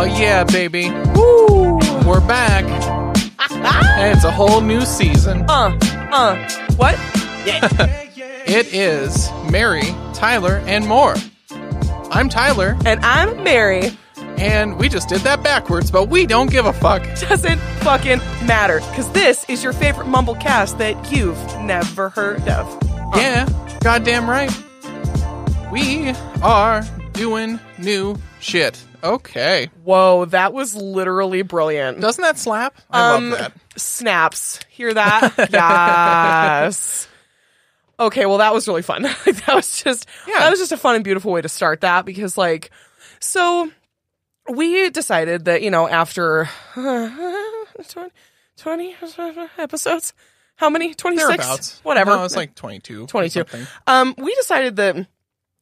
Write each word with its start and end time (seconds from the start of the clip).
Oh 0.00 0.04
yeah, 0.04 0.44
baby. 0.44 0.88
Woo! 1.14 1.74
We're 2.08 2.26
back. 2.26 2.64
and 3.50 4.16
it's 4.16 4.24
a 4.24 4.30
whole 4.30 4.62
new 4.62 4.80
season. 4.86 5.44
Uh, 5.46 5.78
uh, 6.10 6.36
what? 6.76 6.94
Yeah. 7.44 7.68
it 8.46 8.72
is 8.72 9.30
Mary, 9.50 9.94
Tyler, 10.14 10.62
and 10.64 10.88
more. 10.88 11.16
I'm 12.10 12.30
Tyler, 12.30 12.78
And 12.86 13.04
I'm 13.04 13.44
Mary. 13.44 13.90
and 14.38 14.78
we 14.78 14.88
just 14.88 15.10
did 15.10 15.20
that 15.20 15.42
backwards, 15.42 15.90
but 15.90 16.08
we 16.08 16.24
don't 16.24 16.50
give 16.50 16.64
a 16.64 16.72
fuck. 16.72 17.02
Doesn't 17.20 17.58
fucking 17.82 18.20
matter. 18.46 18.80
Because 18.80 19.12
this 19.12 19.44
is 19.50 19.62
your 19.62 19.74
favorite 19.74 20.06
mumble 20.06 20.36
cast 20.36 20.78
that 20.78 21.12
you've 21.12 21.36
never 21.60 22.08
heard 22.08 22.48
of. 22.48 22.78
Yeah, 23.14 23.46
goddamn 23.82 24.30
right. 24.30 24.50
We 25.70 26.14
are 26.42 26.86
doing 27.12 27.60
new 27.76 28.16
shit. 28.40 28.82
Okay. 29.02 29.70
Whoa, 29.84 30.24
that 30.26 30.52
was 30.52 30.74
literally 30.74 31.42
brilliant. 31.42 32.00
Doesn't 32.00 32.22
that 32.22 32.38
slap? 32.38 32.74
I 32.90 33.14
Um, 33.14 33.30
love 33.30 33.38
that. 33.38 33.52
Snaps. 33.76 34.60
Hear 34.68 34.92
that? 34.94 35.48
yes. 35.52 37.08
Okay, 37.98 38.26
well 38.26 38.38
that 38.38 38.54
was 38.54 38.66
really 38.68 38.82
fun. 38.82 39.02
That 39.24 39.52
was 39.54 39.82
just 39.82 40.06
Yeah. 40.26 40.38
that 40.40 40.50
was 40.50 40.58
just 40.58 40.72
a 40.72 40.76
fun 40.76 40.94
and 40.96 41.04
beautiful 41.04 41.32
way 41.32 41.42
to 41.42 41.48
start 41.48 41.80
that 41.82 42.04
because 42.04 42.36
like 42.38 42.70
so 43.20 43.70
we 44.48 44.88
decided 44.90 45.44
that, 45.44 45.62
you 45.62 45.70
know, 45.70 45.86
after 45.88 46.48
20, 46.74 48.10
20 48.56 48.96
episodes, 49.58 50.12
how 50.56 50.68
many? 50.70 50.94
26? 50.94 51.26
Thereabouts. 51.28 51.80
Whatever. 51.84 52.10
No, 52.16 52.24
it's 52.24 52.36
like 52.36 52.54
22. 52.54 53.06
22. 53.06 53.44
Um, 53.86 54.14
we 54.18 54.34
decided 54.34 54.76
that 54.76 55.06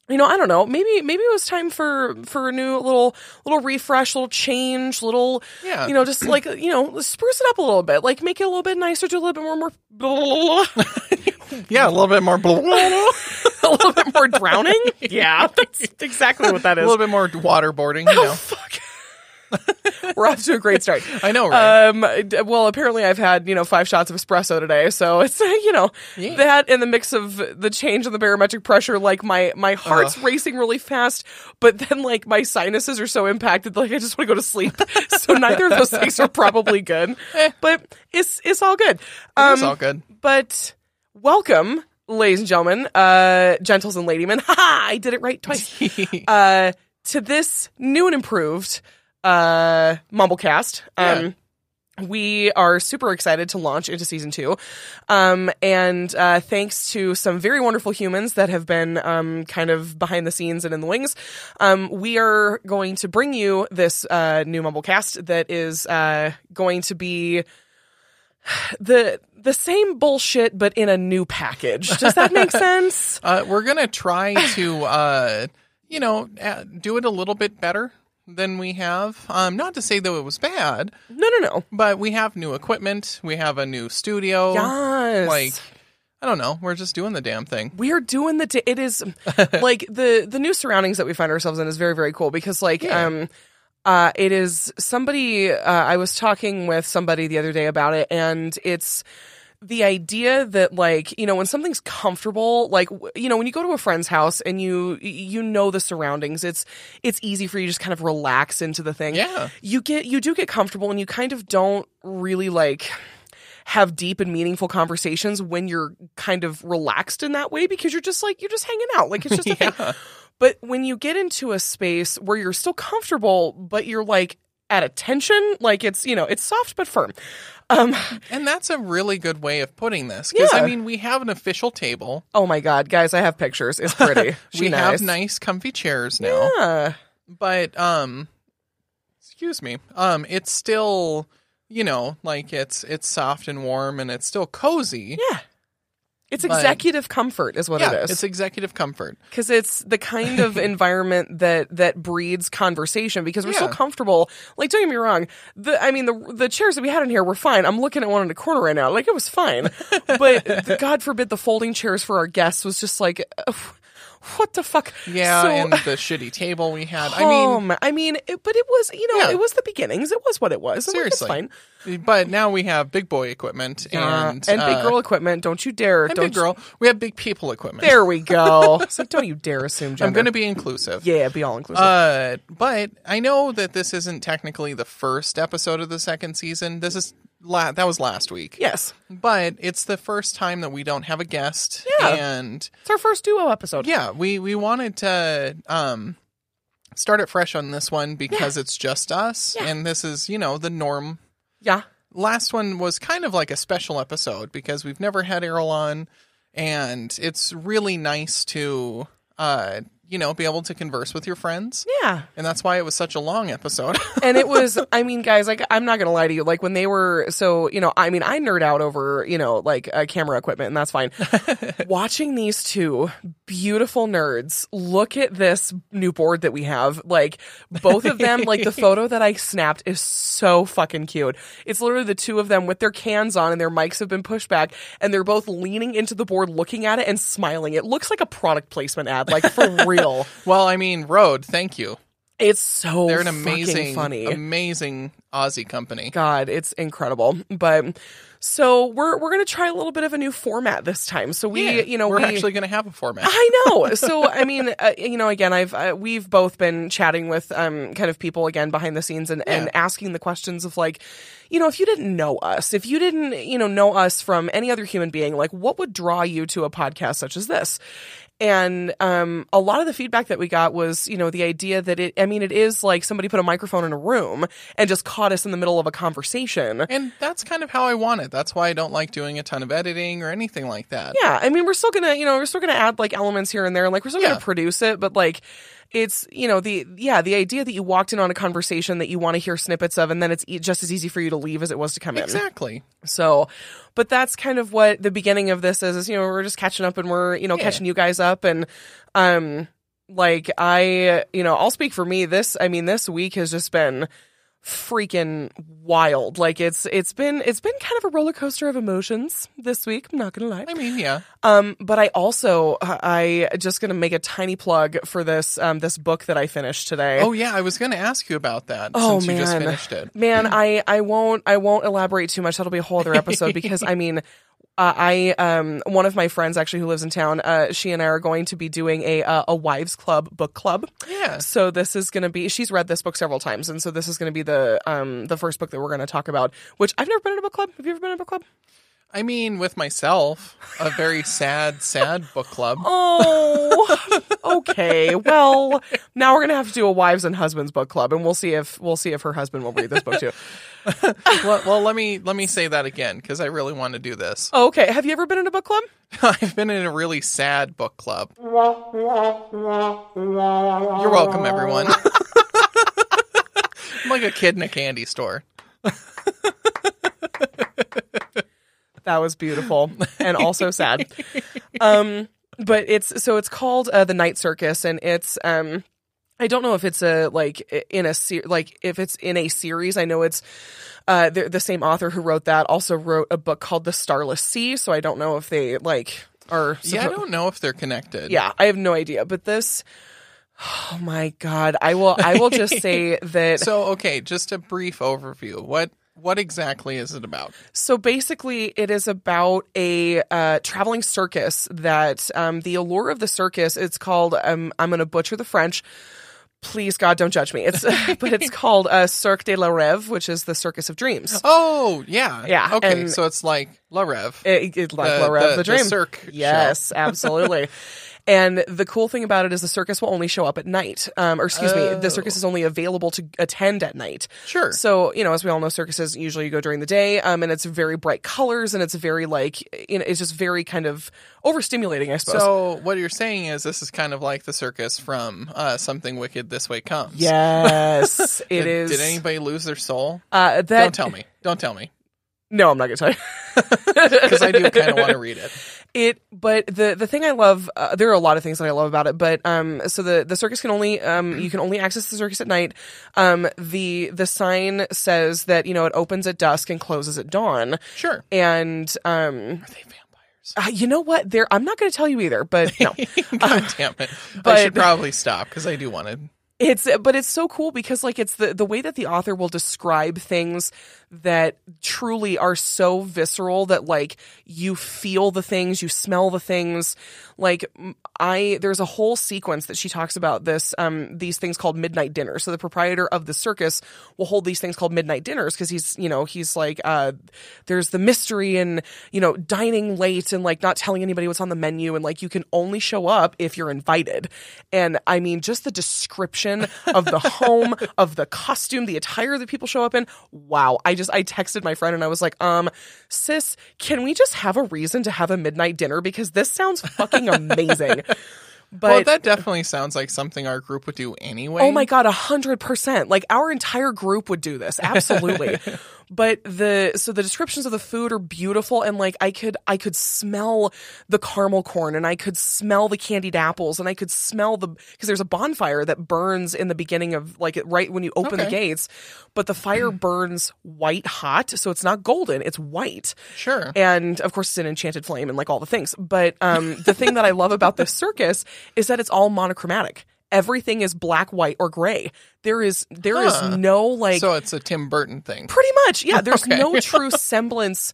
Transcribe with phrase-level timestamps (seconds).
[0.09, 0.65] you know, I don't know.
[0.65, 3.15] Maybe maybe it was time for for a new little
[3.45, 5.87] little refresh, little change, little Yeah.
[5.87, 8.45] you know, just like you know, spruce it up a little bit, like make it
[8.45, 10.65] a little bit nicer, do a little bit more more blah,
[11.69, 12.37] Yeah, a little bit more.
[12.37, 13.11] Blah, blah, blah.
[13.63, 14.73] a little bit more drowning.
[15.01, 16.83] Yeah, that's exactly what that is.
[16.83, 18.11] a little bit more waterboarding.
[18.11, 18.33] You oh, know.
[18.33, 18.79] Fuck.
[20.15, 21.03] We're off to a great start.
[21.23, 21.87] I know, right?
[21.87, 22.01] Um,
[22.47, 24.89] well, apparently I've had, you know, five shots of espresso today.
[24.89, 26.35] So it's, you know, Yeah.
[26.35, 30.17] that in the mix of the change in the barometric pressure, like my, my heart's
[30.17, 31.25] racing really fast,
[31.59, 34.45] but then like my sinuses are so impacted, like I just want to go to
[34.45, 34.73] sleep.
[35.17, 37.15] so neither of those things are probably good,
[37.61, 38.99] but it's, it's all good.
[39.37, 40.01] Um, it's all good.
[40.21, 40.73] but
[41.13, 44.41] welcome, ladies and gentlemen, uh, gentles and ladymen.
[44.45, 44.85] Ha!
[44.89, 45.81] I did it right twice.
[46.27, 46.71] uh,
[47.05, 48.81] to this new and improved
[49.23, 50.81] uh, Mumblecast.
[50.97, 51.35] Um,
[52.01, 54.55] We are super excited to launch into season two.
[55.09, 59.99] Um, and uh, thanks to some very wonderful humans that have been um, kind of
[59.99, 61.17] behind the scenes and in the wings,
[61.59, 66.81] um, we are going to bring you this uh, new Mumblecast that is uh, going
[66.83, 67.43] to be
[68.79, 71.97] the the same bullshit but in a new package.
[71.97, 73.19] Does that make sense?
[73.21, 75.47] Uh, we're gonna try to, uh,
[75.89, 77.91] you know, uh, do it a little bit better
[78.35, 79.23] than we have.
[79.29, 81.63] Um, not to say that it was bad, No, no, no.
[81.71, 83.19] but we have new equipment.
[83.23, 84.53] We have a new studio.
[84.53, 85.27] Yes.
[85.27, 85.53] Like,
[86.21, 86.59] I don't know.
[86.61, 87.71] We're just doing the damn thing.
[87.77, 89.03] we are doing the t- it is
[89.61, 92.61] like the the new surroundings that we find ourselves in is very very cool because
[92.61, 93.05] like Yeah.
[93.05, 93.29] um
[93.85, 98.07] uh it is somebody uh, I was talking with somebody the other day about it
[98.11, 99.05] and it's
[99.61, 103.61] the idea that like you know when something's comfortable like you know when you go
[103.61, 106.63] to a friend's house and you you know the surroundings it's
[107.03, 109.15] it's easy for you to just kind of relax into the thing.
[109.15, 109.49] Yeah.
[109.61, 112.89] you get you do get comfortable and you kind of don't really like
[113.65, 118.01] have deep and meaningful conversations when you're kind of relaxed in that way because you're
[118.01, 119.09] just like you're just hanging out.
[119.09, 119.93] Like it's just a thing.
[120.39, 124.37] But when you get into a space where you're still comfortable but you're like
[124.69, 127.11] at attention like it's you know it's soft but firm
[127.69, 127.95] um
[128.31, 130.31] And that's a really good way of putting this.
[130.33, 130.61] Because, Yeah.
[130.61, 132.23] I mean, we have an official table.
[132.33, 134.79] oh my god guys i have pictures it's pretty we nice.
[134.79, 136.49] have nice, comfy chairs now.
[136.57, 136.93] yeah
[137.27, 138.27] But, um,
[139.19, 139.77] excuse me.
[139.95, 141.27] Um, it's still,
[141.67, 145.17] you know, like it's it's soft and warm and it's still cozy.
[145.29, 145.39] yeah
[146.31, 149.17] it's But- executive comfort is what yeah, it is it's executive comfort.
[149.29, 154.69] because it's the kind of environment that that breeds conversation because we're so comfortable like
[154.69, 157.23] don't get me wrong the i mean the the chairs that we had in here
[157.23, 159.63] were fine i'm looking at one in the corner right now like it was fine
[160.07, 163.51] but the, god forbid the folding chairs for our guests was just like uh,
[164.35, 167.13] what the fuck Yeah, so, and the shitty table we had.
[167.13, 169.31] I mean, I mean, it, but it was, you know, Yeah.
[169.31, 170.11] it was the beginnings.
[170.11, 170.87] It was what it was.
[170.87, 171.27] and, like, seriously.
[171.29, 171.49] fine.
[171.85, 175.43] But now we have big boy equipment Uh, and and big uh, girl equipment.
[175.43, 176.05] Don't you dare!
[176.05, 176.57] and don't big girl.
[176.79, 177.81] We have big people equipment.
[177.87, 178.81] There we go.
[178.89, 180.05] so don't you dare assume gender.
[180.07, 181.05] I'm going to be inclusive.
[181.05, 181.83] yeah, be all inclusive.
[181.83, 186.79] Uh, but I know that this isn't technically the first episode of the second season.
[186.81, 188.57] This is la- that was last week.
[188.59, 191.87] yes, But it's the first time that we don't have a guest.
[191.99, 192.07] Yeah.
[192.09, 193.87] And it's our first duo episode.
[193.87, 196.17] yeah, we we wanted to um
[196.95, 199.67] start it fresh on this one because it's just us Yeah.
[199.67, 201.19] and this is, you know, the norm.
[201.61, 201.83] Yeah.
[202.13, 206.07] Last one was kind of like a special episode because we've never had Errol on
[206.53, 209.07] and it's really nice to
[209.37, 211.85] uh you know, be able to converse with your friends.
[212.01, 212.23] Yeah.
[212.35, 213.97] And that's why it was such a long episode.
[214.23, 216.73] and it was i mean guys like i'm not gonna lie to you like when
[216.73, 220.05] they were so you know i mean i nerd out over you know like uh,
[220.07, 221.11] camera equipment and that's fine
[221.87, 223.09] watching these two
[223.45, 227.37] beautiful nerds look at this new board that we have like
[227.81, 231.35] both of them like the photo that i snapped is so fucking cute
[231.65, 234.23] it's literally the two of them with their cans on and their mics have been
[234.23, 237.85] pushed back and they're both leaning into the board looking at it and smiling it
[237.85, 239.98] looks like a product placement ad like for real
[240.45, 241.97] well, I mean, Rode, thank you.
[242.39, 244.25] It's so They're an amazing, funny.
[244.25, 246.09] amazing Aussie company.
[246.09, 247.37] God, it's incredible.
[247.49, 247.99] But
[248.39, 251.33] so we're we're gonna try a little bit of a new format this time.
[251.33, 253.25] So we, Yeah, you know, we're we, actually going to have a format.
[253.27, 253.89] I know.
[253.95, 257.93] So I mean, uh, you know, again, I've uh, we've both been chatting with um
[257.93, 261.03] kind of people again behind the scenes and and asking the questions of like,
[261.49, 264.49] you know, if you didn't know us, if you didn't you know know us from
[264.53, 267.79] any other human being, like what would draw you to a podcast such as this?
[268.41, 271.81] And um, a lot of the feedback that we got was, you know, the idea
[271.81, 274.45] that it, I mean, it is like somebody put a microphone in a room
[274.77, 276.85] and just caught us in the middle of a conversation.
[276.89, 278.31] And that's kind of how I want it.
[278.31, 281.15] That's why I don't like doing a ton of editing or anything like that.
[281.21, 283.65] Yeah, I mean, we're still gonna, you know, we're still gonna add like elements here
[283.65, 284.29] and there, like we're still Yeah.
[284.29, 285.41] gonna produce it, but like,
[285.91, 289.09] it's, you know, the yeah, the idea that you walked in on a conversation that
[289.09, 291.29] you want to hear snippets of, and then it's e- just as easy for you
[291.31, 292.23] to leave as it was to come in.
[292.23, 292.83] Exactly.
[293.05, 293.47] So,
[293.95, 295.95] but that's kind of what the beginning of this is.
[295.95, 297.63] Is you know, we're just catching up and we're you know Yeah.
[297.63, 298.65] catching you guys up and,
[299.15, 299.67] um,
[300.07, 302.25] like I, you know, I'll speak for me.
[302.25, 304.07] This, I mean, this week has just been
[304.65, 305.49] freaking
[305.81, 306.37] wild.
[306.37, 310.07] Like it's it's been it's been kind of a roller coaster of emotions this week.
[310.11, 310.65] I'm not gonna lie.
[310.67, 311.21] I mean, yeah.
[311.43, 315.97] Um, but I also I just gonna make a tiny plug for this um this
[315.97, 317.19] book that I finished today.
[317.21, 317.55] Oh, yeah.
[317.55, 320.15] I was going to ask you about that Oh, since you just finished it.
[320.15, 322.57] Man, I I won't I won't elaborate too much.
[322.57, 324.21] That'll be a whole other episode because I mean.
[324.79, 327.41] Uh, I um one of my friends actually who lives in town.
[327.41, 330.53] Uh, she and I are going to be doing a uh, a wives club book
[330.53, 330.89] club.
[331.09, 331.39] Yeah.
[331.39, 332.47] So this is going to be.
[332.47, 335.25] She's read this book several times, and so this is going to be the um
[335.25, 336.53] the first book that we're going to talk about.
[336.77, 337.71] Which I've never been in a book club.
[337.75, 338.43] Have you ever been in a book club?
[339.11, 342.77] I mean, with myself, a very sad, sad book club.
[342.83, 343.97] Oh,
[344.43, 345.15] okay.
[345.15, 345.81] Well,
[346.13, 348.53] now we're gonna have to do a wives and husbands book club, and we'll see
[348.53, 350.31] if we'll see if her husband will read this book too.
[351.43, 354.15] well, well, let me let me say that again because I really want to do
[354.15, 354.51] this.
[354.53, 354.91] Okay.
[354.91, 355.83] Have you ever been in a book club?
[356.21, 358.31] I've been in a really sad book club.
[358.39, 358.51] You're
[361.09, 361.87] welcome, everyone.
[364.03, 365.43] I'm like a kid in a candy store.
[369.03, 371.07] That was beautiful and also sad.
[371.81, 375.83] Um, but it's so it's called uh, the Night Circus, and it's um.
[376.41, 379.47] I don't know if it's a like in a ser- like if it's in a
[379.49, 379.97] series.
[379.97, 380.41] I know it's
[381.07, 384.41] uh the, the same author who wrote that also wrote a book called The Starless
[384.41, 384.77] Sea.
[384.77, 386.77] So I don't know if they like are.
[386.83, 388.31] Yeah, I don't know if they're connected.
[388.31, 389.25] Yeah, I have no idea.
[389.25, 389.83] But this,
[390.61, 392.15] oh my god, I will.
[392.17, 393.59] I will just say that.
[393.59, 395.61] So, okay, just a brief overview.
[395.61, 395.91] What
[396.21, 397.53] what exactly is it about?
[397.73, 403.27] So basically, it is about a uh, traveling circus that um, the allure of the
[403.27, 403.77] circus.
[403.77, 404.35] It's called.
[404.43, 405.83] Um, I'm going to butcher the French.
[406.61, 407.65] Please, God, don't judge me.
[407.65, 407.83] It's
[408.19, 411.39] but it's called uh, Cirque de la Rêve, which is the circus of dreams.
[411.45, 412.45] Oh, yeah.
[412.45, 414.41] Yeah, Okay, and- so it's like La Rev.
[414.45, 415.77] It, it- like The- La Rêve, the- the, dream.
[415.79, 416.29] the Cirque.
[416.33, 417.69] Yes, absolutely.
[418.29, 421.09] And the cool thing about it is the circus will only show up at night.
[421.17, 424.27] Um, or excuse me, the circus is only available to attend at night.
[424.45, 424.71] Sure.
[424.71, 427.41] So, you know, as we all know, circuses usually you go during the day, um,
[427.41, 430.85] and it's very bright colors and it's very like, you know, it's just very kind
[430.85, 431.09] of
[431.43, 432.41] overstimulating, I suppose.
[432.41, 436.17] So what you're saying is this is kind of like the circus from uh, Something
[436.17, 437.15] Wicked This Way Comes.
[437.15, 438.91] yes, it Did, is.
[438.91, 440.21] did anybody lose their soul?
[440.31, 441.23] uh, that, Don't tell me.
[441.41, 441.89] Don't tell me.
[442.51, 443.17] No, I'm not going to tell you.
[443.99, 445.51] Because I do kind of want to read it.
[445.93, 448.67] It, but the the thing I love, uh, there are a lot of things that
[448.67, 449.17] I love about it.
[449.17, 452.39] But um, so the the circus can only um, you can only access the circus
[452.41, 452.73] at night.
[453.15, 457.29] Um, the the sign says that you know it opens at dusk and closes at
[457.29, 457.77] dawn.
[457.95, 458.23] Sure.
[458.31, 460.53] And um, Are they vampires?
[460.57, 461.29] uh, you know what?
[461.29, 462.43] There, I'm not going to tell you either.
[462.43, 462.93] But no,
[463.39, 464.09] God damn it.
[464.35, 466.19] I but- should probably stop because I do want to.
[466.59, 469.47] It's but it's so cool because like it's the the way that the author will
[469.47, 470.73] describe things
[471.09, 476.97] that truly are so visceral that like you feel the things you smell the things.
[477.37, 477.65] Like
[478.19, 482.13] I there's a whole sequence that she talks about this um these things called midnight
[482.13, 482.43] dinners.
[482.43, 483.81] So the proprietor of the circus
[484.17, 487.13] will hold these things called midnight dinners because he's you know he's like uh
[487.67, 488.81] there's the mystery and
[489.13, 492.21] you know dining late and like not telling anybody what's on the menu and like
[492.21, 494.27] you can only show up if you're invited.
[494.73, 496.48] And i mean just the description
[496.93, 500.93] of the home of the costume the attire that people show up in wow i
[500.95, 502.69] just i texted my friend and i was like um
[503.09, 506.81] sis can we just have a reason to have a midnight dinner because this sounds
[506.81, 508.01] fucking amazing
[508.71, 511.63] but well, that definitely sounds like something our group would do anyway.
[511.63, 513.09] Oh my god, a hundred percent.
[513.09, 515.57] Like our entire group would do this, absolutely.
[516.09, 519.77] but the so the descriptions of the food are beautiful, and like I could I
[519.77, 520.73] could smell
[521.07, 524.67] the caramel corn, and I could smell the candied apples, and I could smell the
[524.67, 528.39] because there's a bonfire that burns in the beginning of like right when you open
[528.39, 528.87] the gates,
[529.33, 533.15] but the fire burns white hot, so it's not golden, it's white.
[533.35, 533.71] Sure.
[533.75, 536.93] and of course it's an enchanted flame and like all the things but um the
[536.93, 541.31] thing that i love about this circus is that it's all monochromatic everything is black,
[541.33, 542.11] white, or gray.
[542.43, 543.57] There is there is Huh.
[543.57, 545.47] no like so it's a Tim Burton thing.
[545.47, 546.21] pretty much yeah.
[546.23, 546.57] There's Okay.
[546.57, 547.93] no true semblance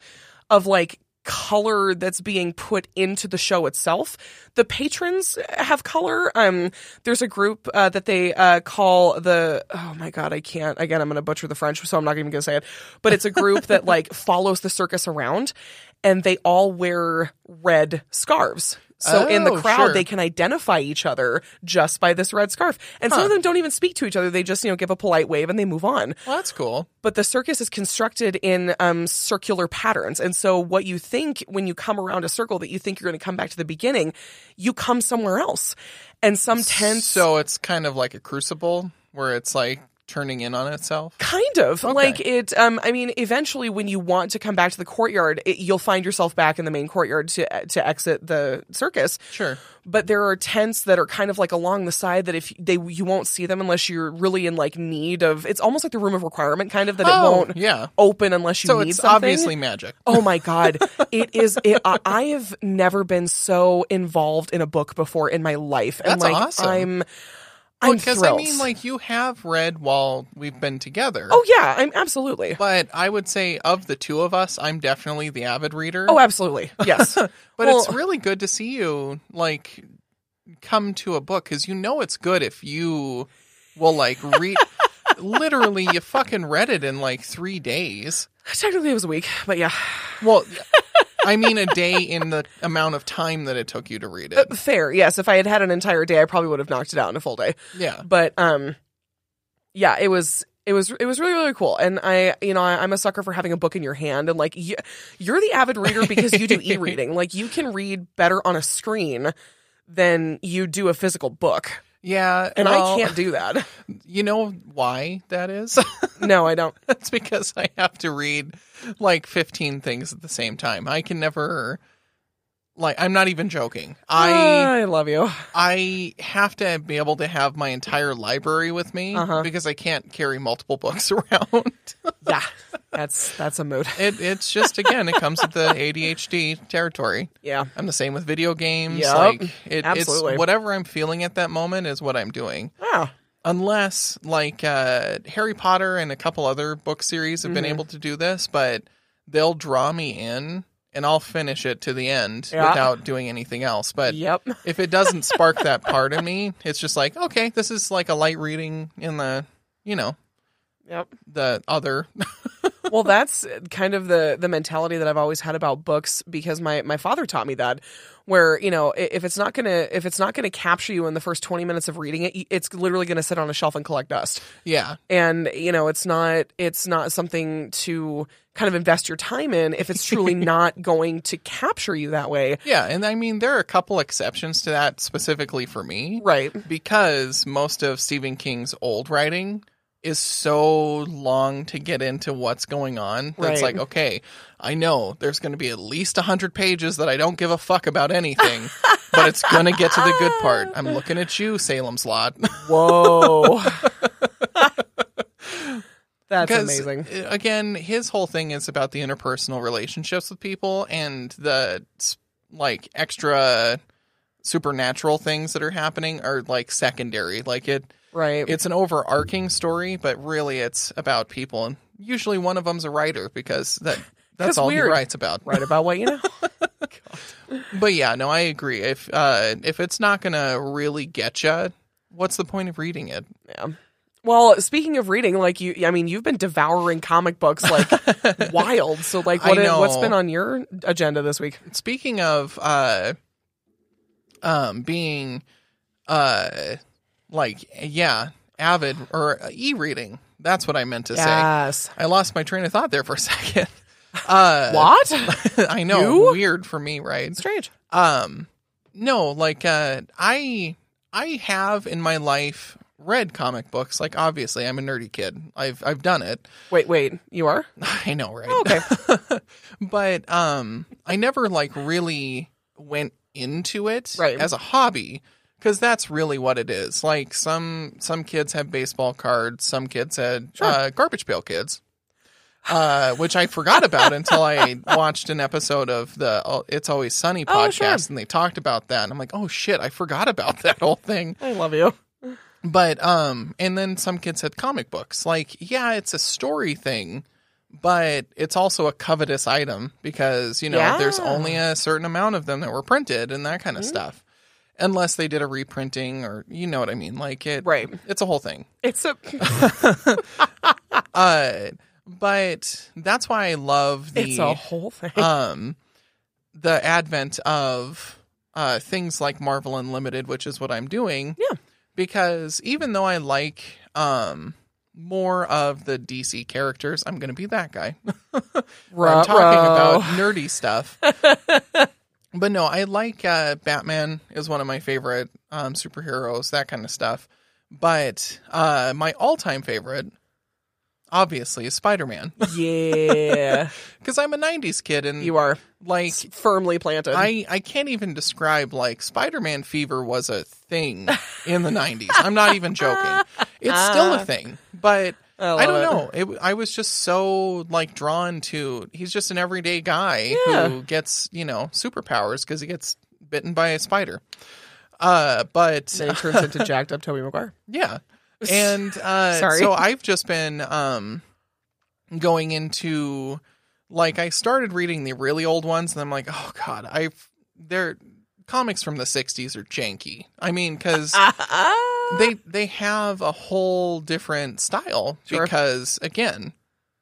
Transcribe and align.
of 0.50 0.66
like 0.68 1.00
color 1.24 1.96
that's 1.96 2.22
being 2.22 2.54
put 2.54 2.88
into 2.96 3.28
the 3.28 3.38
show 3.38 3.66
itself. 3.66 4.16
The 4.54 4.64
patrons 4.64 5.40
have 5.58 5.84
color. 5.84 6.32
Um, 6.38 6.70
there's 7.04 7.24
a 7.24 7.28
group 7.28 7.68
uh, 7.74 7.90
that 7.90 8.06
they 8.06 8.32
uh, 8.32 8.60
call 8.60 9.20
the 9.20 9.66
oh 9.74 9.96
my 9.98 10.12
god, 10.12 10.34
I 10.34 10.42
can't 10.42 10.80
again. 10.80 11.02
I'm 11.02 11.08
going 11.10 11.16
to 11.16 11.24
butcher 11.24 11.48
the 11.48 11.56
French, 11.56 11.84
so 11.86 11.98
I'm 11.98 12.04
not 12.06 12.18
even 12.20 12.30
going 12.30 12.40
to 12.40 12.44
say 12.44 12.58
it. 12.58 12.64
But 13.02 13.14
it's 13.14 13.26
a 13.26 13.32
group 13.32 13.66
that 13.68 13.86
like 13.86 14.14
follows 14.14 14.60
the 14.60 14.70
circus 14.70 15.08
around, 15.08 15.54
and 16.04 16.22
they 16.22 16.38
all 16.46 16.72
wear 16.72 17.32
red 17.48 18.02
scarves. 18.12 18.78
So 18.98 19.28
in 19.28 19.44
the 19.44 19.52
Oh, 19.52 19.62
crowd, 19.62 19.76
sure. 19.78 19.94
they 19.94 20.06
can 20.06 20.20
identify 20.20 20.80
each 20.80 21.06
other 21.06 21.42
just 21.66 22.00
by 22.00 22.14
this 22.14 22.32
red 22.32 22.50
scarf. 22.50 22.80
And 23.02 23.12
some 23.12 23.24
of 23.24 23.30
them 23.30 23.42
don't 23.42 23.58
even 23.58 23.70
speak 23.70 23.94
to 23.96 24.06
each 24.06 24.16
other. 24.16 24.30
They 24.32 24.42
just, 24.42 24.64
you 24.64 24.72
know, 24.72 24.78
give 24.78 24.90
a 24.90 24.96
polite 24.96 25.28
wave 25.28 25.50
and 25.50 25.60
they 25.60 25.66
move 25.66 25.84
on 25.84 26.16
Well, 26.26 26.38
that's 26.38 26.54
cool. 26.54 26.88
but 27.02 27.14
the 27.16 27.24
circus 27.24 27.60
is 27.60 27.70
constructed 27.70 28.38
in 28.38 28.74
um, 28.80 29.06
circular 29.06 29.68
patterns. 29.68 30.22
And 30.22 30.34
so, 30.36 30.58
what 30.60 30.86
you 30.86 30.98
think 30.98 31.44
when 31.48 31.68
you 31.68 31.76
come 31.76 32.00
around 32.00 32.24
a 32.24 32.30
circle 32.30 32.58
that 32.60 32.70
you 32.70 32.80
think 32.80 33.00
you're 33.00 33.12
going 33.12 33.20
to 33.20 33.24
come 33.24 33.36
back 33.36 33.50
to 33.50 33.58
the 33.58 33.66
beginning, 33.66 34.14
you 34.56 34.74
come 34.74 35.02
somewhere 35.02 35.40
else. 35.40 35.76
And 36.24 36.40
some 36.40 36.64
tents, 36.64 37.06
So 37.06 37.38
it's 37.38 37.58
kind 37.58 37.86
of 37.86 37.98
like 37.98 38.14
a 38.14 38.20
crucible 38.22 38.92
where 39.12 39.36
it's 39.36 39.54
like 39.54 39.82
turning 40.08 40.42
in 40.42 40.54
on 40.54 40.72
itself. 40.72 41.18
kind 41.18 41.58
of 41.60 41.84
like 41.84 42.20
it. 42.20 42.56
Um, 42.58 42.80
I 42.84 42.92
mean, 42.92 43.12
eventually, 43.18 43.70
when 43.70 43.88
you 43.88 44.00
want 44.00 44.32
to 44.32 44.40
come 44.40 44.56
back 44.56 44.72
to 44.72 44.78
the 44.78 44.86
courtyard, 44.86 45.42
it, 45.46 45.58
you'll 45.58 45.80
find 45.80 46.06
yourself 46.06 46.36
back 46.36 46.60
in 46.60 46.66
the 46.66 46.72
main 46.72 46.88
courtyard 46.88 47.28
to 47.30 47.66
to 47.68 47.88
exit 47.88 48.26
the 48.26 48.64
circus. 48.72 49.18
Sure. 49.32 49.58
But 49.88 50.08
there 50.08 50.26
are 50.26 50.36
tents 50.36 50.84
that 50.86 50.98
are 50.98 51.06
kind 51.06 51.30
of 51.30 51.38
like 51.38 51.52
along 51.52 51.86
the 51.86 51.92
side 51.92 52.26
that 52.26 52.34
if 52.34 52.52
they 52.58 52.74
you 52.88 53.06
won't 53.06 53.28
see 53.28 53.46
them 53.46 53.62
unless 53.62 53.88
you're 53.88 54.10
really 54.12 54.48
in 54.48 54.56
like 54.56 54.78
need 54.78 55.22
of. 55.22 55.46
It's 55.46 55.60
almost 55.60 55.84
like 55.84 55.92
the 55.92 56.00
room 56.00 56.16
of 56.16 56.24
requirement, 56.24 56.72
kind 56.72 56.90
of 56.90 56.98
that 56.98 57.06
it 57.08 57.14
Oh, 57.14 57.32
won't 57.32 57.56
yeah. 57.58 57.88
open 57.98 58.34
unless 58.34 58.64
you 58.64 58.68
So 58.68 58.80
need 58.82 58.90
it's 58.90 58.98
something. 58.98 59.16
obviously 59.16 59.56
magic. 59.56 59.96
Oh 60.08 60.22
my 60.22 60.40
god, 60.40 60.80
it 61.12 61.36
is. 61.36 61.60
It, 61.64 61.80
I, 61.86 62.00
I 62.04 62.22
have 62.26 62.56
never 62.64 63.04
been 63.04 63.28
so 63.28 63.86
involved 63.90 64.52
in 64.54 64.62
a 64.62 64.68
book 64.68 64.96
before 64.96 65.30
in 65.30 65.44
my 65.44 65.56
life, 65.56 66.02
and 66.04 66.14
That's 66.14 66.24
like 66.24 66.36
awesome. 66.36 66.68
I'm 66.68 67.04
Because. 67.82 68.24
I 68.24 68.36
mean, 68.36 68.58
like 68.58 68.84
you 68.84 68.98
have 69.00 69.44
read 69.46 69.80
while 69.80 70.28
we've 70.36 70.60
been 70.60 70.80
together. 70.80 71.28
oh 71.32 71.46
yeah, 71.48 71.76
I'm 71.78 71.92
absolutely. 71.94 72.56
But 72.58 72.90
I 72.94 73.10
would 73.10 73.28
say 73.28 73.60
of 73.60 73.86
the 73.88 73.96
two 73.96 74.22
of 74.22 74.34
us, 74.34 74.58
I'm 74.60 74.80
definitely 74.80 75.30
the 75.30 75.44
avid 75.44 75.74
reader. 75.74 76.08
Oh, 76.10 76.20
absolutely. 76.20 76.72
Yes, 76.86 77.16
but 77.16 77.32
well- 77.58 77.80
it's 77.80 77.94
really 77.94 78.18
good 78.18 78.40
to 78.40 78.48
see 78.48 78.76
you 78.76 79.20
like 79.32 79.84
come 80.62 80.94
to 80.96 81.16
a 81.16 81.22
book 81.22 81.46
because 81.46 81.68
you 81.68 81.76
know 81.76 82.02
it's 82.02 82.18
good 82.18 82.42
if 82.44 82.64
you 82.64 83.28
will 83.78 83.96
like 83.96 84.22
read. 84.40 84.58
literally, 85.20 85.88
you 85.92 86.00
fucking 86.00 86.46
read 86.46 86.70
it 86.70 86.84
in 86.84 87.00
like 87.02 87.22
three 87.22 87.60
days. 87.60 88.28
Technically 88.54 88.92
it 88.92 88.94
was 88.94 89.04
a 89.04 89.08
week, 89.08 89.28
but 89.46 89.58
yeah, 89.58 89.72
Well, 90.22 90.46
I 91.26 91.36
mean 91.38 91.58
a 91.58 91.66
day 91.66 92.02
in 92.02 92.30
the 92.30 92.44
amount 92.62 92.96
of 92.96 93.06
time 93.06 93.46
that 93.46 93.56
it 93.58 93.68
took 93.68 93.90
you 93.90 94.00
to 94.00 94.08
read 94.08 94.34
it. 94.34 94.56
fair. 94.56 94.92
Yes, 94.92 95.18
if 95.20 95.28
I 95.30 95.38
had 95.38 95.48
had 95.48 95.62
an 95.62 95.72
entire 95.72 96.06
day, 96.06 96.22
I 96.22 96.26
probably 96.26 96.50
would 96.50 96.60
have 96.60 96.70
knocked 96.70 96.94
it 96.94 97.00
out 97.00 97.10
in 97.10 97.16
a 97.16 97.22
full 97.22 97.36
day. 97.36 97.56
Yeah. 97.78 98.02
But 98.06 98.34
um, 98.38 98.76
yeah, 99.74 99.98
it 100.00 100.08
was. 100.10 100.46
It 100.68 100.74
was 100.74 100.90
it 100.90 101.06
was 101.06 101.20
really 101.20 101.34
really 101.34 101.54
cool, 101.54 101.78
and 101.78 102.00
I 102.02 102.34
you 102.42 102.56
know 102.56 102.62
I, 102.64 102.82
I'm 102.82 102.92
a 102.92 102.98
sucker 102.98 103.22
for 103.22 103.32
having 103.32 103.52
a 103.52 103.58
book 103.58 103.76
in 103.76 103.84
your 103.84 103.94
hand, 103.94 104.30
and 104.30 104.40
like 104.40 104.56
you, 104.56 104.76
you're 105.20 105.40
the 105.40 105.52
avid 105.52 105.78
reader 105.78 106.08
because 106.08 106.34
you 106.34 106.48
do 106.48 106.60
e-reading. 106.60 107.14
Like 107.14 107.36
you 107.36 107.48
can 107.50 107.72
read 107.72 108.08
better 108.16 108.42
on 108.48 108.56
a 108.56 108.64
screen 108.64 109.32
than 109.88 110.40
you 110.42 110.66
do 110.66 110.88
a 110.88 110.96
physical 110.96 111.30
book, 111.30 111.72
Yeah. 112.06 112.52
and 112.56 112.70
well, 112.70 112.94
I 112.94 112.98
can't 112.98 113.16
do 113.16 113.32
that. 113.32 113.66
You 114.08 114.24
know 114.24 114.50
why 114.50 115.22
that 115.30 115.50
is? 115.50 115.78
No, 116.22 116.48
I 116.48 116.56
don't. 116.56 116.74
That's 116.88 117.10
because 117.10 117.54
I 117.58 117.68
have 117.78 117.98
to 118.00 118.10
read 118.10 118.54
like 119.00 119.28
15 119.28 119.82
things 119.82 120.14
at 120.14 120.22
the 120.22 120.30
same 120.30 120.56
time. 120.58 120.88
I 120.88 121.02
can 121.02 121.20
never 121.20 121.80
like 122.78 122.96
I'm 123.00 123.14
not 123.14 123.28
even 123.28 123.50
joking. 123.50 123.96
I 124.10 124.82
I 124.82 124.84
love 124.86 125.08
you. 125.08 125.30
I 125.56 126.14
have 126.20 126.56
to 126.58 126.80
be 126.80 126.98
able 126.98 127.16
to 127.18 127.28
have 127.28 127.56
my 127.56 127.70
entire 127.70 128.14
library 128.16 128.72
with 128.72 128.94
me 128.94 129.16
Uh-huh. 129.16 129.44
because 129.44 129.66
I 129.66 129.74
can't 129.74 130.12
carry 130.12 130.40
multiple 130.40 130.78
books 130.78 131.12
around. 131.12 131.96
Yeah, 132.28 132.42
that's 132.92 133.36
that's 133.38 133.60
a 133.60 133.64
mood. 133.64 133.88
it 134.00 134.20
it's 134.20 134.52
just 134.52 134.78
again 134.78 135.08
it 135.10 135.16
comes 135.16 135.42
with 135.42 135.52
the 135.52 135.68
ADHD 135.76 136.68
territory. 136.68 137.30
Yeah, 137.42 137.66
I'm 137.78 137.86
the 137.86 137.94
same 137.94 138.14
with 138.14 138.26
video 138.26 138.54
games. 138.56 139.00
Yup. 139.00 139.18
like 139.18 139.42
it, 139.66 139.86
Absolutely. 139.86 140.34
it's 140.34 140.40
whatever 140.40 140.74
I'm 140.74 140.84
feeling 140.84 141.24
at 141.24 141.36
that 141.36 141.50
moment 141.50 141.88
is 141.88 142.02
what 142.02 142.16
I'm 142.18 142.32
doing. 142.32 142.72
oh, 142.82 143.10
unless 143.44 144.18
like 144.24 144.64
uh, 144.64 145.20
Harry 145.28 145.54
Potter 145.54 145.98
and 145.98 146.12
a 146.12 146.16
couple 146.16 146.46
other 146.46 146.76
book 146.76 147.04
series 147.04 147.44
have 147.44 147.54
been 147.54 147.64
Mhm. 147.64 147.70
able 147.70 147.86
to 147.86 148.00
do 148.00 148.16
this, 148.16 148.48
but 148.48 148.84
they'll 149.28 149.54
draw 149.54 149.92
me 149.92 150.10
in 150.12 150.66
and 150.96 151.06
I'll 151.06 151.20
finish 151.20 151.66
it 151.66 151.82
to 151.82 151.94
the 151.94 152.10
end 152.10 152.50
Yeah. 152.52 152.70
without 152.70 153.04
doing 153.04 153.30
anything 153.30 153.64
else. 153.64 153.92
But 153.92 154.14
yep. 154.16 154.42
if 154.66 154.80
it 154.80 154.90
doesn't 154.90 155.24
spark 155.26 155.60
that 155.64 155.84
part 155.84 156.14
in 156.14 156.24
me, 156.26 156.54
it's 156.64 156.80
just 156.80 156.96
like, 156.96 157.16
okay, 157.18 157.50
this 157.50 157.70
is 157.70 157.92
like 157.92 158.10
a 158.10 158.16
light 158.16 158.38
reading 158.40 158.90
in 158.98 159.18
the, 159.18 159.46
you 159.84 159.96
know, 159.96 160.16
Yep. 160.90 161.08
the 161.28 161.64
other. 161.68 162.08
well 162.92 163.04
that's 163.04 163.46
kind 163.70 163.94
of 163.94 164.08
the 164.08 164.38
the 164.40 164.48
mentality 164.48 164.98
that 164.98 165.08
i've 165.08 165.18
always 165.18 165.40
had 165.40 165.56
about 165.56 165.84
books 165.84 166.22
because 166.30 166.62
my 166.62 166.82
my 166.84 166.98
father 166.98 167.26
taught 167.26 167.48
me 167.48 167.56
that 167.56 167.82
where 168.26 168.60
you 168.60 168.72
know 168.72 168.92
if 168.92 169.24
it's 169.24 169.38
not 169.38 169.54
gonna 169.54 169.88
if 169.92 170.06
it's 170.06 170.20
not 170.20 170.34
gonna 170.34 170.50
capture 170.50 170.94
you 170.94 171.08
in 171.08 171.14
the 171.14 171.22
first 171.22 171.44
20 171.44 171.66
minutes 171.66 171.88
of 171.88 171.98
reading 171.98 172.24
it 172.24 172.48
it's 172.50 172.74
literally 172.74 173.06
gonna 173.06 173.24
sit 173.24 173.38
on 173.38 173.50
a 173.50 173.54
shelf 173.54 173.76
and 173.76 173.86
collect 173.86 174.10
dust 174.10 174.42
yeah. 174.64 174.96
and 175.10 175.50
you 175.54 175.72
know 175.72 175.88
it's 175.88 176.06
not 176.06 176.46
it's 176.58 176.88
not 176.88 177.12
something 177.12 177.72
to 177.72 178.28
kind 178.54 178.68
of 178.70 178.76
invest 178.76 179.10
your 179.10 179.18
time 179.18 179.54
in 179.54 179.74
if 179.74 179.90
it's 179.90 180.06
truly 180.06 180.34
not 180.36 180.82
going 180.82 181.22
to 181.22 181.38
capture 181.38 181.96
you 181.96 182.12
that 182.12 182.30
way 182.30 182.58
Yeah. 182.64 182.86
And 182.86 183.06
I 183.06 183.16
mean, 183.16 183.40
there 183.40 183.56
are 183.56 183.60
a 183.60 183.66
couple 183.66 184.00
exceptions 184.00 184.62
to 184.62 184.70
that 184.70 185.02
specifically 185.02 185.66
for 185.66 185.84
me. 185.84 186.22
right 186.24 186.54
because 186.68 187.46
most 187.46 187.84
of 187.84 188.00
Stephen 188.00 188.38
King's 188.38 188.74
old 188.82 189.10
writing 189.10 189.64
is 190.06 190.20
so 190.20 191.00
long 191.00 191.66
to 191.66 191.80
get 191.80 192.02
into 192.02 192.32
what's 192.32 192.66
going 192.66 193.00
on. 193.00 193.36
That's 193.40 193.62
Right. 193.62 193.76
like, 193.76 193.78
okay, 193.86 194.22
I 194.60 194.76
know 194.76 195.16
there's 195.20 195.40
going 195.40 195.54
to 195.54 195.58
be 195.58 195.70
at 195.70 195.80
least 195.80 196.18
100 196.18 196.54
pages 196.54 196.98
that 196.98 197.10
I 197.10 197.18
don't 197.18 197.38
give 197.38 197.50
a 197.52 197.58
fuck 197.58 197.88
about 197.88 198.12
anything, 198.12 198.70
but 199.12 199.28
it's 199.28 199.42
going 199.52 199.66
to 199.66 199.72
get 199.72 199.92
to 199.94 200.02
the 200.02 200.16
good 200.20 200.32
part. 200.42 200.70
I'm 200.76 200.88
looking 200.90 201.18
at 201.18 201.40
you, 201.40 201.58
Salem's 201.58 202.06
Lot. 202.06 202.36
whoa 202.68 203.62
that's 206.28 206.52
amazing 206.52 207.06
uh, 207.12 207.28
Again, 207.30 207.76
his 207.76 208.10
whole 208.10 208.28
thing 208.28 208.52
is 208.52 208.68
about 208.68 208.92
the 208.92 209.02
interpersonal 209.02 209.62
relationships 209.62 210.30
with 210.30 210.40
people 210.40 210.88
and 210.90 211.32
the 211.32 211.86
like 212.52 212.90
extra 212.96 213.80
supernatural 214.44 215.18
things 215.18 215.54
that 215.54 215.64
are 215.64 215.72
happening 215.72 216.22
are 216.22 216.42
like 216.44 216.72
secondary. 216.72 217.42
Like 217.42 217.68
it 217.68 217.84
right 218.16 218.46
it's 218.48 218.66
an 218.66 218.74
overarching 218.74 219.50
story, 219.50 219.98
but 219.98 220.24
really 220.24 220.60
it's 220.60 220.92
about 220.98 221.30
people, 221.30 221.66
and 221.66 221.78
usually 221.98 222.38
one 222.38 222.58
of 222.58 222.64
them's 222.64 222.86
a 222.86 222.90
writer 222.90 223.30
because 223.30 223.76
that 223.78 224.00
that's 224.38 224.58
all 224.58 224.68
weird. 224.68 224.88
he 224.88 224.92
writes 224.92 225.14
about. 225.14 225.42
right 225.46 225.62
about 225.62 225.86
what 225.86 226.00
you 226.00 226.06
know 226.06 226.20
But 227.80 227.94
yeah, 227.94 228.16
no, 228.16 228.30
I 228.30 228.42
agree. 228.42 228.82
If 228.82 229.10
uh, 229.14 229.56
if 229.64 229.80
it's 229.80 230.00
not 230.00 230.22
gonna 230.22 230.60
really 230.60 231.06
get 231.06 231.44
you, 231.44 231.72
what's 232.10 232.38
the 232.38 232.46
point 232.46 232.70
of 232.70 232.80
reading 232.80 233.10
it? 233.10 233.26
Yeah. 233.48 233.68
Well, 234.24 234.60
speaking 234.60 234.98
of 234.98 235.10
reading, 235.10 235.38
like 235.38 235.62
you, 235.62 235.86
I 235.86 235.92
mean, 235.92 236.08
you've 236.08 236.24
been 236.24 236.38
devouring 236.38 237.00
comic 237.00 237.40
books 237.40 237.64
like 237.70 237.88
wild. 238.52 239.00
So, 239.00 239.22
like, 239.24 239.46
what 239.46 239.58
what's 239.80 239.98
been 239.98 240.14
on 240.14 240.30
your 240.30 240.66
agenda 240.84 241.22
this 241.22 241.40
week? 241.40 241.60
Speaking 241.74 242.22
of 242.22 242.58
uh, 242.60 243.14
um, 244.42 244.82
being 244.82 245.44
uh, 246.08 246.50
like 247.36 247.66
yeah, 247.88 248.30
avid 248.58 248.98
or 249.12 249.40
e-reading. 249.52 250.20
That's 250.40 250.68
what 250.68 250.76
I 250.76 250.84
meant 250.86 251.08
to 251.08 251.18
say. 251.18 251.24
I 251.98 252.06
lost 252.06 252.36
my 252.36 252.44
train 252.44 252.66
of 252.66 252.72
thought 252.72 252.92
there 252.92 253.04
for 253.04 253.14
a 253.14 253.20
second. 253.20 253.68
Uh, 254.28 254.72
What? 254.72 255.12
I 255.70 255.84
know, 255.84 256.28
You? 256.28 256.32
weird 256.32 256.66
for 256.66 256.80
me, 256.80 257.00
right? 257.00 257.36
Strange. 257.36 257.72
Um, 257.92 258.48
no, 258.94 259.32
like 259.32 259.66
uh, 259.66 260.02
I 260.18 260.76
I 261.12 261.26
have 261.44 261.86
in 261.88 262.02
my 262.02 262.18
life 262.18 262.78
read 262.98 263.34
comic 263.34 263.72
books. 263.72 264.00
Like 264.00 264.18
obviously, 264.18 264.66
I'm 264.68 264.80
a 264.80 264.82
nerdy 264.82 265.12
kid. 265.12 265.42
I've 265.56 265.84
I've 265.86 266.02
done 266.02 266.22
it. 266.22 266.48
Wait, 266.72 266.88
wait. 266.88 267.14
You 267.32 267.48
are 267.48 267.66
I 268.06 268.14
know, 268.14 268.34
right? 268.34 268.50
okay. 268.50 269.40
but 269.82 270.30
um, 270.32 270.86
I 271.06 271.16
never 271.16 271.50
like 271.50 271.76
really 271.76 272.50
went 272.78 273.14
into 273.34 273.88
it 273.90 274.16
Right. 274.18 274.40
as 274.40 274.54
a 274.54 274.58
hobby 274.58 275.22
because 275.60 275.80
that's 275.80 276.10
really 276.10 276.38
what 276.38 276.58
it 276.58 276.70
is. 276.70 277.04
Like 277.04 277.34
some 277.34 277.94
some 278.00 278.24
kids 278.24 278.54
have 278.54 278.72
baseball 278.72 279.14
cards, 279.14 279.64
some 279.66 279.88
kids 279.88 280.16
had 280.18 280.50
uh, 280.62 280.90
garbage 280.92 281.26
pail 281.26 281.42
kids. 281.42 281.82
Uh, 282.68 283.14
which 283.18 283.36
I 283.36 283.46
forgot 283.46 283.84
about 283.84 284.12
until 284.12 284.42
I 284.42 284.80
watched 284.88 285.30
an 285.30 285.40
episode 285.40 285.88
of 285.88 286.18
the 286.18 286.42
uh, 286.44 286.64
"It's 286.68 286.90
Always 286.90 287.14
Sunny" 287.14 287.46
Oh, 287.48 287.52
podcast, 287.54 287.74
sure. 287.74 288.10
and 288.10 288.18
they 288.18 288.26
talked 288.26 288.58
about 288.58 288.88
that. 288.88 289.04
And 289.04 289.12
I'm 289.12 289.20
like, 289.20 289.36
"Oh 289.36 289.48
shit, 289.48 289.80
I 289.80 289.90
forgot 289.90 290.28
about 290.28 290.60
that 290.64 290.80
whole 290.80 290.96
thing." 290.96 291.36
I 291.42 291.54
love 291.54 291.76
you. 291.76 291.94
But 292.64 293.04
um 293.06 293.54
and 293.60 293.78
then 293.78 293.98
some 293.98 294.18
kids 294.18 294.42
had 294.42 294.58
comic 294.58 294.90
books. 294.90 295.28
Like, 295.28 295.56
yeah, 295.60 295.94
it's 295.94 296.16
a 296.16 296.18
story 296.20 296.74
thing, 296.74 297.24
but 297.84 298.26
it's 298.36 298.56
also 298.56 298.88
a 298.88 298.92
covetous 298.92 299.46
item 299.46 299.92
because, 300.02 300.64
you 300.64 300.72
know, 300.72 300.80
Yeah. 300.80 300.98
there's 300.98 301.20
only 301.20 301.56
a 301.58 301.76
certain 301.76 302.06
amount 302.08 302.34
of 302.36 302.48
them 302.48 302.62
that 302.62 302.72
were 302.72 302.82
printed 302.82 303.32
and 303.32 303.46
that 303.46 303.62
kind 303.64 303.78
of 303.78 303.86
stuff. 303.86 304.24
Unless 304.80 305.16
they 305.16 305.28
did 305.28 305.42
a 305.42 305.48
reprinting 305.48 306.26
or 306.26 306.44
you 306.50 306.68
know 306.68 306.80
what 306.80 306.90
I 306.90 306.96
mean. 306.96 307.16
Like 307.18 307.46
it 307.48 307.66
Right. 307.66 307.90
it's 308.08 308.22
a 308.22 308.26
whole 308.26 308.40
thing. 308.40 308.66
It's 308.84 309.06
a 309.06 309.16
Uh 311.14 311.54
but 312.08 312.90
that's 312.96 313.28
why 313.28 313.48
I 313.48 313.54
love 313.56 314.14
the 314.14 314.22
it's 314.22 314.40
a 314.40 314.54
whole 314.54 314.92
thing. 314.92 315.12
um 315.18 315.76
the 316.54 316.84
advent 316.86 317.40
of 317.40 318.20
uh 318.54 318.80
things 318.80 319.20
like 319.22 319.40
Marvel 319.42 319.78
Unlimited, 319.78 320.28
which 320.28 320.46
is 320.46 320.60
what 320.60 320.72
I'm 320.72 320.88
doing. 320.88 321.36
Yeah. 321.40 321.58
Because 321.96 322.60
even 322.64 322.94
though 322.94 323.06
I 323.06 323.18
like 323.18 323.64
um 323.96 324.54
more 324.94 325.46
of 325.48 325.86
the 325.86 325.98
DC 326.00 326.48
characters, 326.48 327.04
I'm 327.06 327.20
going 327.20 327.28
to 327.30 327.34
be 327.34 327.48
that 327.48 327.74
guy. 327.74 327.98
I'm 328.34 329.26
talking 329.26 329.60
about 329.66 330.02
nerdy 330.18 330.50
stuff. 330.50 330.98
But 332.36 332.52
no, 332.52 332.66
I 332.66 332.84
like 332.84 333.26
uh 333.26 333.56
Batman 333.56 334.22
is 334.32 334.50
one 334.50 334.62
of 334.62 334.68
my 334.68 334.80
favorite 334.80 335.30
um 335.52 335.74
superheroes, 335.74 336.52
that 336.52 336.68
kind 336.68 336.86
of 336.86 336.92
stuff. 336.92 337.28
But 337.72 338.40
uh 338.52 338.94
my 338.96 339.14
all-time 339.14 339.62
favorite 339.62 340.12
obviously 341.12 341.66
is 341.66 341.74
Spider-Man 341.74 342.34
yeah, 342.56 343.70
because 344.00 344.18
I'm 344.18 344.34
a 344.34 344.38
90s 344.38 344.84
kid 344.84 345.06
and 345.06 345.24
you 345.24 345.38
are 345.38 345.58
like 345.86 346.14
firmly 346.14 346.80
planted. 346.80 347.14
I, 347.16 347.46
I 347.50 347.60
can't 347.60 347.90
even 347.90 348.14
describe 348.14 348.74
like 348.74 349.02
Spider-Man 349.02 349.64
fever 349.64 350.04
was 350.04 350.30
a 350.30 350.44
thing 350.44 351.08
in 351.46 351.62
the 351.62 351.70
90s. 351.70 352.10
I'm 352.18 352.34
not 352.34 352.56
even 352.56 352.74
joking. 352.74 353.22
It's 353.62 353.82
still 353.82 354.14
a 354.14 354.24
thing, 354.24 354.60
but 354.80 355.16
I, 355.38 355.54
I, 355.56 355.66
don't 355.66 355.82
it. 355.82 355.84
know. 356.26 356.34
It, 356.34 356.40
I 356.42 356.54
was 356.54 356.72
just 356.72 356.94
so 357.00 357.66
like 357.70 357.94
drawn 357.94 358.42
to 358.42 358.90
he's 358.94 359.12
just 359.12 359.32
an 359.32 359.38
everyday 359.38 359.82
guy 359.82 360.36
Yeah. 360.48 360.70
who 360.70 360.82
gets, 360.84 361.28
you 361.32 361.44
know, 361.46 361.70
superpowers 361.74 362.42
because 362.46 362.62
he 362.62 362.68
gets 362.68 362.96
bitten 363.30 363.54
by 363.54 363.70
a 363.70 363.80
spider. 363.80 364.22
Uh 365.00 365.44
but 365.52 365.88
Then 365.88 366.10
he 366.10 366.16
turns 366.16 366.38
into 366.44 366.64
jacked 366.66 366.92
up 366.94 367.02
Tobey 367.02 367.22
Maguire. 367.22 367.54
yeah. 367.68 367.98
And 368.50 368.96
uh 368.98 369.40
Sorry. 369.40 369.60
so 369.60 369.74
I've 369.74 370.02
just 370.02 370.26
been 370.28 370.62
um 370.62 371.22
going 372.18 372.52
into 372.52 373.40
like 373.90 374.20
I 374.20 374.30
started 374.30 374.74
reading 374.74 375.04
the 375.04 375.14
really 375.14 375.46
old 375.46 375.66
ones 375.66 375.94
and 375.94 376.02
I'm 376.02 376.10
like, 376.10 376.28
"Oh 376.30 376.52
god, 376.66 376.86
I've 376.90 377.30
they're 377.58 377.98
comics 378.48 378.84
from 378.84 378.96
the 378.98 379.04
60s 379.06 379.56
are 379.56 379.64
janky." 379.64 380.26
I 380.40 380.52
mean, 380.52 380.80
Ah. 380.86 382.16
they 382.20 382.36
they 382.46 382.66
have 382.68 383.22
a 383.22 383.32
whole 383.32 384.00
different 384.02 384.60
style 384.60 385.18
Sure. 385.26 385.44
because 385.44 385.98
again, 386.02 386.54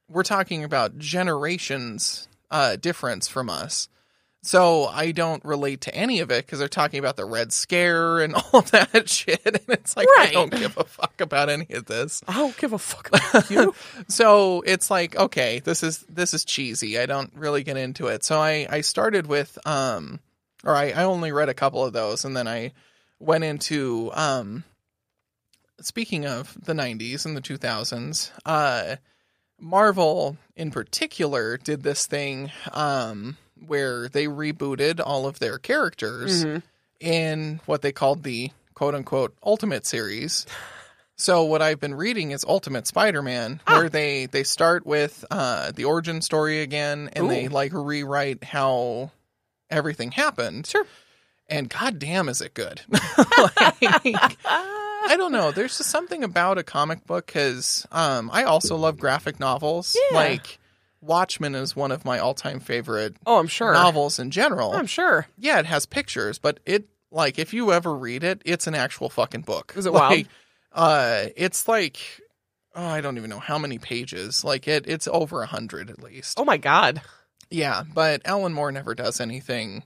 we're 0.10 0.24
talking 0.24 0.64
about 0.64 0.98
generations 0.98 2.28
uh 2.52 2.76
difference 2.76 3.28
from 3.28 3.50
us. 3.50 3.90
So 4.46 4.88
I 4.88 5.12
don't 5.14 5.44
relate 5.46 5.80
to 5.82 5.96
any 5.96 6.20
of 6.20 6.30
it 6.30 6.46
because 6.46 6.60
they're 6.60 6.68
talking 6.68 7.00
about 7.00 7.16
the 7.16 7.24
Red 7.24 7.54
Scare 7.54 8.20
and 8.20 8.36
all 8.54 8.62
that 8.62 9.08
shit, 9.10 9.40
and 9.46 9.62
it's 9.70 9.96
like 9.96 10.06
I 10.20 10.32
don't 10.32 10.52
give 10.52 10.78
a 10.78 10.84
fuck 10.84 11.22
about 11.22 11.48
any 11.50 11.68
of 11.74 11.86
this. 11.86 12.22
I 12.28 12.34
don't 12.34 12.58
give 12.58 12.74
a 12.74 12.78
fuck 12.78 13.08
about 13.08 13.50
you. 13.50 13.74
So 14.10 14.62
it's 14.66 14.92
like 14.92 15.16
okay, 15.16 15.60
this 15.60 15.82
is 15.82 16.00
this 16.10 16.34
is 16.34 16.44
cheesy. 16.44 17.00
I 17.00 17.06
don't 17.06 17.32
really 17.36 17.64
get 17.64 17.78
into 17.78 18.08
it. 18.08 18.26
So 18.26 18.38
I 18.38 18.68
I 18.70 18.82
started 18.82 19.28
with 19.28 19.58
um, 19.66 20.20
or 20.64 20.76
I 20.76 20.92
I 20.92 21.04
only 21.04 21.32
read 21.32 21.50
a 21.50 21.54
couple 21.54 21.84
of 21.84 21.94
those, 21.94 22.26
and 22.26 22.36
then 22.36 22.48
I 22.48 22.72
went 23.20 23.44
into 23.44 24.12
um. 24.14 24.64
Speaking 25.82 26.26
of 26.26 26.56
the 26.64 26.74
'90s 26.74 27.26
and 27.26 27.36
the 27.36 27.42
2000s, 27.42 28.32
uh, 28.46 28.96
Marvel 29.60 30.38
in 30.56 30.72
particular 30.72 31.58
did 31.58 31.84
this 31.84 32.06
thing 32.06 32.52
um, 32.72 33.38
where 33.66 34.08
they 34.08 34.26
rebooted 34.26 35.02
all 35.04 35.26
of 35.26 35.40
their 35.40 35.58
characters 35.58 36.46
Mhm. 36.46 36.64
in 37.00 37.60
what 37.66 37.82
they 37.82 37.92
called 37.92 38.24
the 38.24 38.52
quote 38.76 38.94
unquote 38.96 39.36
Ultimate 39.44 39.86
series. 39.86 40.46
So 41.16 41.44
what 41.44 41.62
I've 41.62 41.80
been 41.80 41.96
reading 41.96 42.32
is 42.32 42.44
Ultimate 42.48 42.88
Spider-Man, 42.88 43.60
Ah. 43.68 43.80
where 43.80 43.90
they 43.90 44.28
they 44.28 44.44
start 44.44 44.86
with 44.86 45.26
uh, 45.32 45.72
the 45.72 45.86
origin 45.86 46.22
story 46.22 46.62
again, 46.62 47.10
and 47.14 47.30
they 47.30 47.48
like 47.50 47.72
rewrite 47.74 48.44
how 48.44 49.12
everything 49.74 50.12
happened. 50.12 50.68
Sure. 50.68 50.86
And 51.50 51.70
goddamn, 51.70 52.30
is 52.30 52.42
it 52.42 52.54
good? 52.54 52.82
Like, 53.38 54.38
I 54.46 55.16
don't 55.18 55.32
know. 55.34 55.52
There's 55.52 55.78
just 55.78 55.90
something 55.90 56.24
about 56.24 56.58
a 56.58 56.64
comic 56.64 57.06
book 57.06 57.26
because 57.26 57.86
um, 57.92 58.30
I 58.32 58.44
also 58.44 58.78
love 58.78 58.98
graphic 58.98 59.40
novels. 59.40 59.98
Yeah. 60.12 60.18
Like 60.18 60.60
Watchmen 61.02 61.56
is 61.56 61.76
one 61.76 61.92
of 61.92 62.06
my 62.06 62.20
all-time 62.20 62.62
favorite 62.62 63.18
Oh, 63.26 63.38
I'm 63.40 63.48
sure. 63.48 63.74
novels 63.74 64.20
in 64.20 64.32
general. 64.32 64.72
I'm 64.72 64.86
sure. 64.88 65.28
Yeah, 65.38 65.60
it 65.60 65.66
has 65.66 65.86
pictures, 65.86 66.40
but 66.40 66.60
it 66.66 66.88
like 67.12 67.38
if 67.38 67.54
you 67.54 67.74
ever 67.74 67.94
read 67.94 68.24
it, 68.24 68.42
it's 68.46 68.66
an 68.68 68.76
actual 68.76 69.10
fucking 69.10 69.42
book. 69.42 69.74
Is 69.76 69.86
it 69.86 69.92
like, 69.92 70.10
wild? 70.10 70.28
Uh, 70.72 71.30
it's 71.36 71.68
like 71.68 72.00
oh, 72.76 72.86
I 72.86 73.02
don't 73.02 73.18
even 73.18 73.30
know 73.30 73.40
how 73.40 73.58
many 73.58 73.78
pages. 73.78 74.44
Like 74.44 74.68
it, 74.68 74.86
it's 74.88 75.08
over 75.08 75.42
a 75.44 75.48
hundred 75.48 75.90
at 75.90 76.02
least. 76.02 76.40
Oh 76.40 76.46
my 76.46 76.58
god. 76.58 77.02
Yeah, 77.54 77.84
but 77.94 78.22
Alan 78.26 78.54
Moore 78.54 78.72
never 78.72 78.96
does 78.96 79.22
anything. 79.22 79.84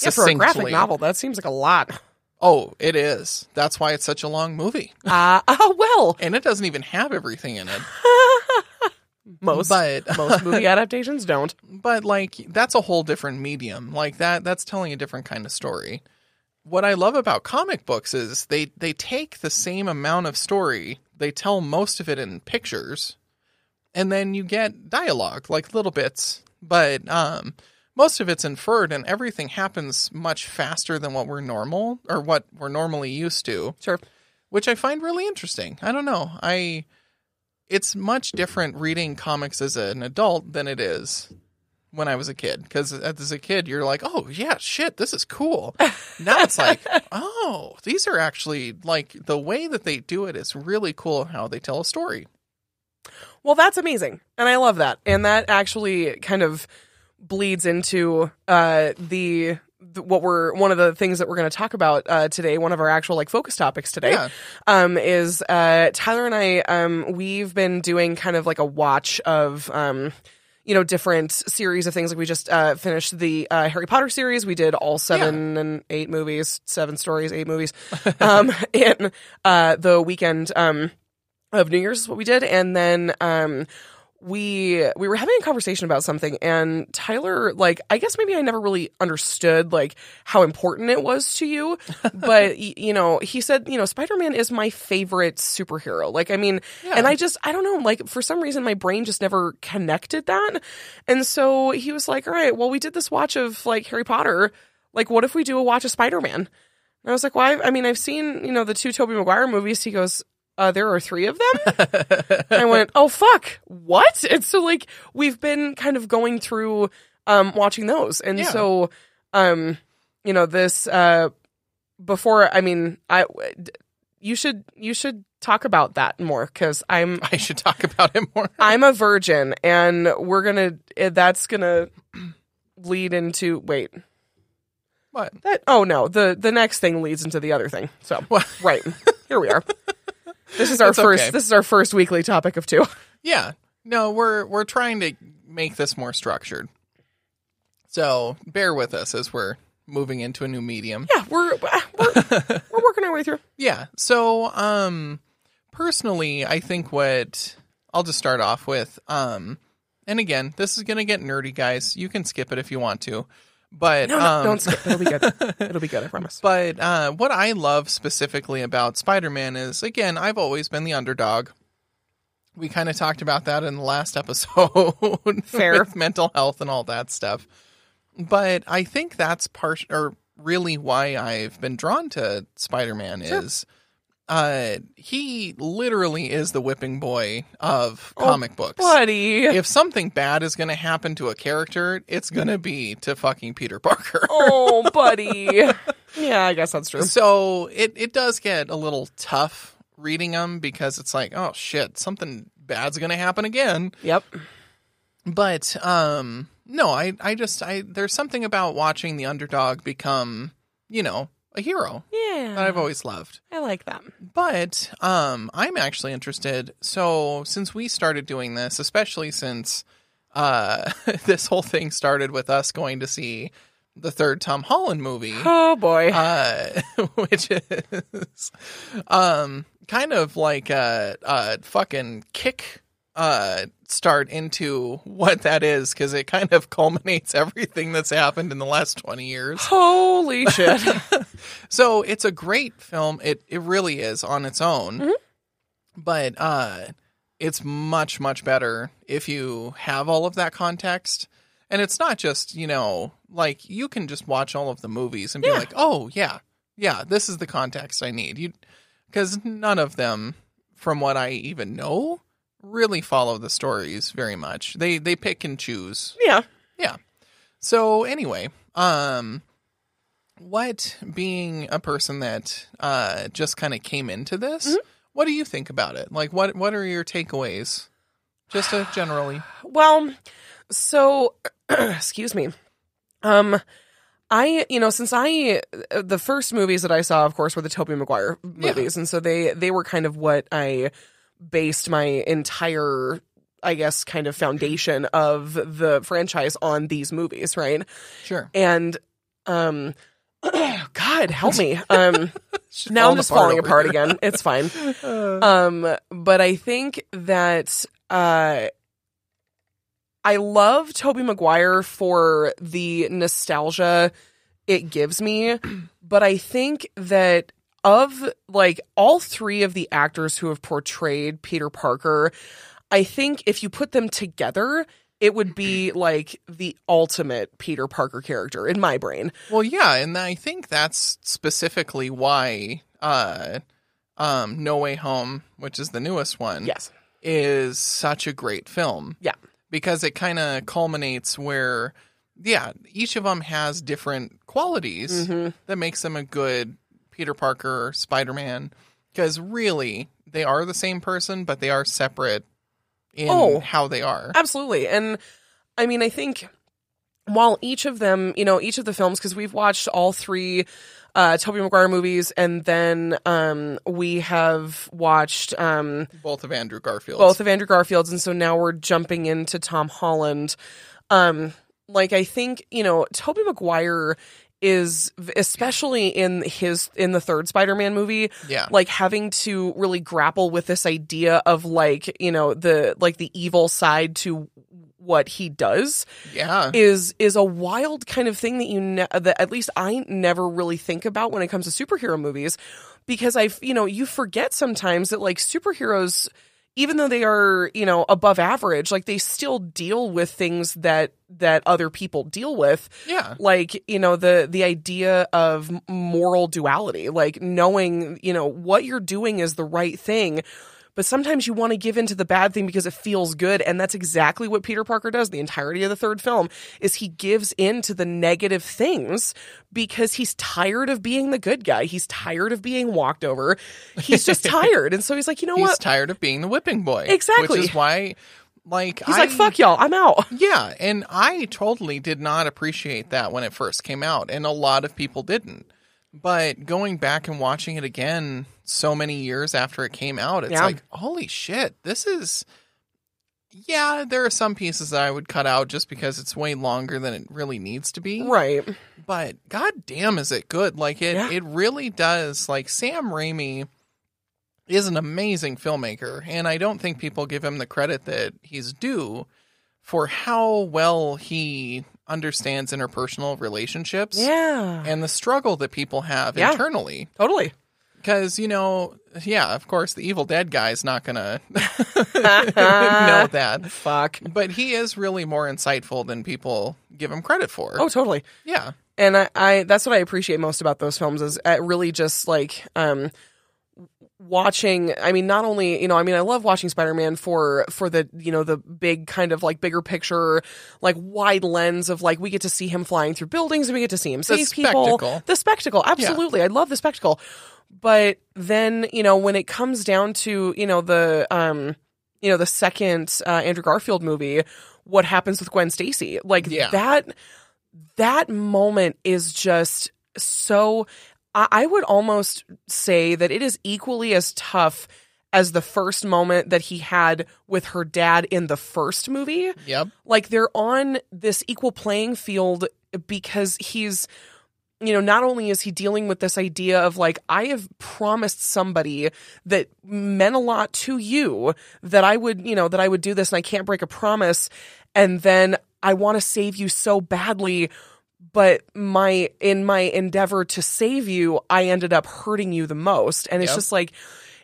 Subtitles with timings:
[0.00, 2.00] Yeah, for a graphic novel, that seems like a lot.
[2.40, 3.46] Oh, it is.
[3.54, 7.12] That's why it's such a long movie, Uh, oh well, and it doesn't even have
[7.12, 7.80] everything in it.
[9.40, 11.54] most But most movie adaptations don't.
[11.62, 15.52] but like that's a whole different medium like that that's telling a different kind of
[15.52, 16.02] story
[16.64, 20.98] what i love about comic books is they they take the same amount of story
[21.16, 23.16] they tell most of it in pictures
[23.94, 27.54] and then you get dialogue like little bits but um
[27.94, 32.46] most of it's inferred and everything happens much faster than what we're normal or what
[32.56, 33.98] we're normally used to Sure.
[34.48, 35.78] which I find really interesting.
[35.82, 36.30] I don't know.
[36.42, 36.84] I
[37.68, 41.32] it's much different reading comics as an adult than it is
[41.90, 42.62] when I was a kid.
[42.62, 45.74] Because as a kid, you're like, oh yeah, shit, this is cool.
[46.20, 46.80] now it's like,
[47.12, 51.24] oh, these are actually like the way that they do it is really cool.
[51.26, 52.26] How they tell a story.
[53.44, 54.98] Well, that's amazing, and I love that.
[55.04, 56.66] And that actually kind of
[57.18, 59.58] bleeds into uh, the,
[59.96, 62.58] what we're one of the things that we're going to talk about uh, today.
[62.58, 64.28] One of our actual like focus topics today Yeah.
[64.66, 66.58] um, is uh, Tyler and I.
[66.60, 69.70] Um, we've been doing kind of like a watch of.
[69.70, 70.12] Um,
[70.64, 72.12] you know, different series of things.
[72.12, 74.46] Like we just uh, finished the uh, Harry Potter series.
[74.46, 77.72] We did all seven and eight movies, seven stories, eight movies,
[78.20, 79.10] um, in
[79.44, 80.52] uh, the weekend.
[80.54, 80.92] Um,
[81.52, 83.66] of New Year's is what we did, and then um,
[84.20, 88.40] we we were having a conversation about something, and Tyler, like, I guess maybe I
[88.40, 91.76] never really understood like how important it was to you,
[92.14, 96.12] but y- you know, he said, you know, Spider Man is my favorite superhero.
[96.12, 96.94] Like, I mean, Yeah.
[96.96, 100.26] and I just I don't know, like for some reason my brain just never connected
[100.26, 100.62] that,
[101.08, 104.04] and so he was like, all right, well, we did this watch of like Harry
[104.04, 104.52] Potter.
[104.94, 106.34] Like, what if we do a watch of Spider Man?
[107.04, 109.14] And I was like, well, I, I mean, I've seen, you know, the two Tobey
[109.14, 109.82] Maguire movies.
[109.82, 110.22] He goes,
[110.58, 112.44] uh, there are three of them.
[112.50, 114.24] I went, oh, fuck, what?
[114.30, 116.90] And so, like, we've been kind of going through
[117.26, 118.20] um, watching those.
[118.20, 118.50] And Yeah.
[118.50, 118.90] so,
[119.32, 119.78] um,
[120.24, 121.30] you know, this, uh,
[122.04, 123.24] before, I mean, I,
[124.20, 128.24] you should you should talk about that more because I'm I should talk about it
[128.34, 128.48] more.
[128.58, 131.88] I'm a virgin and we're gonna eh, that's gonna
[132.76, 133.90] lead into wait
[135.10, 135.32] What?
[135.42, 138.46] that oh no the the next thing leads into the other thing so What?
[138.62, 138.82] right
[139.28, 139.62] here we are
[140.56, 141.30] this is our first okay.
[141.30, 142.84] this is our first weekly topic of two
[143.22, 143.52] Yeah.
[143.84, 145.14] No, we're we're trying to
[145.46, 146.68] make this more structured.
[147.88, 151.06] So bear with us as we're moving into a new medium.
[151.14, 151.70] yeah we're we're,
[152.70, 153.86] we're working our way through Yeah.
[153.96, 155.20] So, um,
[155.72, 157.56] personally, I think what
[157.92, 159.58] I'll just start off with, um,
[160.06, 161.96] and again, this is gonna get nerdy, guys.
[161.96, 163.26] You can skip it if you want to,
[163.72, 165.22] but no no um, don't skip it'll be good
[165.60, 170.16] it'll be good I promise But uh, what I love specifically about Spider-Man is, again,
[170.18, 171.50] I've always been the underdog.
[172.54, 174.94] We kind of talked about that in the last episode,
[175.44, 175.80] Fair.
[175.80, 177.48] with mental health and all that stuff.
[178.18, 183.64] But I think that's part, or really why I've been drawn to Spider-Man is,
[184.32, 188.78] uh, he literally is the whipping boy of comic books.
[188.78, 189.44] buddy.
[189.44, 193.14] If something bad is going to happen to a character, it's going to be to
[193.14, 194.26] fucking Peter Parker.
[194.30, 195.48] oh buddy.
[196.14, 197.02] Yeah I guess that's true.
[197.02, 201.96] So it, it does get a little tough reading them because it's like, oh shit,
[201.98, 203.92] something bad's going to happen again.
[204.02, 204.22] yep.
[205.26, 210.52] But um no, I I just I there's something about watching the underdog become,
[210.88, 213.40] you know, a hero yeah that I've always loved.
[213.50, 214.12] I like them.
[214.20, 216.74] But um, I'm actually interested.
[216.80, 219.84] So since we started doing this, especially since
[220.34, 220.90] uh,
[221.26, 223.50] this whole thing started with us going to see
[223.94, 226.80] the third Tom Holland movie, oh boy uh,
[227.14, 228.52] which is
[229.08, 232.81] um, kind of like a, a fucking kick
[233.14, 238.58] uh, start into what that is because it kind of culminates everything that's happened in
[238.58, 239.60] the last 20 years.
[239.62, 240.80] holy shit
[241.68, 243.20] So it's a great film.
[243.22, 244.98] It it really is on its own.
[245.00, 245.12] Mhm.
[245.96, 246.86] But uh
[247.38, 251.28] it's much much better if you have all of that context.
[251.68, 255.34] And it's not just, you know, like you can just watch all of the movies
[255.34, 256.38] and be like, "Oh, yeah.
[256.76, 258.52] Yeah, this is the context I need." You
[259.10, 260.34] cuz none of them
[260.74, 262.20] from what I even know
[262.62, 264.74] really follow the stories very much.
[264.74, 266.42] They they pick and choose yeah
[266.78, 266.96] Yeah.
[267.60, 269.42] so anyway, um
[270.38, 274.78] what being a person that uh just kind of came into this, Mhm.
[275.12, 276.10] what do you think about it?
[276.12, 277.88] Like what what are your takeaways?
[278.48, 279.40] Just uh, generally.
[279.64, 280.12] Well,
[280.70, 281.34] so
[281.68, 282.48] excuse me.
[283.22, 283.60] Um
[284.30, 287.68] I, you know, since I the first movies that I saw of course were the
[287.68, 290.90] Tobey Maguire movies and so they they were kind of what I
[291.50, 293.20] based my entire
[293.64, 297.82] I guess kind of foundation of the franchise on these movies, right?
[298.24, 298.50] Sure.
[298.54, 298.96] And
[299.46, 299.94] um
[300.92, 301.80] God, help me.
[301.90, 302.32] Um
[302.90, 303.90] now I'm just falling apart here.
[304.02, 304.18] again.
[304.22, 304.70] It's fine.
[305.02, 308.66] Uh, Um, but I think that uh,
[310.24, 314.10] I love Tobey Maguire for the nostalgia
[314.66, 315.58] it gives me,
[316.02, 317.52] but I think that
[317.84, 318.12] of
[318.48, 322.32] like all three of the actors who have portrayed Peter Parker,
[322.90, 324.86] I think if you put them together,
[325.20, 329.32] it would be like the ultimate Peter Parker character in my brain.
[329.50, 333.60] well, yeah, and I think that's specifically why uh
[334.16, 336.92] um No Way Home, which is the newest one, Yes.
[337.22, 339.16] is such a great film.
[339.20, 339.34] Yeah.
[339.70, 341.94] Because it kind of culminates where
[342.42, 345.26] yeah, each of them has different qualities.
[345.26, 346.76] hmm that makes them a good
[347.12, 348.72] Peter Parker or Spider Man.
[349.12, 352.44] Because really, they are the same person, but they are separate
[353.14, 353.60] in Oh.
[353.60, 354.32] how they are.
[354.34, 354.88] Absolutely.
[354.88, 355.18] And
[355.78, 356.48] I mean, I think
[357.26, 360.64] while each of them, you know, each of the films, because we've watched all three
[361.14, 367.18] uh, Tobey Maguire movies, and then um, we have watched um, Both of Andrew Garfield.
[367.18, 370.56] both of Andrew Garfield's, and so now we're jumping into Tom Holland.
[371.10, 371.52] Um,
[371.86, 374.16] like I think you know, Tobey Maguire
[374.62, 378.66] is especially in his in the third Spider-Man movie Yeah.
[378.70, 383.30] like having to really grapple with this idea of like you know the like the
[383.38, 384.48] evil side to
[384.98, 386.70] what he does Yeah.
[386.72, 390.48] is is a wild kind of thing that you ne- that at least I never
[390.48, 392.56] really think about when it comes to superhero movies
[393.06, 396.28] because I you know you forget sometimes that like superheroes
[396.76, 401.12] even though they are you know above average like they still deal with things that
[401.28, 403.34] that other people deal with yeah.
[403.38, 409.00] like you know the the idea of moral duality like knowing you know what you're
[409.00, 410.42] doing is the right thing
[410.94, 413.62] but sometimes you want to give in to the bad thing because it feels good
[413.62, 416.48] and that's exactly what Peter Parker does the entirety of the third film
[416.80, 419.34] is he gives in to the negative things
[419.72, 423.56] because he's tired of being the good guy he's tired of being walked over
[424.00, 426.40] he's just tired and so he's like you know He's what He's tired of being
[426.40, 427.06] the whipping boy.
[427.08, 427.58] Exactly.
[427.58, 428.14] Which is why,
[428.64, 433.10] like, he's I, like fuck y'all i'm out Yeah, and I totally did not appreciate
[433.10, 435.66] that when it first came out, and a lot of people didn't.
[436.14, 440.52] But going back and watching it again so many years after it came out, it's
[440.52, 440.64] Yeah.
[440.64, 442.44] like, holy shit, this is.
[443.66, 446.98] Yeah, there are some pieces that I would cut out just because it's way longer
[446.98, 448.22] than it really needs to be.
[448.22, 448.66] right
[449.06, 450.78] But god damn, is it good?
[450.78, 451.30] Like it, Yeah.
[451.30, 452.48] it really does.
[452.48, 453.68] Like Sam Raimi
[454.66, 458.72] is an amazing filmmaker, and I don't think people give him the credit that he's
[458.72, 459.26] due
[459.82, 466.52] for how well he understands interpersonal relationships yeah and the struggle that people have Yeah.
[466.52, 467.08] internally.
[467.18, 467.52] totally
[467.96, 468.94] Because you know,
[469.24, 471.40] yeah, of course, the Evil Dead guy's not gonna
[472.16, 477.80] know that, fuck but he is really more insightful than people give him credit for.
[477.80, 481.38] oh totally yeah, and I, I that's what I appreciate most about those films is
[481.44, 483.10] uh, really just like um
[484.28, 487.90] watching I mean not only you know I mean I love watching Spider-Man for for
[487.90, 490.42] the you know the big kind of like bigger picture
[490.80, 493.80] like wide lens of like we get to see him flying through buildings and we
[493.80, 494.98] get to see him save people.
[495.26, 496.40] the spectacle absolutely.
[496.42, 497.20] I love the spectacle.
[497.80, 501.74] But then you know when it comes down to you know the um
[502.20, 504.42] you know the second uh, Andrew Garfield movie
[504.84, 506.18] what happens with Gwen Stacy?
[506.24, 506.70] Like Yeah.
[506.70, 507.14] that
[507.96, 510.86] that moment is just so
[511.34, 514.88] I, I would almost say that it is equally as tough
[515.32, 519.88] as the first moment that he had with her dad in the first movie yep.
[520.04, 522.66] like they're on this equal playing field
[523.06, 524.06] because he's
[524.80, 528.42] you know not only is he dealing with this idea of like i have promised
[528.42, 529.08] somebody
[529.46, 533.14] that meant a lot to you that i would you know that i would do
[533.14, 534.48] this and i can't break a promise
[534.94, 537.70] and then i want to save you so badly
[538.32, 543.26] but my in my endeavor to save you i ended up hurting you the most
[543.30, 543.56] and it's Yep.
[543.56, 543.92] just like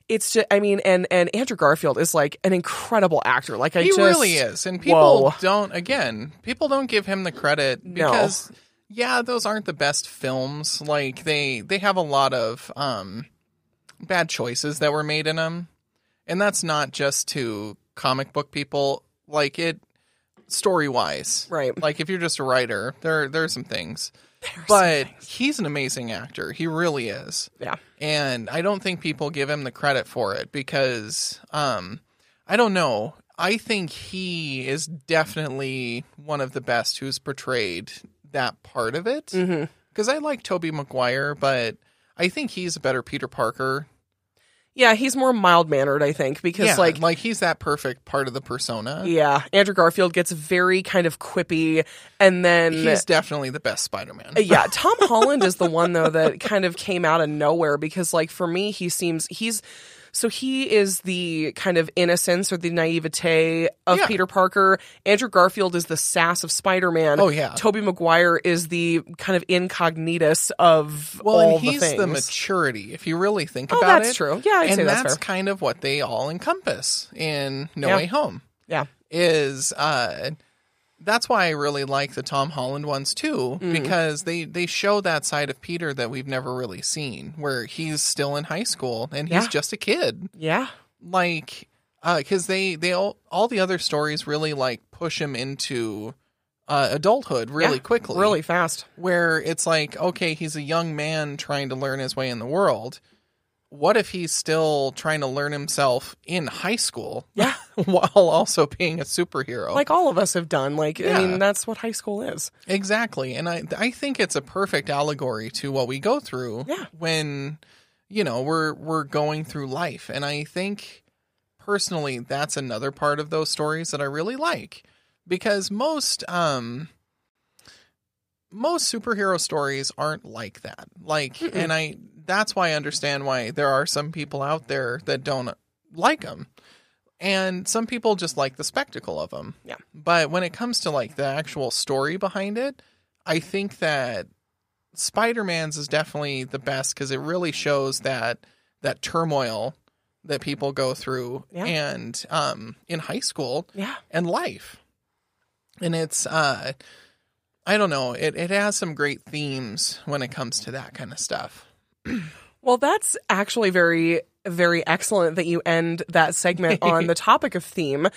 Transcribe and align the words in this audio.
it's 0.08 0.32
just 0.32 0.46
i 0.50 0.58
mean 0.60 0.80
and 0.84 1.06
and 1.10 1.34
andrew 1.34 1.56
garfield 1.56 1.98
is 1.98 2.14
like 2.14 2.38
an 2.44 2.52
incredible 2.52 3.22
actor 3.24 3.56
like 3.56 3.76
i 3.76 3.82
he 3.82 3.88
just 3.88 3.98
really 3.98 4.32
is 4.34 4.66
and 4.66 4.80
people 4.80 5.24
Whoa. 5.30 5.34
don't 5.40 5.72
again 5.72 6.32
people 6.42 6.68
don't 6.68 6.86
give 6.86 7.06
him 7.06 7.24
the 7.24 7.32
credit 7.32 7.84
No. 7.84 8.10
because 8.10 8.50
yeah 8.88 9.22
those 9.22 9.46
aren't 9.46 9.66
the 9.66 9.72
best 9.74 10.08
films 10.08 10.80
like 10.80 11.24
they 11.24 11.60
they 11.60 11.78
have 11.78 11.96
a 11.96 12.02
lot 12.02 12.32
of 12.32 12.72
um 12.74 13.26
bad 14.00 14.28
choices 14.28 14.78
that 14.80 14.92
were 14.92 15.04
made 15.04 15.26
in 15.26 15.36
them 15.36 15.68
and 16.26 16.40
that's 16.40 16.62
not 16.64 16.90
just 16.90 17.28
to 17.28 17.76
comic 17.94 18.32
book 18.32 18.50
people 18.50 19.02
like 19.26 19.58
it 19.58 19.78
story 20.48 20.88
wise 20.88 21.46
right 21.50 21.80
like 21.80 22.00
if 22.00 22.08
you're 22.08 22.18
just 22.18 22.38
a 22.38 22.42
writer 22.42 22.94
there 23.02 23.28
there 23.28 23.44
are 23.44 23.48
some 23.48 23.64
things 23.64 24.12
are 24.42 24.48
some 24.54 24.64
but 24.68 25.06
things. 25.06 25.28
he's 25.28 25.58
an 25.58 25.66
amazing 25.66 26.11
actor 26.12 26.52
he 26.52 26.66
really 26.66 27.08
is 27.08 27.50
yeah 27.61 27.76
and 28.00 28.48
I 28.50 28.62
don't 28.62 28.82
think 28.82 29.00
people 29.00 29.30
give 29.30 29.50
him 29.50 29.64
the 29.64 29.70
credit 29.72 30.06
for 30.06 30.34
it 30.34 30.50
because 30.52 31.40
um 31.52 32.00
I 32.46 32.56
don't 32.56 32.72
know. 32.72 33.14
I 33.37 33.58
think 33.58 33.90
he 33.90 34.66
is 34.66 34.87
definitely 34.87 36.04
one 36.16 36.40
of 36.40 36.52
the 36.52 36.61
best 36.62 36.98
who's 36.98 37.18
portrayed 37.18 37.92
that 38.32 38.62
part 38.62 38.94
of 38.94 39.06
it. 39.06 39.26
Because 39.90 40.08
I 40.08 40.18
like 40.18 40.42
Tobey 40.42 40.70
Maguire, 40.70 41.34
but 41.34 41.76
I 42.16 42.28
think 42.28 42.50
he's 42.52 42.74
a 42.74 42.80
better 42.80 43.02
Peter 43.02 43.28
Parker. 43.28 43.87
Yeah, 44.78 44.94
he's 44.94 45.16
more 45.16 45.32
mild 45.32 45.68
mannered, 45.68 46.04
I 46.04 46.12
think, 46.12 46.40
because 46.40 46.66
yeah, 46.66 46.76
like 46.76 47.00
like 47.00 47.18
he's 47.18 47.40
that 47.40 47.58
perfect 47.58 48.04
part 48.04 48.28
of 48.28 48.32
the 48.32 48.40
persona. 48.40 49.02
yeah, 49.06 49.42
Andrew 49.52 49.74
Garfield 49.74 50.12
gets 50.12 50.30
very 50.30 50.84
kind 50.84 51.04
of 51.04 51.18
quippy, 51.18 51.84
and 52.20 52.44
then 52.44 52.72
He's 52.72 53.04
definitely 53.04 53.50
the 53.50 53.58
best 53.58 53.82
Spider-Man. 53.82 54.34
Uh, 54.36 54.40
yeah, 54.40 54.66
Tom 54.70 54.94
Holland 55.00 55.42
is 55.42 55.56
the 55.56 55.68
one 55.68 55.94
though 55.94 56.10
that 56.10 56.38
kind 56.38 56.64
of 56.64 56.76
came 56.76 57.04
out 57.04 57.20
of 57.20 57.28
nowhere 57.28 57.76
because 57.76 58.14
like 58.14 58.30
for 58.30 58.46
me 58.46 58.70
he 58.70 58.88
seems 58.88 59.26
he's 59.26 59.62
so 60.18 60.28
he 60.28 60.70
is 60.70 61.00
the 61.00 61.52
kind 61.52 61.78
of 61.78 61.88
innocence 61.96 62.52
or 62.52 62.57
the 62.57 62.70
naivete 62.70 63.68
of 63.87 63.98
Yeah. 63.98 64.07
Peter 64.07 64.26
Parker. 64.26 64.78
Andrew 65.07 65.28
Garfield 65.28 65.74
is 65.74 65.87
the 65.87 65.96
sass 65.96 66.44
of 66.44 66.50
Spider-Man. 66.52 67.20
Oh, 67.20 67.28
yeah. 67.28 67.54
Tobey 67.57 67.81
Maguire 67.81 68.37
is 68.37 68.68
the 68.68 69.02
kind 69.16 69.37
of 69.37 69.46
incognitus 69.46 70.50
of 70.59 71.20
Well, 71.24 71.37
all 71.40 71.50
and 71.57 71.61
he's 71.61 71.81
the 71.81 71.96
the, 71.96 72.07
maturity, 72.07 72.92
if 72.92 73.07
you 73.07 73.16
really 73.16 73.46
think 73.46 73.72
oh, 73.72 73.78
about 73.78 74.02
that's 74.02 74.11
it. 74.11 74.14
true. 74.14 74.42
Yeah, 74.44 74.52
I'd 74.57 74.66
and 74.70 74.76
say 74.76 74.85
that's, 74.85 75.02
that's 75.02 75.16
kind 75.16 75.48
of 75.48 75.61
what 75.62 75.81
they 75.81 76.00
all 76.00 76.31
encompass 76.31 77.09
in 77.14 77.68
No 77.76 77.88
Yeah. 77.88 77.96
Way 77.96 78.07
Home. 78.07 78.42
Yeah. 78.66 78.85
is 79.11 79.72
uh 79.72 80.31
that's 81.00 81.28
why 81.28 81.46
I 81.46 81.50
really 81.50 81.84
like 81.84 82.14
the 82.14 82.22
Tom 82.22 82.50
Holland 82.50 82.84
ones 82.87 83.14
too 83.14 83.58
Mm. 83.61 83.72
because 83.72 84.24
they 84.24 84.44
they 84.44 84.66
show 84.66 85.00
that 85.00 85.24
side 85.24 85.48
of 85.50 85.61
Peter 85.61 85.94
that 85.94 86.11
we've 86.11 86.26
never 86.26 86.54
really 86.54 86.82
seen 86.82 87.34
where 87.37 87.64
he's 87.66 88.02
still 88.02 88.37
in 88.37 88.44
high 88.44 88.64
school 88.64 89.08
and 89.12 89.28
he's 89.28 89.44
Yeah. 89.44 89.48
just 89.48 89.72
a 89.72 89.76
kid 89.76 90.28
Yeah. 90.34 90.68
like 91.02 91.68
uh 92.02 92.22
cuz 92.28 92.46
they 92.46 92.74
they 92.74 92.92
all, 92.92 93.16
all 93.30 93.48
the 93.48 93.61
other 93.61 93.78
stories 93.78 94.26
really 94.26 94.52
like 94.54 94.80
push 94.90 95.20
him 95.20 95.34
into 95.37 96.14
uh 96.68 96.88
adulthood 96.92 97.50
really 97.50 97.74
Yeah, 97.76 97.80
quickly 97.82 98.18
Really 98.18 98.42
fast. 98.42 98.84
where 98.96 99.40
it's 99.40 99.66
like 99.66 99.96
okay 99.96 100.34
he's 100.34 100.56
a 100.56 100.62
young 100.62 100.94
man 100.96 101.37
trying 101.37 101.68
to 101.70 101.74
learn 101.74 101.98
his 102.00 102.14
way 102.16 102.28
in 102.28 102.38
the 102.40 102.46
world 102.46 103.00
what 103.70 103.96
if 103.98 104.11
he's 104.11 104.33
still 104.33 104.92
trying 104.92 105.20
to 105.20 105.26
learn 105.26 105.52
himself 105.52 106.16
in 106.26 106.46
high 106.46 106.76
school 106.76 107.26
Yeah. 107.35 107.54
while 107.85 108.11
also 108.14 108.66
being 108.66 108.98
a 109.00 109.04
superhero 109.04 109.74
Like 109.74 109.90
all 109.90 110.09
of 110.09 110.16
us 110.18 110.33
have 110.35 110.48
done. 110.48 110.76
Like 110.76 111.00
I 111.00 111.18
mean, 111.18 111.38
that's 111.38 111.66
what 111.66 111.76
high 111.78 111.92
school 111.92 112.22
is. 112.22 112.50
exactly 112.66 113.35
and 113.35 113.48
i 113.48 113.62
i 113.76 113.90
think 113.90 114.18
it's 114.20 114.37
a 114.37 114.40
perfect 114.42 114.88
allegory 114.90 115.50
to 115.50 115.70
what 115.70 115.87
we 115.88 115.98
go 115.98 116.18
through 116.20 116.64
Yeah. 116.66 116.87
when 116.98 117.59
you 118.09 118.24
know 118.24 118.40
we're 118.42 118.72
we're 118.74 119.04
going 119.04 119.44
through 119.44 119.66
life 119.66 120.11
and 120.12 120.24
i 120.24 120.44
think 120.44 121.04
personally 121.59 122.20
that's 122.20 122.57
another 122.57 122.90
part 122.90 123.20
of 123.20 123.28
those 123.28 123.50
stories 123.50 123.90
that 123.90 124.00
i 124.00 124.04
really 124.04 124.37
like 124.37 124.83
because 125.26 125.70
most 125.70 126.24
um 126.28 126.88
most 128.50 128.90
superhero 128.92 129.38
stories 129.38 129.92
aren't 129.98 130.24
like 130.24 130.62
that 130.62 130.87
like 131.02 131.35
Mm-mm. 131.37 131.54
and 131.54 131.70
i 131.72 131.96
that's 132.28 132.54
why 132.54 132.68
i 132.68 132.72
understand 132.74 133.26
why 133.26 133.50
there 133.50 133.68
are 133.68 133.86
some 133.86 134.12
people 134.12 134.40
out 134.42 134.68
there 134.68 135.00
that 135.06 135.24
don't 135.24 135.50
like 135.94 136.20
them 136.20 136.46
and 137.20 137.66
some 137.66 137.86
people 137.86 138.14
just 138.14 138.36
like 138.36 138.54
the 138.56 138.62
spectacle 138.62 139.18
of 139.20 139.30
them 139.30 139.54
Yeah. 139.64 139.76
but 139.92 140.30
when 140.30 140.44
it 140.44 140.52
comes 140.52 140.78
to 140.80 140.90
like 140.90 141.16
the 141.16 141.24
actual 141.24 141.72
story 141.72 142.16
behind 142.16 142.56
it 142.56 142.80
i 143.26 143.40
think 143.40 143.78
that 143.80 144.26
spider-man's 144.94 145.76
is 145.76 145.88
definitely 145.88 146.44
the 146.44 146.58
best 146.58 146.94
because 146.94 147.10
it 147.10 147.18
really 147.20 147.52
shows 147.52 148.00
that 148.00 148.38
that 148.82 149.02
turmoil 149.02 149.74
that 150.24 150.40
people 150.40 150.72
go 150.72 150.94
through 150.94 151.44
Yeah. 151.50 151.64
and 151.64 152.24
um 152.30 152.76
in 152.88 152.98
high 153.00 153.20
school 153.20 153.66
Yeah. 153.74 153.94
and 154.10 154.26
life. 154.28 154.76
And 155.80 155.94
it's 155.94 156.26
uh 156.26 156.72
I 157.66 157.76
don't 157.76 157.90
know, 157.90 158.12
it, 158.14 158.34
it 158.34 158.50
has 158.50 158.76
some 158.76 158.94
great 158.94 159.22
themes 159.22 160.00
when 160.06 160.22
it 160.22 160.28
comes 160.32 160.58
to 160.60 160.70
that 160.72 160.94
kind 160.94 161.12
of 161.12 161.18
stuff. 161.18 161.66
Well, 162.62 162.77
that's 162.77 163.16
actually 163.31 163.71
very, 163.71 164.23
very 164.46 164.87
excellent 164.87 165.37
that 165.37 165.46
you 165.46 165.61
end 165.64 166.03
that 166.09 166.35
segment 166.35 166.83
on 166.83 167.07
the 167.07 167.14
topic 167.16 167.55
of 167.55 167.64
theme, 167.64 168.09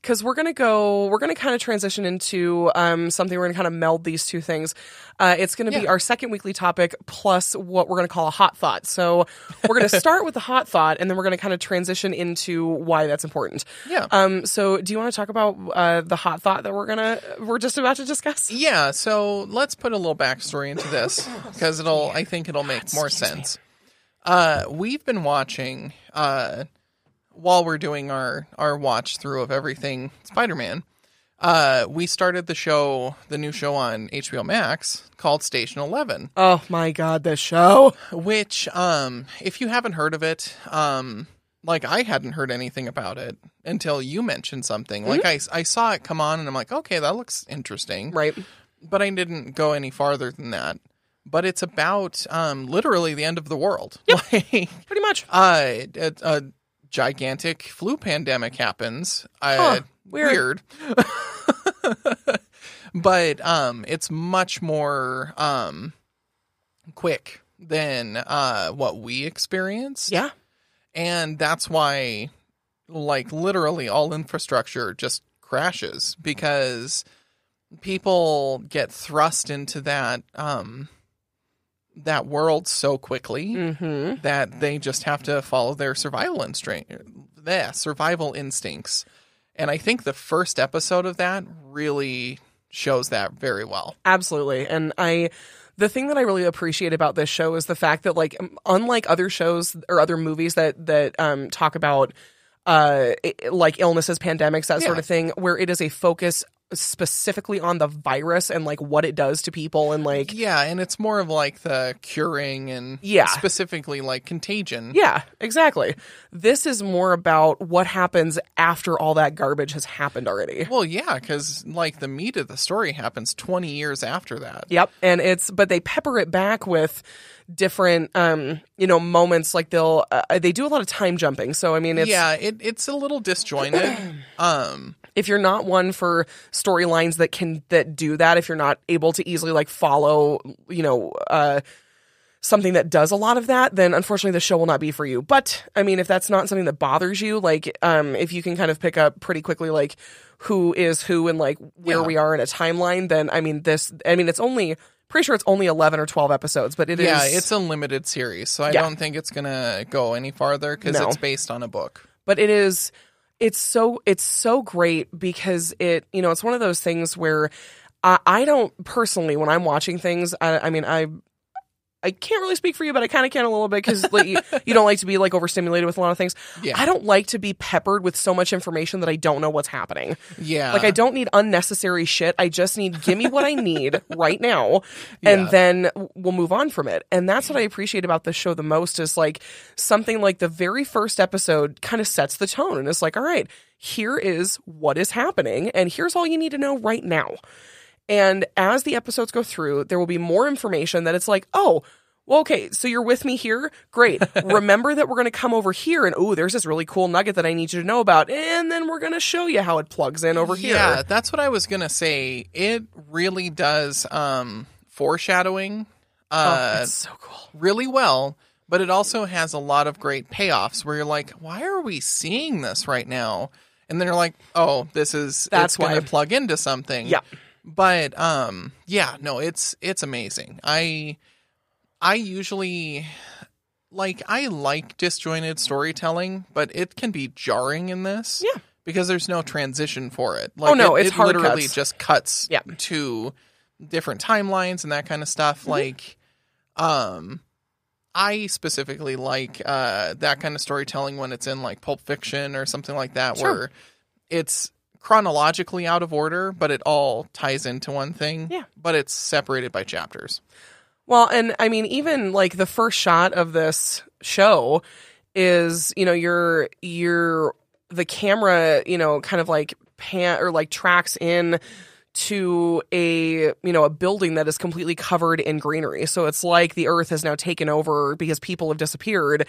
because 0.00 0.22
we're 0.22 0.34
gonna 0.34 0.52
go, 0.52 1.06
we're 1.06 1.18
gonna 1.18 1.34
kind 1.34 1.54
of 1.54 1.60
transition 1.60 2.04
into 2.04 2.70
um, 2.74 3.10
something. 3.10 3.38
We're 3.38 3.46
gonna 3.46 3.54
kind 3.54 3.66
of 3.66 3.72
meld 3.72 4.04
these 4.04 4.26
two 4.26 4.40
things. 4.40 4.74
Uh, 5.18 5.36
it's 5.38 5.54
gonna 5.54 5.70
be 5.70 5.86
our 5.86 5.98
second 5.98 6.30
weekly 6.30 6.52
topic 6.52 6.94
plus 7.06 7.54
what 7.54 7.88
we're 7.88 7.96
gonna 7.96 8.08
call 8.08 8.26
a 8.26 8.30
hot 8.30 8.56
thought. 8.56 8.86
So 8.86 9.26
we're 9.68 9.76
gonna 9.76 9.88
start 10.00 10.24
with 10.24 10.34
the 10.34 10.40
hot 10.40 10.68
thought, 10.68 10.98
and 11.00 11.10
then 11.10 11.16
we're 11.16 11.24
gonna 11.24 11.36
kind 11.36 11.54
of 11.54 11.60
transition 11.60 12.14
into 12.14 12.66
why 12.66 13.06
that's 13.06 13.24
important. 13.24 13.64
Yeah. 13.88 14.06
Um. 14.10 14.46
So, 14.46 14.80
do 14.80 14.92
you 14.92 14.98
want 14.98 15.12
to 15.12 15.16
talk 15.16 15.28
about 15.28 15.56
uh, 15.74 16.00
the 16.02 16.16
hot 16.16 16.42
thought 16.42 16.62
that 16.62 16.72
we're 16.72 16.86
gonna 16.86 17.20
we're 17.40 17.58
just 17.58 17.78
about 17.78 17.96
to 17.96 18.04
discuss? 18.04 18.50
Yeah, 18.50 18.90
so 18.92 19.42
let's 19.44 19.74
put 19.74 19.92
a 19.92 19.96
little 19.96 20.16
backstory 20.16 20.70
into 20.70 20.88
this 20.88 21.28
because 21.52 21.80
it'll 21.80 22.10
I 22.10 22.24
think 22.24 22.48
it'll 22.48 22.64
make 22.64 22.92
more 22.94 23.10
sense. 23.10 23.58
Uh 24.24 24.64
we've 24.68 25.04
been 25.04 25.24
watching 25.24 25.92
uh 26.12 26.64
while 27.32 27.64
we're 27.64 27.78
doing 27.78 28.10
our 28.10 28.46
our 28.58 28.76
watch 28.76 29.16
through 29.18 29.42
of 29.42 29.50
everything 29.50 30.10
Spider-Man. 30.24 30.82
Uh 31.38 31.86
we 31.88 32.06
started 32.06 32.46
the 32.46 32.54
show, 32.54 33.16
the 33.28 33.38
new 33.38 33.50
show 33.52 33.74
on 33.74 34.08
HBO 34.08 34.44
Max 34.44 35.08
called 35.16 35.42
Station 35.42 35.80
11, 35.80 36.30
Oh 36.36 36.62
my 36.68 36.90
god, 36.92 37.22
this 37.24 37.40
show. 37.40 37.94
which 38.12 38.68
um 38.74 39.24
if 39.40 39.60
you 39.60 39.68
haven't 39.68 39.92
heard 39.92 40.12
of 40.14 40.22
it, 40.22 40.54
um 40.70 41.26
like 41.64 41.84
I 41.84 42.02
hadn't 42.02 42.32
heard 42.32 42.50
anything 42.50 42.88
about 42.88 43.16
it 43.18 43.36
until 43.64 44.00
you 44.02 44.22
mentioned 44.22 44.64
something. 44.66 45.06
Like 45.06 45.24
I 45.24 45.38
I 45.52 45.62
saw 45.62 45.92
it 45.92 46.02
come 46.04 46.20
on 46.20 46.40
and 46.40 46.48
I'm 46.48 46.54
like, 46.54 46.72
"Okay, 46.72 46.98
that 46.98 47.16
looks 47.16 47.44
interesting." 47.48 48.10
Right. 48.12 48.34
but 48.82 49.02
I 49.02 49.10
didn't 49.10 49.52
go 49.54 49.72
any 49.72 49.90
farther 49.90 50.30
than 50.32 50.50
that. 50.52 50.78
But 51.26 51.44
it's 51.44 51.62
about 51.62 52.26
um, 52.30 52.66
literally 52.66 53.14
the 53.14 53.24
end 53.24 53.38
of 53.38 53.48
the 53.48 53.56
world. 53.56 54.00
Like, 54.08 54.70
Pretty 54.86 55.00
much. 55.00 55.26
uh, 55.28 55.72
a, 55.96 56.12
a 56.22 56.42
gigantic 56.88 57.62
flu 57.62 57.96
pandemic 57.96 58.56
happens. 58.56 59.26
Uh, 59.40 59.80
weird. 60.08 60.62
weird. 60.80 61.06
but 62.94 63.44
um, 63.46 63.84
it's 63.86 64.10
much 64.10 64.60
more 64.62 65.34
um, 65.36 65.92
quick 66.94 67.42
than 67.58 68.16
uh, 68.16 68.70
what 68.70 68.98
we 68.98 69.24
experience. 69.24 70.10
Yeah. 70.10 70.30
And 70.94 71.38
that's 71.38 71.70
why, 71.70 72.30
like, 72.88 73.30
literally 73.30 73.88
all 73.88 74.12
infrastructure 74.12 74.94
just 74.94 75.22
crashes 75.40 76.16
because 76.20 77.04
people 77.80 78.58
get 78.68 78.90
thrust 78.90 79.50
into 79.50 79.80
that 79.80 80.22
um 80.34 80.88
that 82.04 82.26
world 82.26 82.66
so 82.68 82.98
quickly 82.98 83.48
Mm-hmm. 83.54 84.22
that 84.22 84.60
they 84.60 84.78
just 84.78 85.04
have 85.04 85.22
to 85.24 85.42
follow 85.42 85.74
their 85.74 85.94
survival 85.94 86.42
instinct 86.42 86.92
yeah, 87.46 87.70
survival 87.72 88.32
instincts 88.34 89.04
and 89.56 89.70
i 89.70 89.76
think 89.76 90.02
the 90.04 90.12
first 90.12 90.58
episode 90.60 91.06
of 91.06 91.16
that 91.18 91.44
really 91.64 92.38
shows 92.70 93.08
that 93.08 93.32
very 93.32 93.64
well 93.64 93.96
Absolutely. 94.04 94.66
And 94.68 94.92
I 94.96 95.30
the 95.76 95.88
thing 95.88 96.08
that 96.08 96.18
I 96.18 96.20
really 96.20 96.44
appreciate 96.44 96.92
about 96.92 97.14
this 97.14 97.28
show 97.28 97.54
is 97.54 97.64
the 97.66 97.74
fact 97.74 98.02
that 98.04 98.14
like 98.16 98.36
unlike 98.66 99.08
other 99.10 99.30
shows 99.30 99.74
or 99.88 99.98
other 99.98 100.16
movies 100.16 100.54
that 100.54 100.86
that 100.86 101.18
um 101.18 101.50
talk 101.50 101.74
about 101.74 102.12
uh 102.66 103.12
like 103.50 103.80
illnesses, 103.80 104.18
pandemics, 104.18 104.66
that 104.66 104.82
sort 104.82 104.98
of 104.98 105.06
thing 105.06 105.30
where 105.36 105.56
it 105.58 105.70
is 105.70 105.80
a 105.80 105.88
focus 105.88 106.44
specifically 106.72 107.60
on 107.60 107.78
the 107.78 107.86
virus 107.86 108.50
and 108.50 108.64
like 108.64 108.80
what 108.80 109.04
it 109.04 109.14
does 109.14 109.42
to 109.42 109.50
people 109.50 109.92
and 109.92 110.04
like 110.04 110.32
yeah 110.32 110.62
and 110.62 110.80
it's 110.80 110.98
more 110.98 111.18
of 111.20 111.28
like 111.28 111.60
the 111.60 111.94
curing 112.02 112.70
and 112.70 112.98
Yeah. 113.02 113.26
specifically 113.26 114.00
like 114.00 114.24
contagion 114.24 114.92
yeah, 114.94 115.22
exactly. 115.40 115.94
This 116.32 116.66
is 116.66 116.82
more 116.82 117.12
about 117.12 117.60
what 117.60 117.86
happens 117.86 118.38
after 118.56 118.98
all 118.98 119.14
that 119.14 119.34
garbage 119.34 119.72
has 119.72 119.84
happened 119.84 120.28
already. 120.28 120.66
well 120.70 120.84
yeah 120.84 121.14
because 121.18 121.64
like 121.66 121.98
the 122.00 122.08
meat 122.08 122.36
of 122.36 122.48
the 122.48 122.56
story 122.56 122.92
happens 122.92 123.34
20 123.34 123.68
years 123.70 124.02
after 124.02 124.38
that 124.40 124.64
Yep, 124.68 124.90
and 125.02 125.20
it's 125.20 125.50
but 125.50 125.68
they 125.68 125.80
pepper 125.80 126.18
it 126.18 126.30
back 126.30 126.66
with 126.66 127.02
different 127.52 128.10
um 128.14 128.60
you 128.78 128.86
know 128.86 129.00
moments 129.00 129.54
like 129.54 129.70
they'll 129.70 130.04
uh, 130.12 130.38
they 130.38 130.52
do 130.52 130.64
a 130.64 130.68
lot 130.68 130.80
of 130.80 130.86
time 130.86 131.16
jumping. 131.16 131.52
So 131.52 131.74
I 131.74 131.80
mean 131.80 131.98
it's 131.98 132.08
yeah 132.08 132.34
it, 132.34 132.56
it's 132.60 132.86
a 132.86 132.94
little 132.94 133.18
disjointed 133.18 133.98
um 134.38 134.94
if 135.16 135.28
you're 135.28 135.38
not 135.38 135.64
one 135.64 135.92
for 135.92 136.26
storylines 136.52 137.16
that 137.16 137.32
can 137.32 137.62
that 137.68 137.96
do 137.96 138.16
that 138.16 138.38
if 138.38 138.48
you're 138.48 138.56
not 138.56 138.78
able 138.88 139.12
to 139.12 139.28
easily 139.28 139.52
like 139.52 139.68
follow 139.68 140.38
you 140.68 140.82
know 140.82 141.12
uh 141.28 141.60
something 142.42 142.72
that 142.72 142.88
does 142.88 143.10
a 143.10 143.16
lot 143.16 143.36
of 143.36 143.48
that 143.48 143.76
then 143.76 143.92
unfortunately 143.92 144.32
the 144.32 144.40
show 144.40 144.56
will 144.56 144.64
not 144.66 144.80
be 144.80 144.90
for 144.90 145.04
you 145.04 145.20
but 145.20 145.62
i 145.76 145.82
mean 145.82 145.98
if 145.98 146.06
that's 146.06 146.30
not 146.30 146.48
something 146.48 146.64
that 146.64 146.78
bothers 146.78 147.20
you 147.20 147.38
like 147.38 147.76
um 147.82 148.16
if 148.16 148.32
you 148.32 148.42
can 148.42 148.56
kind 148.56 148.70
of 148.70 148.80
pick 148.80 148.96
up 148.96 149.20
pretty 149.20 149.42
quickly 149.42 149.68
like 149.68 149.96
who 150.38 150.72
is 150.72 151.02
who 151.02 151.28
and 151.28 151.38
like 151.38 151.58
where 151.74 151.98
Yeah. 151.98 152.02
we 152.06 152.16
are 152.16 152.34
in 152.34 152.40
a 152.40 152.44
timeline 152.44 153.08
then 153.10 153.28
i 153.30 153.42
mean 153.42 153.62
this 153.62 153.92
i 154.06 154.16
mean 154.16 154.26
it's 154.28 154.40
only 154.40 154.76
pretty 155.08 155.24
sure 155.26 155.34
it's 155.34 155.44
only 155.46 155.66
11 155.66 156.00
or 156.00 156.06
12 156.06 156.30
episodes 156.30 156.76
but 156.76 156.88
it 156.88 156.98
is 156.98 157.06
yeah 157.06 157.24
it's 157.24 157.50
a 157.50 157.58
limited 157.58 158.06
series 158.06 158.48
so 158.48 158.64
i 158.64 158.70
Yeah. 158.70 158.82
don't 158.82 158.96
think 158.98 159.16
it's 159.16 159.30
gonna 159.30 159.84
go 159.90 160.14
any 160.14 160.30
farther 160.30 160.76
because 160.78 160.98
No. 160.98 161.08
it's 161.08 161.18
based 161.18 161.50
on 161.50 161.62
a 161.62 161.68
book 161.68 162.08
but 162.24 162.38
it 162.38 162.48
is 162.48 162.90
it's 163.40 163.58
so 163.58 164.02
it's 164.06 164.22
so 164.22 164.62
great 164.62 165.08
because 165.18 165.74
it 165.78 166.04
you 166.12 166.22
know 166.22 166.30
it's 166.30 166.44
one 166.44 166.54
of 166.54 166.60
those 166.60 166.80
things 166.80 167.16
where 167.16 167.50
I, 168.04 168.18
I 168.26 168.44
don't 168.44 168.72
personally 168.84 169.36
when 169.36 169.48
I'm 169.48 169.64
watching 169.64 169.98
things 169.98 170.34
I, 170.40 170.58
I 170.58 170.70
mean 170.70 170.84
I 170.84 171.06
I 172.02 172.10
can't 172.12 172.40
really 172.40 172.56
speak 172.56 172.76
for 172.76 172.84
you 172.84 172.92
but 172.92 173.02
I 173.02 173.08
kind 173.08 173.26
of 173.26 173.32
can 173.32 173.44
a 173.44 173.50
little 173.50 173.68
bit 173.68 173.76
because 173.78 174.10
like, 174.12 174.26
you, 174.26 174.38
you 174.66 174.74
don't 174.74 174.84
like 174.84 174.98
to 175.00 175.06
be 175.06 175.18
like 175.18 175.34
overstimulated 175.34 175.86
with 175.86 175.98
a 175.98 176.00
lot 176.00 176.10
of 176.10 176.18
things 176.18 176.34
Yeah. 176.62 176.74
I 176.80 176.86
don't 176.86 177.04
like 177.04 177.26
to 177.28 177.38
be 177.38 177.52
peppered 177.54 178.02
with 178.04 178.16
so 178.16 178.32
much 178.34 178.52
information 178.52 179.00
that 179.00 179.08
I 179.08 179.16
don't 179.16 179.40
know 179.40 179.50
what's 179.50 179.68
happening 179.68 180.16
yeah 180.38 180.72
like 180.72 180.84
I 180.84 180.90
don't 180.90 181.14
need 181.14 181.28
unnecessary 181.32 182.04
shit. 182.04 182.34
I 182.38 182.48
just 182.48 182.78
need 182.78 183.02
give 183.02 183.18
me 183.18 183.26
what 183.28 183.44
I 183.44 183.54
need 183.54 184.00
right 184.16 184.40
now, 184.40 184.82
and 185.22 185.42
Yeah. 185.42 185.48
then 185.50 185.90
we'll 186.14 186.32
move 186.32 186.52
on 186.52 186.70
from 186.70 186.88
it. 186.88 187.06
And 187.12 187.28
that's 187.28 187.48
what 187.48 187.58
I 187.58 187.62
appreciate 187.62 188.04
about 188.04 188.24
this 188.24 188.36
show 188.36 188.54
the 188.54 188.62
most 188.62 188.98
is 188.98 189.16
like 189.16 189.40
something 189.76 190.20
like 190.20 190.38
the 190.38 190.48
very 190.48 190.84
first 190.84 191.20
episode 191.20 191.80
kind 191.80 192.00
of 192.00 192.06
sets 192.08 192.36
the 192.36 192.46
tone 192.46 192.78
and 192.78 192.88
it's 192.88 193.02
like, 193.02 193.16
all 193.16 193.22
right, 193.22 193.46
here 193.76 194.16
is 194.16 194.56
what 194.64 194.96
is 194.98 195.10
happening, 195.10 195.70
and 195.70 195.90
here's 195.92 196.14
all 196.16 196.26
you 196.26 196.38
need 196.38 196.50
to 196.52 196.58
know 196.58 196.78
right 196.78 197.04
now. 197.04 197.34
And 198.10 198.44
as 198.56 198.82
the 198.82 198.94
episodes 198.96 199.30
go 199.32 199.42
through, 199.42 199.84
there 199.84 199.98
will 199.98 200.06
be 200.06 200.18
more 200.18 200.46
information 200.48 201.04
that 201.04 201.14
it's 201.14 201.28
like, 201.28 201.46
oh, 201.54 201.82
well, 202.26 202.40
okay, 202.40 202.70
so 202.70 202.86
you're 202.86 203.02
with 203.02 203.24
me 203.24 203.36
here? 203.36 203.72
Great. 203.90 204.22
Remember 204.44 204.94
that 204.94 205.08
we're 205.08 205.14
going 205.16 205.24
to 205.24 205.30
come 205.30 205.54
over 205.54 205.72
here 205.72 206.04
and, 206.06 206.14
oh, 206.18 206.34
there's 206.34 206.52
this 206.52 206.66
really 206.66 206.84
cool 206.84 207.08
nugget 207.08 207.36
that 207.36 207.46
I 207.46 207.54
need 207.54 207.72
you 207.72 207.80
to 207.80 207.86
know 207.86 208.00
about. 208.00 208.28
And 208.30 208.70
then 208.70 208.86
we're 208.88 208.98
going 209.00 209.14
to 209.14 209.20
show 209.20 209.46
you 209.46 209.62
how 209.62 209.78
it 209.78 209.88
plugs 209.88 210.22
in 210.22 210.36
over 210.36 210.54
here. 210.54 210.74
yeah 210.76 211.02
that's 211.06 211.32
what 211.32 211.40
i 211.40 211.48
was 211.48 211.66
gonna 211.66 211.88
say 211.88 212.46
it 212.52 212.84
really 213.10 213.48
does 213.50 214.06
um 214.12 214.66
foreshadowing 214.88 215.86
Oh, 216.30 216.36
uh 216.36 216.86
so 216.86 217.10
cool. 217.20 217.48
really 217.54 217.86
well 217.88 218.36
but 218.68 218.80
it 218.80 218.90
also 218.90 219.24
has 219.24 219.52
a 219.54 219.58
lot 219.58 219.86
of 219.88 219.98
great 219.98 220.30
payoffs 220.30 220.84
where 220.84 220.96
you're 220.96 221.04
like 221.04 221.30
why 221.32 221.62
are 221.62 221.80
we 221.80 221.98
seeing 222.00 222.60
this 222.60 222.86
right 222.86 223.08
now 223.08 223.50
and 223.88 224.00
then 224.00 224.06
you're 224.06 224.14
like 224.14 224.34
oh 224.54 224.86
this 224.92 225.14
is 225.14 225.48
That's 225.50 225.74
it's 225.74 225.84
gonna 225.84 226.02
plug 226.02 226.32
into 226.32 226.56
something 226.56 227.06
Yeah. 227.08 227.20
But 227.64 228.18
um 228.18 228.72
yeah 228.86 229.16
no 229.20 229.38
it's 229.38 229.74
it's 229.80 230.02
amazing 230.02 230.58
i 230.64 231.16
i 232.00 232.14
usually 232.14 233.06
like 233.90 234.22
i 234.28 234.46
like 234.46 234.96
disjointed 234.96 235.58
storytelling 235.58 236.44
but 236.54 236.70
it 236.74 236.96
can 236.96 237.10
be 237.10 237.28
jarring 237.34 237.88
in 237.90 238.02
this 238.02 238.42
Yeah. 238.44 238.60
because 238.84 239.08
there's 239.08 239.28
no 239.28 239.42
transition 239.42 240.10
for 240.10 240.38
it 240.38 240.52
like 240.56 240.70
Oh, 240.70 240.74
no, 240.74 240.96
it, 240.96 241.00
it's 241.02 241.08
it 241.10 241.14
hard 241.14 241.36
literally 241.36 241.62
cuts. 241.62 241.74
just 241.74 241.98
cuts 241.98 242.48
Yeah. 242.50 242.62
to 242.78 243.32
different 243.86 244.20
timelines 244.22 244.82
and 244.84 244.92
that 244.92 245.06
kind 245.06 245.22
of 245.22 245.28
stuff 245.28 245.60
Mm-hmm. 245.62 245.70
like 245.70 246.16
um 246.76 247.40
I 248.12 248.48
specifically 248.48 249.14
like 249.14 249.62
uh, 249.64 250.14
that 250.18 250.40
kind 250.40 250.56
of 250.56 250.60
storytelling 250.60 251.16
when 251.16 251.30
it's 251.30 251.46
in 251.46 251.62
like 251.62 251.80
Pulp 251.80 252.00
Fiction 252.00 252.56
or 252.56 252.66
something 252.66 252.96
like 252.96 253.14
that, 253.14 253.38
Sure. 253.38 253.52
where 253.52 253.70
it's 254.28 254.72
chronologically 255.00 255.86
out 255.86 256.02
of 256.02 256.12
order, 256.12 256.52
but 256.52 256.70
it 256.70 256.82
all 256.86 257.26
ties 257.32 257.66
into 257.66 257.90
one 257.90 258.12
thing. 258.12 258.48
Yeah. 258.50 258.64
But 258.80 258.94
it's 258.94 259.12
separated 259.12 259.72
by 259.72 259.84
chapters. 259.84 260.40
Well, 261.06 261.28
and 261.28 261.56
I 261.58 261.68
mean, 261.68 261.86
even 261.86 262.32
like 262.32 262.56
the 262.56 262.66
first 262.66 262.98
shot 262.98 263.32
of 263.32 263.52
this 263.52 264.02
show 264.22 264.82
is, 265.34 265.92
you 265.96 266.04
know, 266.04 266.12
you're 266.12 266.68
you're 266.82 267.54
the 267.88 268.04
camera, 268.04 268.82
you 268.86 268.98
know, 268.98 269.20
kind 269.20 269.40
of 269.40 269.48
like 269.48 269.74
pan 269.96 270.40
or 270.40 270.52
like 270.52 270.70
tracks 270.70 271.16
in 271.16 271.58
to 272.12 272.82
a 272.92 273.44
you 273.46 273.54
know 273.72 273.84
a 273.84 273.90
building 273.90 274.34
that 274.34 274.48
is 274.48 274.58
completely 274.58 274.94
covered 274.94 275.40
in 275.40 275.58
greenery. 275.58 276.06
So 276.06 276.26
it's 276.26 276.42
like 276.42 276.74
the 276.74 276.88
earth 276.88 277.10
has 277.10 277.24
now 277.24 277.36
taken 277.36 277.68
over 277.68 278.16
because 278.16 278.38
people 278.40 278.68
have 278.70 278.78
disappeared. 278.78 279.46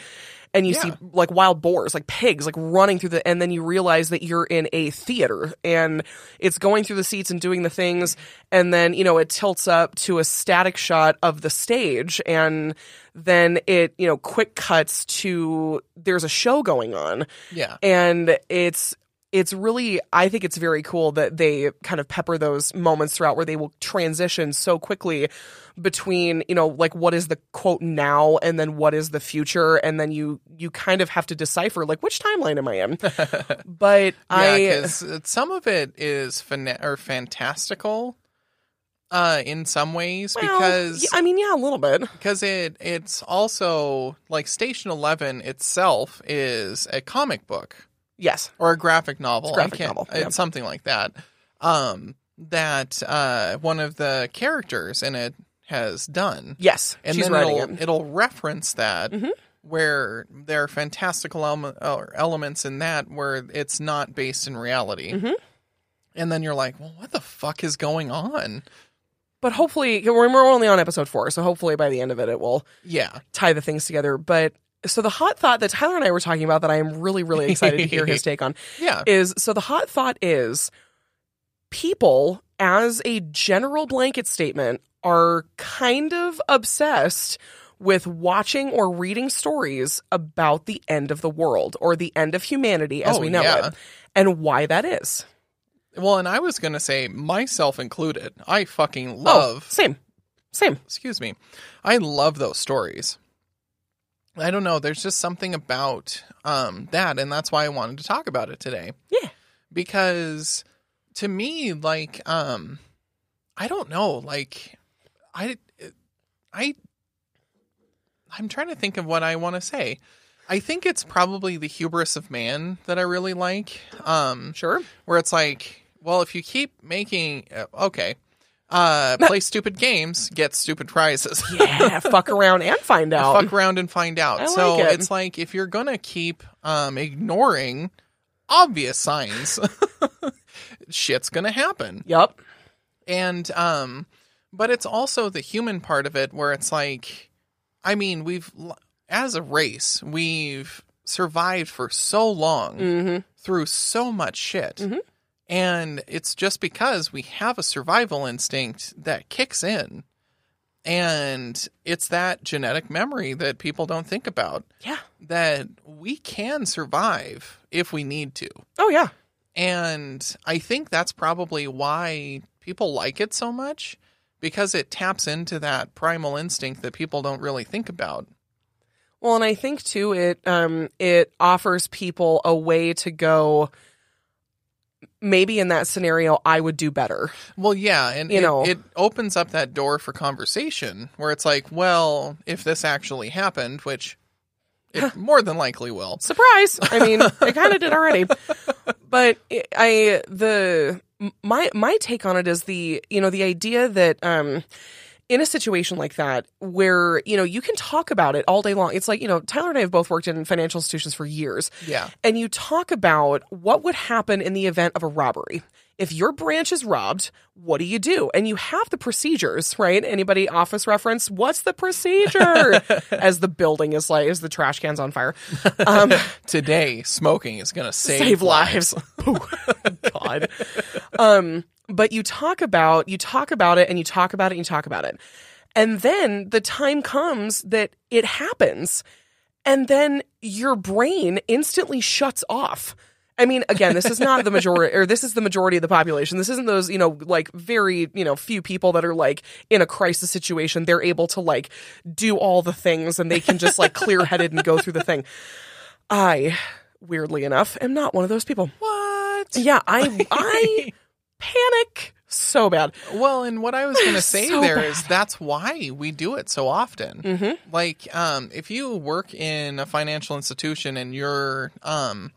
And 0.54 0.68
you 0.68 0.74
Yeah. 0.74 0.82
see 0.82 0.92
like 1.14 1.32
wild 1.32 1.62
boars 1.62 1.94
like 1.94 2.08
pigs 2.08 2.46
like 2.46 2.56
running 2.58 3.00
through 3.00 3.10
the 3.10 3.26
and 3.26 3.42
then 3.42 3.52
you 3.52 3.64
realize 3.64 4.10
that 4.10 4.22
you're 4.22 4.44
in 4.44 4.68
a 4.74 4.90
theater. 4.92 5.54
And 5.64 6.04
it's 6.40 6.58
going 6.58 6.84
through 6.84 6.98
the 6.98 7.06
seats 7.06 7.32
and 7.32 7.40
doing 7.40 7.64
the 7.64 7.70
things. 7.70 8.18
And 8.52 8.74
then 8.74 8.94
you 8.94 9.04
know 9.06 9.18
it 9.18 9.30
tilts 9.30 9.68
up 9.68 9.96
to 9.96 10.20
a 10.20 10.24
static 10.26 10.76
shot 10.78 11.16
of 11.24 11.40
the 11.42 11.50
stage. 11.50 12.22
And 12.26 12.76
then 13.16 13.60
it 13.66 13.94
you 13.98 14.06
know 14.08 14.18
quick 14.18 14.56
cuts 14.56 15.06
to 15.06 15.82
there's 15.96 16.26
a 16.26 16.30
show 16.30 16.62
going 16.64 16.94
on. 16.94 17.26
Yeah. 17.52 17.78
and 17.82 18.38
it's 18.50 18.94
it's 19.32 19.54
really 19.54 20.00
i 20.12 20.28
think 20.28 20.44
it's 20.44 20.58
very 20.58 20.84
cool 20.84 21.12
that 21.14 21.38
they 21.38 21.72
kind 21.84 22.00
of 22.00 22.08
pepper 22.08 22.38
those 22.38 22.74
moments 22.74 23.16
throughout 23.16 23.36
where 23.36 23.46
they 23.46 23.56
will 23.56 23.74
transition 23.80 24.52
so 24.54 24.78
quickly 24.78 25.30
between 25.80 26.44
you 26.48 26.56
know 26.56 26.68
like 26.68 26.96
what 26.96 27.14
is 27.14 27.28
the 27.28 27.38
quote 27.52 27.82
now 27.82 28.38
and 28.38 28.60
then 28.60 28.78
what 28.78 28.94
is 28.94 29.12
the 29.12 29.20
future? 29.20 29.78
And 29.78 30.00
then 30.00 30.12
you 30.12 30.40
you 30.58 30.70
kind 30.70 31.02
of 31.02 31.10
have 31.10 31.26
to 31.28 31.36
decipher 31.36 31.86
like 31.86 32.02
which 32.02 32.20
timeline 32.20 32.58
am 32.58 32.68
i 32.68 32.82
in? 32.82 32.98
But 33.66 34.14
Yeah, 34.30 34.84
i 34.84 34.86
some 34.88 35.52
of 35.52 35.68
it 35.68 35.94
is 35.98 36.42
fana- 36.42 36.84
or 36.84 36.98
fantastical 36.98 38.18
uh, 39.12 39.44
in 39.46 39.66
some 39.66 39.94
ways 39.94 40.36
well, 40.36 40.46
because 40.58 41.06
i 41.14 41.22
mean 41.22 41.38
yeah 41.38 41.54
a 41.54 41.58
little 41.58 41.78
bit. 41.78 42.00
because 42.14 42.42
it 42.44 42.78
it's 42.80 43.22
also 43.24 44.16
like 44.30 44.48
Station 44.48 44.90
Eleven 44.90 45.42
itself 45.42 46.22
is 46.26 46.88
a 46.94 47.02
comic 47.02 47.46
book 47.46 47.76
yes 48.22 48.50
or 48.60 48.72
a 48.72 48.78
graphic 48.78 49.20
novel. 49.20 49.50
It's 49.50 49.56
graphic 49.58 49.80
novel, 49.82 50.08
It's 50.14 50.36
something 50.36 50.64
like 50.64 50.84
that. 50.84 51.12
Um, 51.60 52.16
that 52.38 53.04
uh, 53.06 53.58
one 53.58 53.80
of 53.82 53.96
the 53.98 54.30
characters 54.32 55.04
in 55.04 55.16
it 55.16 55.36
has 55.68 56.06
done, 56.08 56.56
yes 56.60 56.98
and 57.04 57.16
she's 57.16 57.26
then 57.26 57.34
writing 57.34 57.58
it'll, 57.58 57.74
it 57.76 57.82
it'll 57.82 58.06
reference 58.06 58.74
that. 58.74 59.12
Mhm. 59.12 59.32
Where 59.64 60.26
there 60.32 60.64
are 60.64 60.68
fantastical 60.68 61.46
ele- 61.46 61.76
or 61.82 62.12
elements 62.16 62.66
in 62.66 62.80
that 62.80 63.12
where 63.12 63.46
it's 63.54 63.80
not 63.80 64.16
based 64.16 64.48
in 64.48 64.58
reality. 64.58 65.12
Mhm. 65.14 65.34
And 66.16 66.32
then 66.32 66.42
you're 66.42 66.56
like, 66.56 66.80
well, 66.80 66.94
what 66.98 67.12
the 67.12 67.22
fuck 67.22 67.64
is 67.64 67.76
going 67.78 68.10
on? 68.12 68.64
but 69.40 69.54
hopefully 69.54 70.04
we're, 70.06 70.32
we're 70.32 70.52
only 70.52 70.68
on 70.68 70.80
episode 70.80 71.10
four 71.10 71.32
so 71.32 71.42
hopefully 71.42 71.76
by 71.76 71.90
the 71.90 72.00
end 72.00 72.12
of 72.12 72.20
it 72.20 72.30
it 72.30 72.40
will 72.40 72.64
Yeah. 72.84 73.10
tie 73.32 73.54
the 73.54 73.62
things 73.62 73.86
together 73.86 74.16
but 74.18 74.54
so 74.86 75.02
the 75.02 75.10
hot 75.10 75.38
thought 75.40 75.60
that 75.60 75.70
tyler 75.70 75.96
and 75.96 76.04
i 76.04 76.12
were 76.12 76.20
talking 76.20 76.44
about 76.44 76.62
that 76.62 76.72
i 76.72 76.78
am 76.78 77.00
really 77.00 77.24
really 77.24 77.52
excited 77.52 77.78
to 77.78 77.86
hear 77.88 78.06
his 78.06 78.22
take 78.24 78.42
on 78.42 78.56
Yeah. 78.80 79.04
is 79.06 79.34
so 79.38 79.54
the 79.54 79.60
hot 79.62 79.90
thought 79.90 80.18
is 80.22 80.72
people 81.70 82.44
as 82.60 83.02
a 83.06 83.20
general 83.22 83.86
blanket 83.88 84.28
statement 84.28 84.82
are 85.04 85.46
kind 85.58 86.14
of 86.14 86.42
obsessed 86.48 87.38
with 87.80 88.06
watching 88.06 88.70
or 88.70 88.92
reading 88.94 89.30
stories 89.30 90.02
about 90.12 90.66
the 90.68 90.82
end 90.88 91.10
of 91.10 91.22
the 91.22 91.30
world 91.30 91.76
or 91.82 91.96
the 91.96 92.12
end 92.16 92.36
of 92.36 92.44
humanity 92.44 93.04
as 93.04 93.18
Oh, 93.18 93.22
we 93.22 93.30
know 93.30 93.42
yeah. 93.42 93.68
it 93.68 93.74
and 94.16 94.40
why 94.40 94.68
that 94.68 94.86
is. 94.86 95.26
Well, 95.98 96.20
and 96.20 96.28
I 96.28 96.40
was 96.40 96.60
going 96.60 96.74
to 96.74 96.80
say, 96.80 97.08
myself 97.08 97.80
included, 97.80 98.34
I 98.48 98.66
fucking 98.66 99.10
Oh, 99.10 99.16
love, 99.16 99.66
same. 99.72 99.98
Same. 100.54 100.74
excuse 100.86 101.20
me, 101.20 101.34
I 101.84 101.98
love 101.98 102.38
those 102.38 102.58
stories. 102.60 103.18
I 104.38 104.50
don't 104.52 104.64
know, 104.64 104.80
there's 104.80 105.04
just 105.04 105.20
something 105.20 105.54
about 105.54 106.24
um, 106.46 106.88
that, 106.92 107.20
and 107.20 107.32
that's 107.32 107.52
why 107.52 107.66
I 107.66 107.70
wanted 107.70 107.98
to 107.98 108.04
talk 108.04 108.28
about 108.28 108.50
it 108.50 108.60
today. 108.60 108.92
Yeah. 109.10 109.30
Because 109.74 110.64
to 111.16 111.28
me, 111.28 111.74
like, 111.74 112.28
um, 112.30 112.80
I 113.58 113.68
don't 113.68 113.90
know, 113.90 114.14
like, 114.14 114.78
I, 115.36 115.58
I, 116.54 116.76
I'm 118.38 118.48
trying 118.48 118.70
to 118.70 118.76
think 118.76 118.98
of 118.98 119.06
what 119.06 119.24
I 119.24 119.36
want 119.36 119.56
to 119.56 119.62
say. 119.62 120.00
I 120.50 120.60
think 120.60 120.86
it's 120.86 121.04
probably 121.04 121.58
the 121.58 121.68
hubris 121.68 122.16
of 122.16 122.32
man 122.32 122.78
that 122.86 122.98
I 122.98 123.04
really 123.04 123.34
like. 123.34 123.82
Um, 124.06 124.54
Sure. 124.54 124.82
where 125.06 125.18
it's 125.18 125.32
like, 125.34 125.86
well, 126.02 126.22
if 126.22 126.34
you 126.36 126.42
keep 126.42 126.82
making 126.84 127.48
uh, 127.56 127.66
okay, 127.74 128.16
uh, 128.72 129.18
play 129.20 129.40
stupid 129.40 129.78
games, 129.78 130.30
get 130.30 130.56
stupid 130.56 130.88
prizes. 130.88 131.44
Yeah, 131.60 132.00
fuck 132.00 132.30
around 132.30 132.62
and 132.64 132.78
find 132.80 133.14
out. 133.14 133.34
Fuck 133.42 133.54
around 133.54 133.78
and 133.78 133.90
find 133.92 134.18
out. 134.18 134.40
I 134.42 134.46
so 134.48 134.78
like 134.78 134.86
it. 134.86 134.94
it's 135.00 135.12
like 135.12 135.38
if 135.38 135.54
you're 135.54 135.68
gonna 135.68 135.98
keep 135.98 136.44
um, 136.64 136.98
ignoring 136.98 137.92
obvious 138.50 138.98
signs, 138.98 139.60
shit's 140.90 141.30
gonna 141.30 141.52
happen. 141.52 142.04
Yep. 142.08 142.40
And 143.08 143.50
um, 143.52 144.06
but 144.54 144.70
it's 144.70 144.86
also 144.86 145.30
the 145.30 145.42
human 145.42 145.82
part 145.82 146.06
of 146.06 146.16
it 146.16 146.34
where 146.34 146.54
it's 146.54 146.72
like, 146.72 147.30
I 147.84 147.96
mean, 147.96 148.24
we've 148.24 148.52
as 149.10 149.36
a 149.36 149.42
race, 149.42 150.02
we've 150.02 150.82
survived 151.04 151.70
for 151.70 151.90
so 151.90 152.30
long 152.32 152.78
hmm 152.78 153.18
through 153.38 153.66
so 153.66 154.12
much 154.12 154.38
shit. 154.38 154.76
Mhm. 154.78 155.00
And 155.52 156.02
it's 156.08 156.34
just 156.34 156.62
because 156.62 157.12
we 157.14 157.22
have 157.24 157.58
a 157.60 157.64
survival 157.64 158.26
instinct 158.26 158.94
that 159.04 159.28
kicks 159.30 159.64
in. 159.64 160.04
And 160.84 161.68
it's 161.86 162.08
that 162.08 162.44
genetic 162.44 162.90
memory 162.90 163.34
that 163.34 163.60
people 163.60 163.86
don't 163.86 164.08
think 164.08 164.26
about 164.26 164.64
Yeah. 164.84 164.98
that 165.20 165.68
we 165.86 166.16
can 166.18 166.66
survive 166.66 167.60
if 167.70 167.94
we 167.94 168.04
need 168.04 168.34
to. 168.36 168.50
Oh 168.80 168.90
yeah. 168.90 169.10
And 169.56 170.36
I 170.46 170.58
think 170.58 170.90
that's 170.90 171.12
probably 171.12 171.68
why 171.68 172.42
people 172.62 172.94
like 172.94 173.20
it 173.20 173.34
so 173.34 173.52
much 173.52 173.98
because 174.40 174.74
it 174.74 174.90
taps 174.90 175.28
into 175.28 175.60
that 175.60 175.94
primal 175.94 176.36
instinct 176.38 176.82
that 176.82 176.94
people 176.94 177.22
don't 177.22 177.42
really 177.42 177.64
think 177.66 177.90
about. 177.90 178.26
Well, 179.20 179.36
and 179.36 179.44
I 179.44 179.54
think 179.54 179.84
too 179.84 180.14
it 180.14 180.40
um 180.48 180.90
it 180.98 181.32
offers 181.40 181.86
people 181.88 182.42
a 182.44 182.56
way 182.56 182.94
to 182.96 183.12
go 183.12 183.70
maybe 185.22 185.60
in 185.60 185.68
that 185.70 185.88
scenario 185.88 186.40
I 186.46 186.60
would 186.60 186.78
do 186.78 186.92
better. 186.92 187.32
Well, 187.58 187.74
yeah, 187.74 188.10
and 188.10 188.32
You 188.32 188.40
it, 188.40 188.42
know. 188.42 188.66
it 188.66 188.80
opens 188.96 189.38
up 189.38 189.52
that 189.52 189.74
door 189.74 190.00
for 190.00 190.14
conversation 190.14 191.10
where 191.18 191.32
it's 191.32 191.46
like, 191.46 191.72
well, 191.72 192.38
if 192.46 192.64
this 192.64 192.84
actually 192.84 193.30
happened, 193.30 193.82
which 193.82 194.18
it 194.94 195.16
more 195.16 195.42
than 195.42 195.58
likely 195.58 195.92
will. 195.92 196.18
Surprise. 196.20 196.80
I 196.82 197.00
mean, 197.06 197.22
it 197.42 197.56
kind 197.56 197.74
of 197.74 197.80
did 197.80 197.94
already. 197.94 198.26
But 199.10 199.38
it- 199.50 199.68
I 199.76 200.22
the 200.28 201.02
my 201.44 201.70
my 201.74 201.98
take 202.02 202.26
on 202.26 202.36
it 202.38 202.48
is 202.48 202.64
the, 202.64 203.04
you 203.10 203.22
know, 203.22 203.30
the 203.30 203.44
idea 203.44 203.88
that 203.90 204.18
um 204.24 204.64
in 205.32 205.40
a 205.40 205.46
situation 205.46 205.98
like 205.98 206.16
that 206.16 206.46
where, 206.60 207.22
you 207.26 207.38
know, 207.38 207.44
you 207.44 207.62
can 207.62 207.74
talk 207.76 208.12
about 208.12 208.36
it 208.36 208.44
all 208.50 208.62
day 208.62 208.74
long. 208.74 208.94
It's 208.94 209.08
like, 209.08 209.22
you 209.22 209.30
know, 209.30 209.40
Tyler 209.40 209.70
and 209.70 209.78
I 209.78 209.82
have 209.82 209.90
both 209.90 210.10
worked 210.10 210.28
in 210.28 210.44
financial 210.44 210.80
institutions 210.80 211.14
for 211.14 211.26
years. 211.26 211.72
Yeah, 211.88 212.10
and 212.22 212.38
you 212.38 212.50
talk 212.50 212.92
about 212.92 213.44
what 213.50 213.82
would 213.86 213.96
happen 213.96 214.42
in 214.42 214.52
the 214.52 214.68
event 214.68 214.92
of 214.96 215.04
a 215.04 215.08
robbery. 215.08 215.64
If 215.98 216.12
your 216.12 216.34
branch 216.34 216.74
is 216.74 216.84
robbed, 216.84 217.32
what 217.54 217.78
do 217.78 217.86
you 217.86 218.00
do? 218.00 218.30
And 218.34 218.46
you 218.48 218.56
have 218.56 218.90
the 218.90 218.98
procedures, 218.98 219.78
right? 219.78 220.04
Anybody 220.04 220.50
office 220.50 220.88
reference? 220.88 221.30
What's 221.30 221.62
the 221.62 221.74
procedure? 221.74 222.82
As 223.12 223.40
the 223.40 223.48
building 223.48 223.94
is 223.94 224.10
like, 224.10 224.28
as 224.28 224.42
the 224.42 224.50
trash 224.50 224.80
can's 224.80 225.00
on 225.00 225.12
fire. 225.12 225.36
Um, 225.86 226.12
today 226.48 227.04
smoking 227.04 227.60
is 227.60 227.72
going 227.72 227.86
to 227.86 227.94
save, 227.94 228.20
save 228.20 228.42
lives. 228.42 228.94
Ooh, 229.28 229.38
God. 230.14 230.50
Um, 231.20 231.64
but 231.92 232.12
you 232.12 232.24
talk 232.24 232.62
about 232.62 233.08
you 233.08 233.18
talk 233.18 233.52
about 233.52 233.78
it 233.78 233.90
and 233.90 233.98
you 233.98 234.04
talk 234.04 234.34
about 234.34 234.52
it 234.52 234.56
and 234.56 234.60
you 234.60 234.66
talk 234.66 234.86
about 234.86 235.06
it. 235.06 235.20
And 235.76 236.02
then 236.02 236.50
the 236.50 236.62
time 236.62 237.02
comes 237.02 237.62
that 237.62 237.92
it 238.10 238.26
happens. 238.26 239.04
And 239.66 239.88
then 239.88 240.24
your 240.42 240.76
brain 240.76 241.40
instantly 241.48 242.02
shuts 242.02 242.44
off. 242.50 242.96
I 243.38 243.46
mean, 243.46 243.64
again, 243.70 243.96
this 243.96 244.06
is 244.06 244.20
not 244.20 244.44
the 244.44 244.52
majority, 244.52 244.96
or 244.96 245.06
this 245.06 245.24
is 245.24 245.34
the 245.34 245.42
majority 245.42 245.78
of 245.78 245.82
the 245.82 245.88
population. 245.88 246.38
This 246.38 246.50
isn't 246.50 246.66
those, 246.66 246.90
you 246.90 246.98
know, 246.98 247.18
like 247.22 247.52
very, 247.54 248.10
you 248.14 248.24
know, 248.24 248.36
few 248.36 248.62
people 248.62 248.92
that 248.92 249.06
are 249.06 249.16
like 249.16 249.42
in 249.70 249.82
a 249.82 249.86
crisis 249.86 250.30
situation. 250.30 250.86
They're 250.86 251.02
able 251.02 251.28
to 251.30 251.42
like 251.42 251.70
do 252.14 252.38
all 252.38 252.62
the 252.62 252.74
things 252.74 253.20
and 253.20 253.32
they 253.32 253.40
can 253.40 253.58
just 253.58 253.80
like 253.80 253.94
clear 253.94 254.26
headed 254.26 254.52
and 254.52 254.64
go 254.64 254.78
through 254.78 254.94
the 254.94 255.04
thing. 255.04 255.24
I, 256.10 256.58
weirdly 257.00 257.44
enough, 257.44 257.78
am 257.82 257.94
not 257.94 258.14
one 258.14 258.24
of 258.24 258.30
those 258.30 258.46
people. 258.46 258.70
What? 258.80 259.56
Yeah, 259.56 259.80
I, 259.88 260.28
I 260.30 260.94
panic 261.42 262.14
so 262.28 262.70
bad. 262.70 262.94
Well, 263.14 263.44
and 263.44 263.62
what 263.62 263.76
I 263.76 263.86
was 263.86 263.98
going 263.98 264.14
to 264.14 264.22
say 264.22 264.48
So 264.48 264.62
there 264.62 264.80
is 264.80 265.02
bad. 265.02 265.10
that's 265.10 265.40
why 265.40 265.92
we 265.94 266.12
do 266.12 266.36
it 266.36 266.50
so 266.50 266.68
often. 266.68 267.22
Mm-hmm. 267.22 267.74
Like, 267.74 268.08
um, 268.16 268.50
if 268.54 268.72
you 268.72 268.96
work 268.96 269.34
in 269.34 269.80
a 269.80 269.86
financial 269.86 270.38
institution 270.38 270.96
and 270.96 271.14
you're 271.14 271.72
um, 271.84 272.32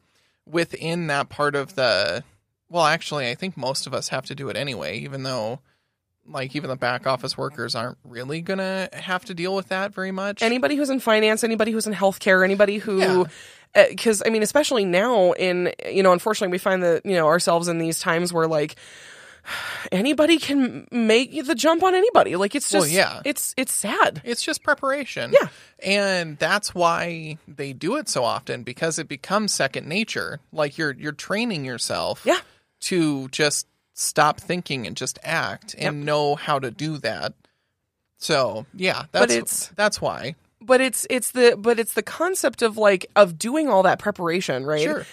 within 0.51 1.07
that 1.09 1.29
part 1.29 1.55
of 1.55 1.77
the, 1.77 2.25
well, 2.69 2.85
actually, 2.87 3.29
I 3.31 3.35
think 3.37 3.57
most 3.57 3.87
of 3.87 3.95
us 3.95 4.09
have 4.09 4.27
to 4.27 4.35
do 4.35 4.49
it 4.49 4.57
anyway, 4.57 4.99
even 4.99 5.23
though, 5.23 5.61
like, 6.27 6.57
even 6.57 6.71
the 6.71 6.77
back 6.77 7.07
office 7.07 7.39
workers 7.39 7.75
aren't 7.77 7.99
really 8.03 8.41
gonna 8.41 8.89
have 8.93 9.25
to 9.27 9.35
deal 9.35 9.55
with 9.55 9.69
that 9.69 9.95
very 9.95 10.11
much. 10.11 10.43
Anybody 10.43 10.75
who's 10.75 10.91
in 10.91 10.99
finance, 10.99 11.45
anybody 11.45 11.71
who's 11.71 11.87
in 11.87 11.95
healthcare, 11.95 12.43
anybody 12.45 12.79
who, 12.79 12.99
Yeah. 12.99 13.25
Uh, 13.75 13.85
because 13.89 14.23
I 14.25 14.31
mean, 14.31 14.43
especially 14.43 14.85
now 14.85 15.33
in, 15.33 15.73
you 15.91 16.03
know, 16.03 16.13
unfortunately, 16.13 16.53
we 16.53 16.59
find 16.59 16.83
that, 16.83 17.05
you 17.05 17.15
know, 17.17 17.27
ourselves 17.27 17.69
in 17.69 17.79
these 17.79 17.99
times 17.99 18.33
where 18.33 18.47
like, 18.47 18.77
anybody 19.93 20.39
can 20.39 20.87
make 20.91 21.45
the 21.47 21.55
jump 21.55 21.83
on 21.83 21.95
anybody. 21.95 22.37
Like 22.37 22.55
it's 22.55 22.73
Well, 22.73 22.83
just 22.83 22.95
yeah. 22.95 23.21
it's 23.25 23.55
it's 23.57 23.73
sad. 23.73 24.23
It's 24.25 24.43
just 24.43 24.63
preparation. 24.63 25.33
Yeah. 25.33 25.49
And 25.83 26.39
that's 26.39 26.75
why 26.75 27.39
they 27.49 27.73
do 27.73 27.97
it 27.97 28.09
so 28.09 28.25
often 28.25 28.63
because 28.63 28.99
it 28.99 29.09
becomes 29.09 29.53
second 29.53 29.87
nature. 29.87 30.41
Like 30.53 30.79
you're 30.79 30.93
you're 30.95 31.13
training 31.13 31.65
yourself 31.65 32.23
Yeah. 32.25 32.39
to 32.83 33.29
just 33.29 33.67
stop 33.93 34.41
thinking 34.41 34.87
and 34.87 34.97
just 34.97 35.19
act 35.23 35.75
and 35.79 36.05
know 36.05 36.35
how 36.37 36.59
to 36.59 36.71
do 36.71 36.99
that. 36.99 37.35
So, 38.19 38.65
yeah, 38.75 39.05
that's 39.13 39.69
that's 39.77 40.01
why. 40.01 40.35
But 40.65 40.81
it's 40.81 41.07
it's 41.11 41.33
the 41.33 41.57
but 41.59 41.79
it's 41.79 41.95
the 41.95 42.03
concept 42.03 42.63
of 42.63 42.77
like 42.77 43.07
of 43.17 43.39
doing 43.39 43.69
all 43.69 43.83
that 43.85 43.99
preparation, 43.99 44.65
right? 44.65 44.83
Sure. 44.83 45.07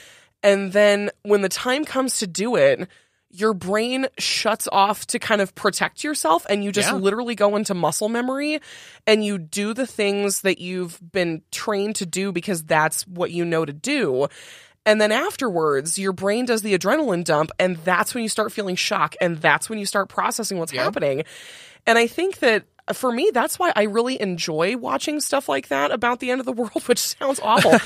And 0.44 0.72
then 0.74 1.12
when 1.24 1.42
the 1.42 1.50
time 1.50 1.86
comes 1.86 2.20
to 2.20 2.28
do 2.28 2.56
it, 2.56 2.88
your 3.30 3.54
brain 3.54 4.08
shuts 4.18 4.68
off 4.72 5.06
to 5.08 5.20
kind 5.20 5.40
of 5.42 5.54
protect 5.56 6.04
yourself 6.04 6.46
and 6.50 6.64
you 6.64 6.72
just 6.72 6.90
Yeah. 6.90 6.96
literally 6.98 7.36
go 7.36 7.56
into 7.56 7.74
muscle 7.74 8.10
memory 8.10 8.60
and 9.08 9.24
you 9.24 9.38
do 9.38 9.74
the 9.74 9.88
things 9.88 10.42
that 10.42 10.60
you've 10.60 11.00
been 11.12 11.42
trained 11.52 11.96
to 11.98 12.06
do 12.06 12.32
because 12.32 12.64
that's 12.64 13.08
what 13.08 13.32
you 13.32 13.46
know 13.46 13.64
to 13.64 13.72
do. 13.74 14.28
And 14.86 15.00
then 15.00 15.12
afterwards, 15.12 16.00
your 16.00 16.12
brain 16.12 16.46
does 16.46 16.64
the 16.64 16.76
adrenaline 16.78 17.24
dump, 17.24 17.52
and 17.60 17.78
that's 17.78 18.16
when 18.16 18.24
you 18.24 18.30
start 18.30 18.52
feeling 18.52 18.76
shock, 18.76 19.16
and 19.22 19.38
that's 19.38 19.70
when 19.70 19.78
you 19.78 19.86
start 19.86 20.10
processing 20.10 20.58
what's 20.58 20.74
Yeah. 20.74 20.84
happening. 20.86 21.24
And 21.86 22.00
I 22.00 22.08
think 22.08 22.40
that 22.40 22.64
for 22.94 23.12
me, 23.12 23.32
that's 23.34 23.58
why 23.60 23.72
I 23.76 23.84
really 23.84 24.20
enjoy 24.22 24.78
watching 24.78 25.20
stuff 25.22 25.48
like 25.50 25.68
that 25.70 25.92
about 25.92 26.20
the 26.20 26.32
end 26.32 26.40
of 26.40 26.46
the 26.46 26.52
world, 26.62 26.84
which 26.88 27.00
sounds 27.00 27.40
awful. 27.42 27.78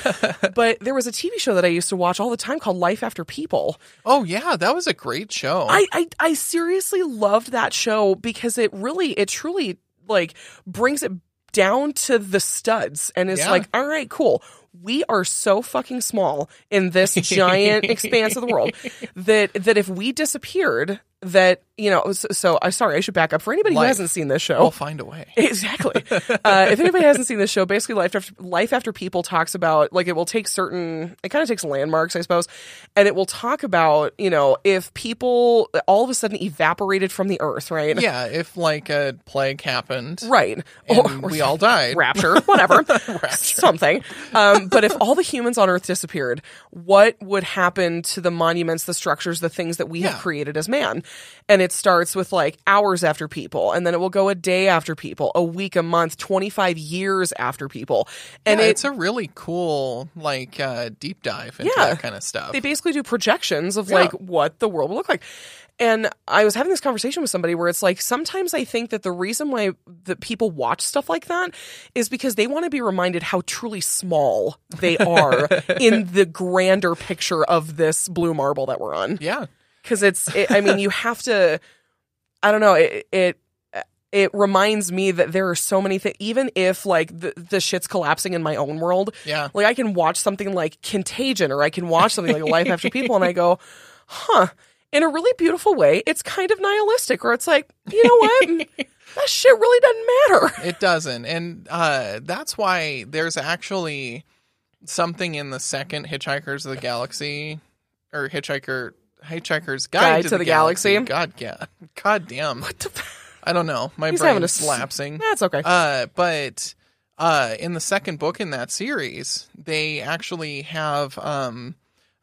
but 0.54 0.78
there 0.80 0.94
was 0.94 1.06
a 1.06 1.12
TV 1.12 1.38
show 1.38 1.54
that 1.54 1.64
I 1.64 1.68
used 1.68 1.88
to 1.90 1.96
watch 1.96 2.20
all 2.20 2.30
the 2.30 2.36
time 2.36 2.58
called 2.58 2.76
Life 2.76 3.02
After 3.02 3.24
People. 3.24 3.78
Oh, 4.04 4.24
yeah, 4.24 4.56
that 4.56 4.74
was 4.74 4.86
a 4.86 4.94
great 4.94 5.30
show. 5.32 5.66
I, 5.68 5.86
I, 5.92 6.08
I 6.20 6.34
seriously 6.34 7.02
loved 7.02 7.52
that 7.52 7.72
show 7.72 8.14
because 8.14 8.58
it 8.58 8.72
really, 8.72 9.12
it 9.12 9.28
truly 9.28 9.78
like 10.08 10.34
brings 10.66 11.02
it 11.02 11.12
down 11.52 11.92
to 11.92 12.18
the 12.18 12.38
studs 12.40 13.10
and 13.16 13.30
it's 13.30 13.40
Yeah. 13.40 13.50
like, 13.50 13.68
all 13.72 13.86
right, 13.86 14.08
cool. 14.10 14.42
We 14.82 15.04
are 15.08 15.24
so 15.24 15.62
fucking 15.62 16.00
small 16.02 16.48
in 16.70 16.90
this 16.90 17.14
giant 17.14 17.84
expanse 17.90 18.36
of 18.36 18.42
the 18.46 18.52
world 18.52 18.72
that 19.16 19.52
that 19.54 19.76
if 19.78 19.88
we 19.88 20.12
disappeared, 20.12 21.00
that 21.22 21.62
you 21.78 21.90
know. 21.90 22.12
So, 22.12 22.28
so 22.30 22.58
I 22.60 22.70
sorry, 22.70 22.96
I 22.96 23.00
should 23.00 23.14
back 23.14 23.32
up 23.32 23.42
for 23.42 23.52
anybody 23.52 23.74
who 23.74 23.80
hasn't 23.82 24.10
seen 24.10 24.28
this 24.28 24.42
show. 24.42 24.60
We'll 24.60 24.70
find 24.70 25.00
a 25.00 25.04
way. 25.04 25.26
Exactly. 25.36 26.04
uh, 26.44 26.66
if 26.70 26.80
anybody 26.80 27.04
hasn't 27.04 27.26
seen 27.26 27.38
this 27.38 27.50
show, 27.50 27.64
basically 27.64 27.94
life 27.94 28.14
after 28.14 28.34
life 28.38 28.72
after 28.72 28.92
people 28.92 29.22
talks 29.22 29.54
about 29.54 29.92
like 29.92 30.06
it 30.08 30.14
will 30.16 30.26
take 30.26 30.46
certain 30.48 31.16
it 31.22 31.30
kind 31.30 31.42
of 31.42 31.48
takes 31.48 31.64
landmarks, 31.64 32.14
I 32.16 32.20
suppose, 32.20 32.46
and 32.94 33.08
it 33.08 33.14
will 33.14 33.26
talk 33.26 33.62
about 33.62 34.12
you 34.18 34.28
know 34.30 34.58
if 34.64 34.92
people 34.94 35.70
all 35.86 36.04
of 36.04 36.10
a 36.10 36.14
sudden 36.14 36.40
evaporated 36.42 37.10
from 37.10 37.28
the 37.28 37.40
earth, 37.40 37.70
right? 37.70 37.98
Yeah, 38.00 38.26
if 38.26 38.56
like 38.56 38.90
a 38.90 39.16
plague 39.24 39.62
happened, 39.62 40.22
Right. 40.28 40.62
and 40.88 41.22
we 41.22 41.40
all 41.40 41.56
died. 41.56 41.96
rapture, 42.06 42.38
whatever, 42.42 42.82
rapture. 42.86 43.28
something. 43.36 44.02
Um, 44.34 44.65
but 44.68 44.84
if 44.84 44.92
all 45.00 45.14
the 45.14 45.22
humans 45.22 45.58
on 45.58 45.68
Earth 45.70 45.86
disappeared, 45.86 46.42
what 46.70 47.16
would 47.22 47.44
happen 47.44 48.02
to 48.02 48.20
the 48.20 48.30
monuments, 48.30 48.84
the 48.84 48.94
structures, 48.94 49.40
the 49.40 49.48
things 49.48 49.76
that 49.78 49.88
we 49.88 50.00
Yeah. 50.00 50.08
have 50.12 50.20
created 50.20 50.56
as 50.56 50.68
man? 50.68 51.02
And 51.48 51.62
it 51.62 51.72
starts 51.72 52.14
with 52.16 52.32
like 52.32 52.58
hours 52.66 53.04
after 53.04 53.28
people, 53.28 53.72
and 53.72 53.86
then 53.86 53.94
it 53.94 53.98
will 54.00 54.10
go 54.10 54.28
a 54.28 54.34
day 54.34 54.68
after 54.68 54.94
people, 54.94 55.32
a 55.34 55.42
week, 55.42 55.76
a 55.76 55.82
month, 55.82 56.16
twenty 56.16 56.50
five 56.50 56.78
years 56.78 57.32
after 57.38 57.68
people, 57.68 58.08
and 58.44 58.60
yeah, 58.60 58.66
it, 58.66 58.70
it's 58.70 58.84
a 58.84 58.90
really 58.90 59.30
cool 59.34 60.08
like 60.16 60.58
uh, 60.60 60.90
deep 61.00 61.22
dive 61.22 61.56
into 61.60 61.72
Yeah. 61.76 61.86
that 61.86 62.00
kind 62.00 62.14
of 62.14 62.22
stuff. 62.22 62.52
they 62.52 62.60
basically 62.60 62.92
do 62.92 63.02
projections 63.02 63.76
of 63.76 63.90
like 63.90 64.12
what 64.12 64.58
the 64.58 64.68
world 64.68 64.90
will 64.90 64.96
look 64.96 65.08
like. 65.08 65.22
And 65.78 66.08
I 66.26 66.44
was 66.44 66.54
having 66.54 66.70
this 66.70 66.80
conversation 66.80 67.20
with 67.20 67.30
somebody 67.30 67.54
where 67.54 67.68
it's 67.68 67.82
like 67.82 68.00
sometimes 68.00 68.54
I 68.54 68.64
think 68.64 68.90
that 68.90 69.02
the 69.02 69.12
reason 69.12 69.50
why 69.50 69.72
that 70.04 70.20
people 70.20 70.50
watch 70.50 70.80
stuff 70.80 71.10
like 71.10 71.26
that 71.26 71.54
is 71.94 72.08
because 72.08 72.34
they 72.34 72.46
want 72.46 72.64
to 72.64 72.70
be 72.70 72.80
reminded 72.80 73.22
how 73.22 73.42
truly 73.46 73.82
small 73.82 74.56
they 74.80 74.96
are 74.98 75.48
in 75.78 76.12
the 76.12 76.24
grander 76.24 76.94
picture 76.94 77.44
of 77.44 77.76
this 77.76 78.08
blue 78.08 78.32
marble 78.32 78.66
that 78.66 78.80
we're 78.80 78.94
on. 78.94 79.18
yeah, 79.20 79.46
Because 79.82 80.02
it's, 80.02 80.34
it, 80.34 80.50
I 80.50 80.60
mean, 80.60 80.78
you 80.78 80.88
have 80.90 81.22
to. 81.24 81.60
I 82.42 82.52
don't 82.52 82.60
know. 82.60 82.74
It, 82.74 83.06
it 83.12 83.38
it 84.12 84.30
reminds 84.32 84.90
me 84.90 85.10
that 85.10 85.32
there 85.32 85.50
are 85.50 85.54
so 85.54 85.82
many 85.82 85.98
things. 85.98 86.16
Even 86.18 86.50
if 86.54 86.86
like 86.86 87.08
the 87.18 87.34
the 87.36 87.60
shit's 87.60 87.86
collapsing 87.86 88.32
in 88.32 88.42
my 88.42 88.56
own 88.56 88.78
world, 88.78 89.14
yeah. 89.26 89.48
like 89.52 89.66
I 89.66 89.74
can 89.74 89.92
watch 89.92 90.16
something 90.16 90.54
like 90.54 90.80
Contagion 90.80 91.52
or 91.52 91.62
I 91.62 91.68
can 91.68 91.88
watch 91.88 92.12
something 92.14 92.32
like 92.32 92.50
Life 92.50 92.68
After 92.68 92.88
People 92.88 93.16
and 93.16 93.24
I 93.24 93.32
go, 93.32 93.58
huh, 94.06 94.48
in 94.92 95.02
a 95.02 95.08
really 95.08 95.32
beautiful 95.38 95.74
way, 95.74 96.02
it's 96.06 96.22
kind 96.22 96.50
of 96.50 96.60
nihilistic 96.60 97.24
or 97.24 97.32
it's 97.32 97.46
like, 97.46 97.68
you 97.90 98.02
know 98.02 98.16
what? 98.16 98.68
that 99.16 99.28
shit 99.28 99.58
really 99.58 99.80
doesn't 99.80 100.06
matter. 100.06 100.68
It 100.68 100.80
doesn't, 100.80 101.24
and 101.26 101.66
uh, 101.70 102.20
that's 102.22 102.56
why 102.56 103.04
there's 103.08 103.36
actually 103.36 104.24
something 104.84 105.34
in 105.34 105.50
the 105.50 105.60
second 105.60 106.06
Hitchhikers 106.06 106.64
of 106.64 106.74
the 106.74 106.80
Galaxy 106.80 107.60
or 108.12 108.28
Hitchhiker 108.28 108.92
Hitchhiker's 109.24 109.86
Guide, 109.86 110.26
to, 110.26 110.38
the, 110.38 110.44
Galaxy. 110.44 110.98
God, 111.00 111.32
yeah, 111.38 111.64
God 112.02 112.28
damn. 112.28 112.60
What 112.60 112.78
the 112.78 113.02
I 113.42 113.52
don't 113.52 113.66
know. 113.66 113.92
My 113.96 114.10
He's 114.10 114.20
having 114.20 114.38
a 114.38 114.40
brain's 114.40 114.66
lapsing. 114.66 115.18
That's 115.18 115.42
okay. 115.42 115.62
Uh, 115.64 116.06
but 116.14 116.74
uh, 117.16 117.54
in 117.58 117.74
the 117.74 117.80
second 117.80 118.18
book 118.18 118.40
in 118.40 118.50
that 118.50 118.70
series, 118.70 119.48
they 119.56 120.00
actually 120.00 120.62
have 120.62 121.16
um, 121.18 121.76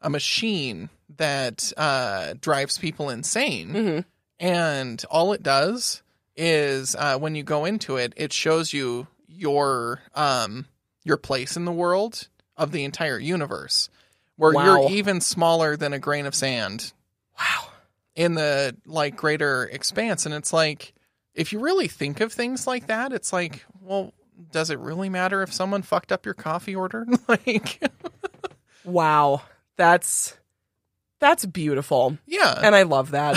a 0.04 0.10
machine 0.10 0.88
that 1.16 1.72
uh, 1.76 2.34
drives 2.40 2.78
people 2.78 3.10
insane. 3.10 3.68
Mhm. 3.72 4.04
And 4.38 5.04
all 5.10 5.32
it 5.32 5.42
does 5.42 6.02
is 6.36 6.94
uh, 6.96 7.18
when 7.18 7.34
you 7.34 7.42
go 7.42 7.64
into 7.64 7.96
it, 7.96 8.12
it 8.16 8.32
shows 8.32 8.72
you 8.72 9.06
your 9.28 10.00
um, 10.14 10.66
your 11.02 11.16
place 11.16 11.56
in 11.56 11.64
the 11.64 11.72
world 11.72 12.28
of 12.56 12.70
the 12.72 12.84
entire 12.84 13.18
universe, 13.18 13.88
where 14.36 14.52
Wow. 14.52 14.64
you're 14.82 14.90
even 14.90 15.20
smaller 15.20 15.76
than 15.76 15.92
a 15.92 15.98
grain 15.98 16.26
of 16.26 16.34
sand 16.34 16.92
Wow. 17.38 17.68
in 18.14 18.34
the 18.34 18.76
like 18.86 19.16
greater 19.16 19.64
expanse 19.64 20.24
and 20.26 20.34
it's 20.34 20.52
like 20.52 20.92
if 21.34 21.52
you 21.52 21.58
really 21.58 21.88
think 21.88 22.20
of 22.20 22.32
things 22.32 22.64
like 22.66 22.86
that 22.86 23.12
it's 23.12 23.32
like 23.32 23.64
well 23.80 24.12
does 24.52 24.70
it 24.70 24.78
really 24.78 25.08
matter 25.08 25.42
if 25.42 25.52
someone 25.52 25.82
fucked 25.82 26.12
up 26.12 26.24
your 26.24 26.34
coffee 26.34 26.76
order 26.76 27.04
like 27.28 27.80
Wow. 28.84 29.42
That's 29.76 30.36
that's 31.20 31.46
beautiful. 31.46 32.18
yeah 32.26 32.60
And 32.62 32.74
I 32.74 32.82
love 32.82 33.12
that. 33.12 33.36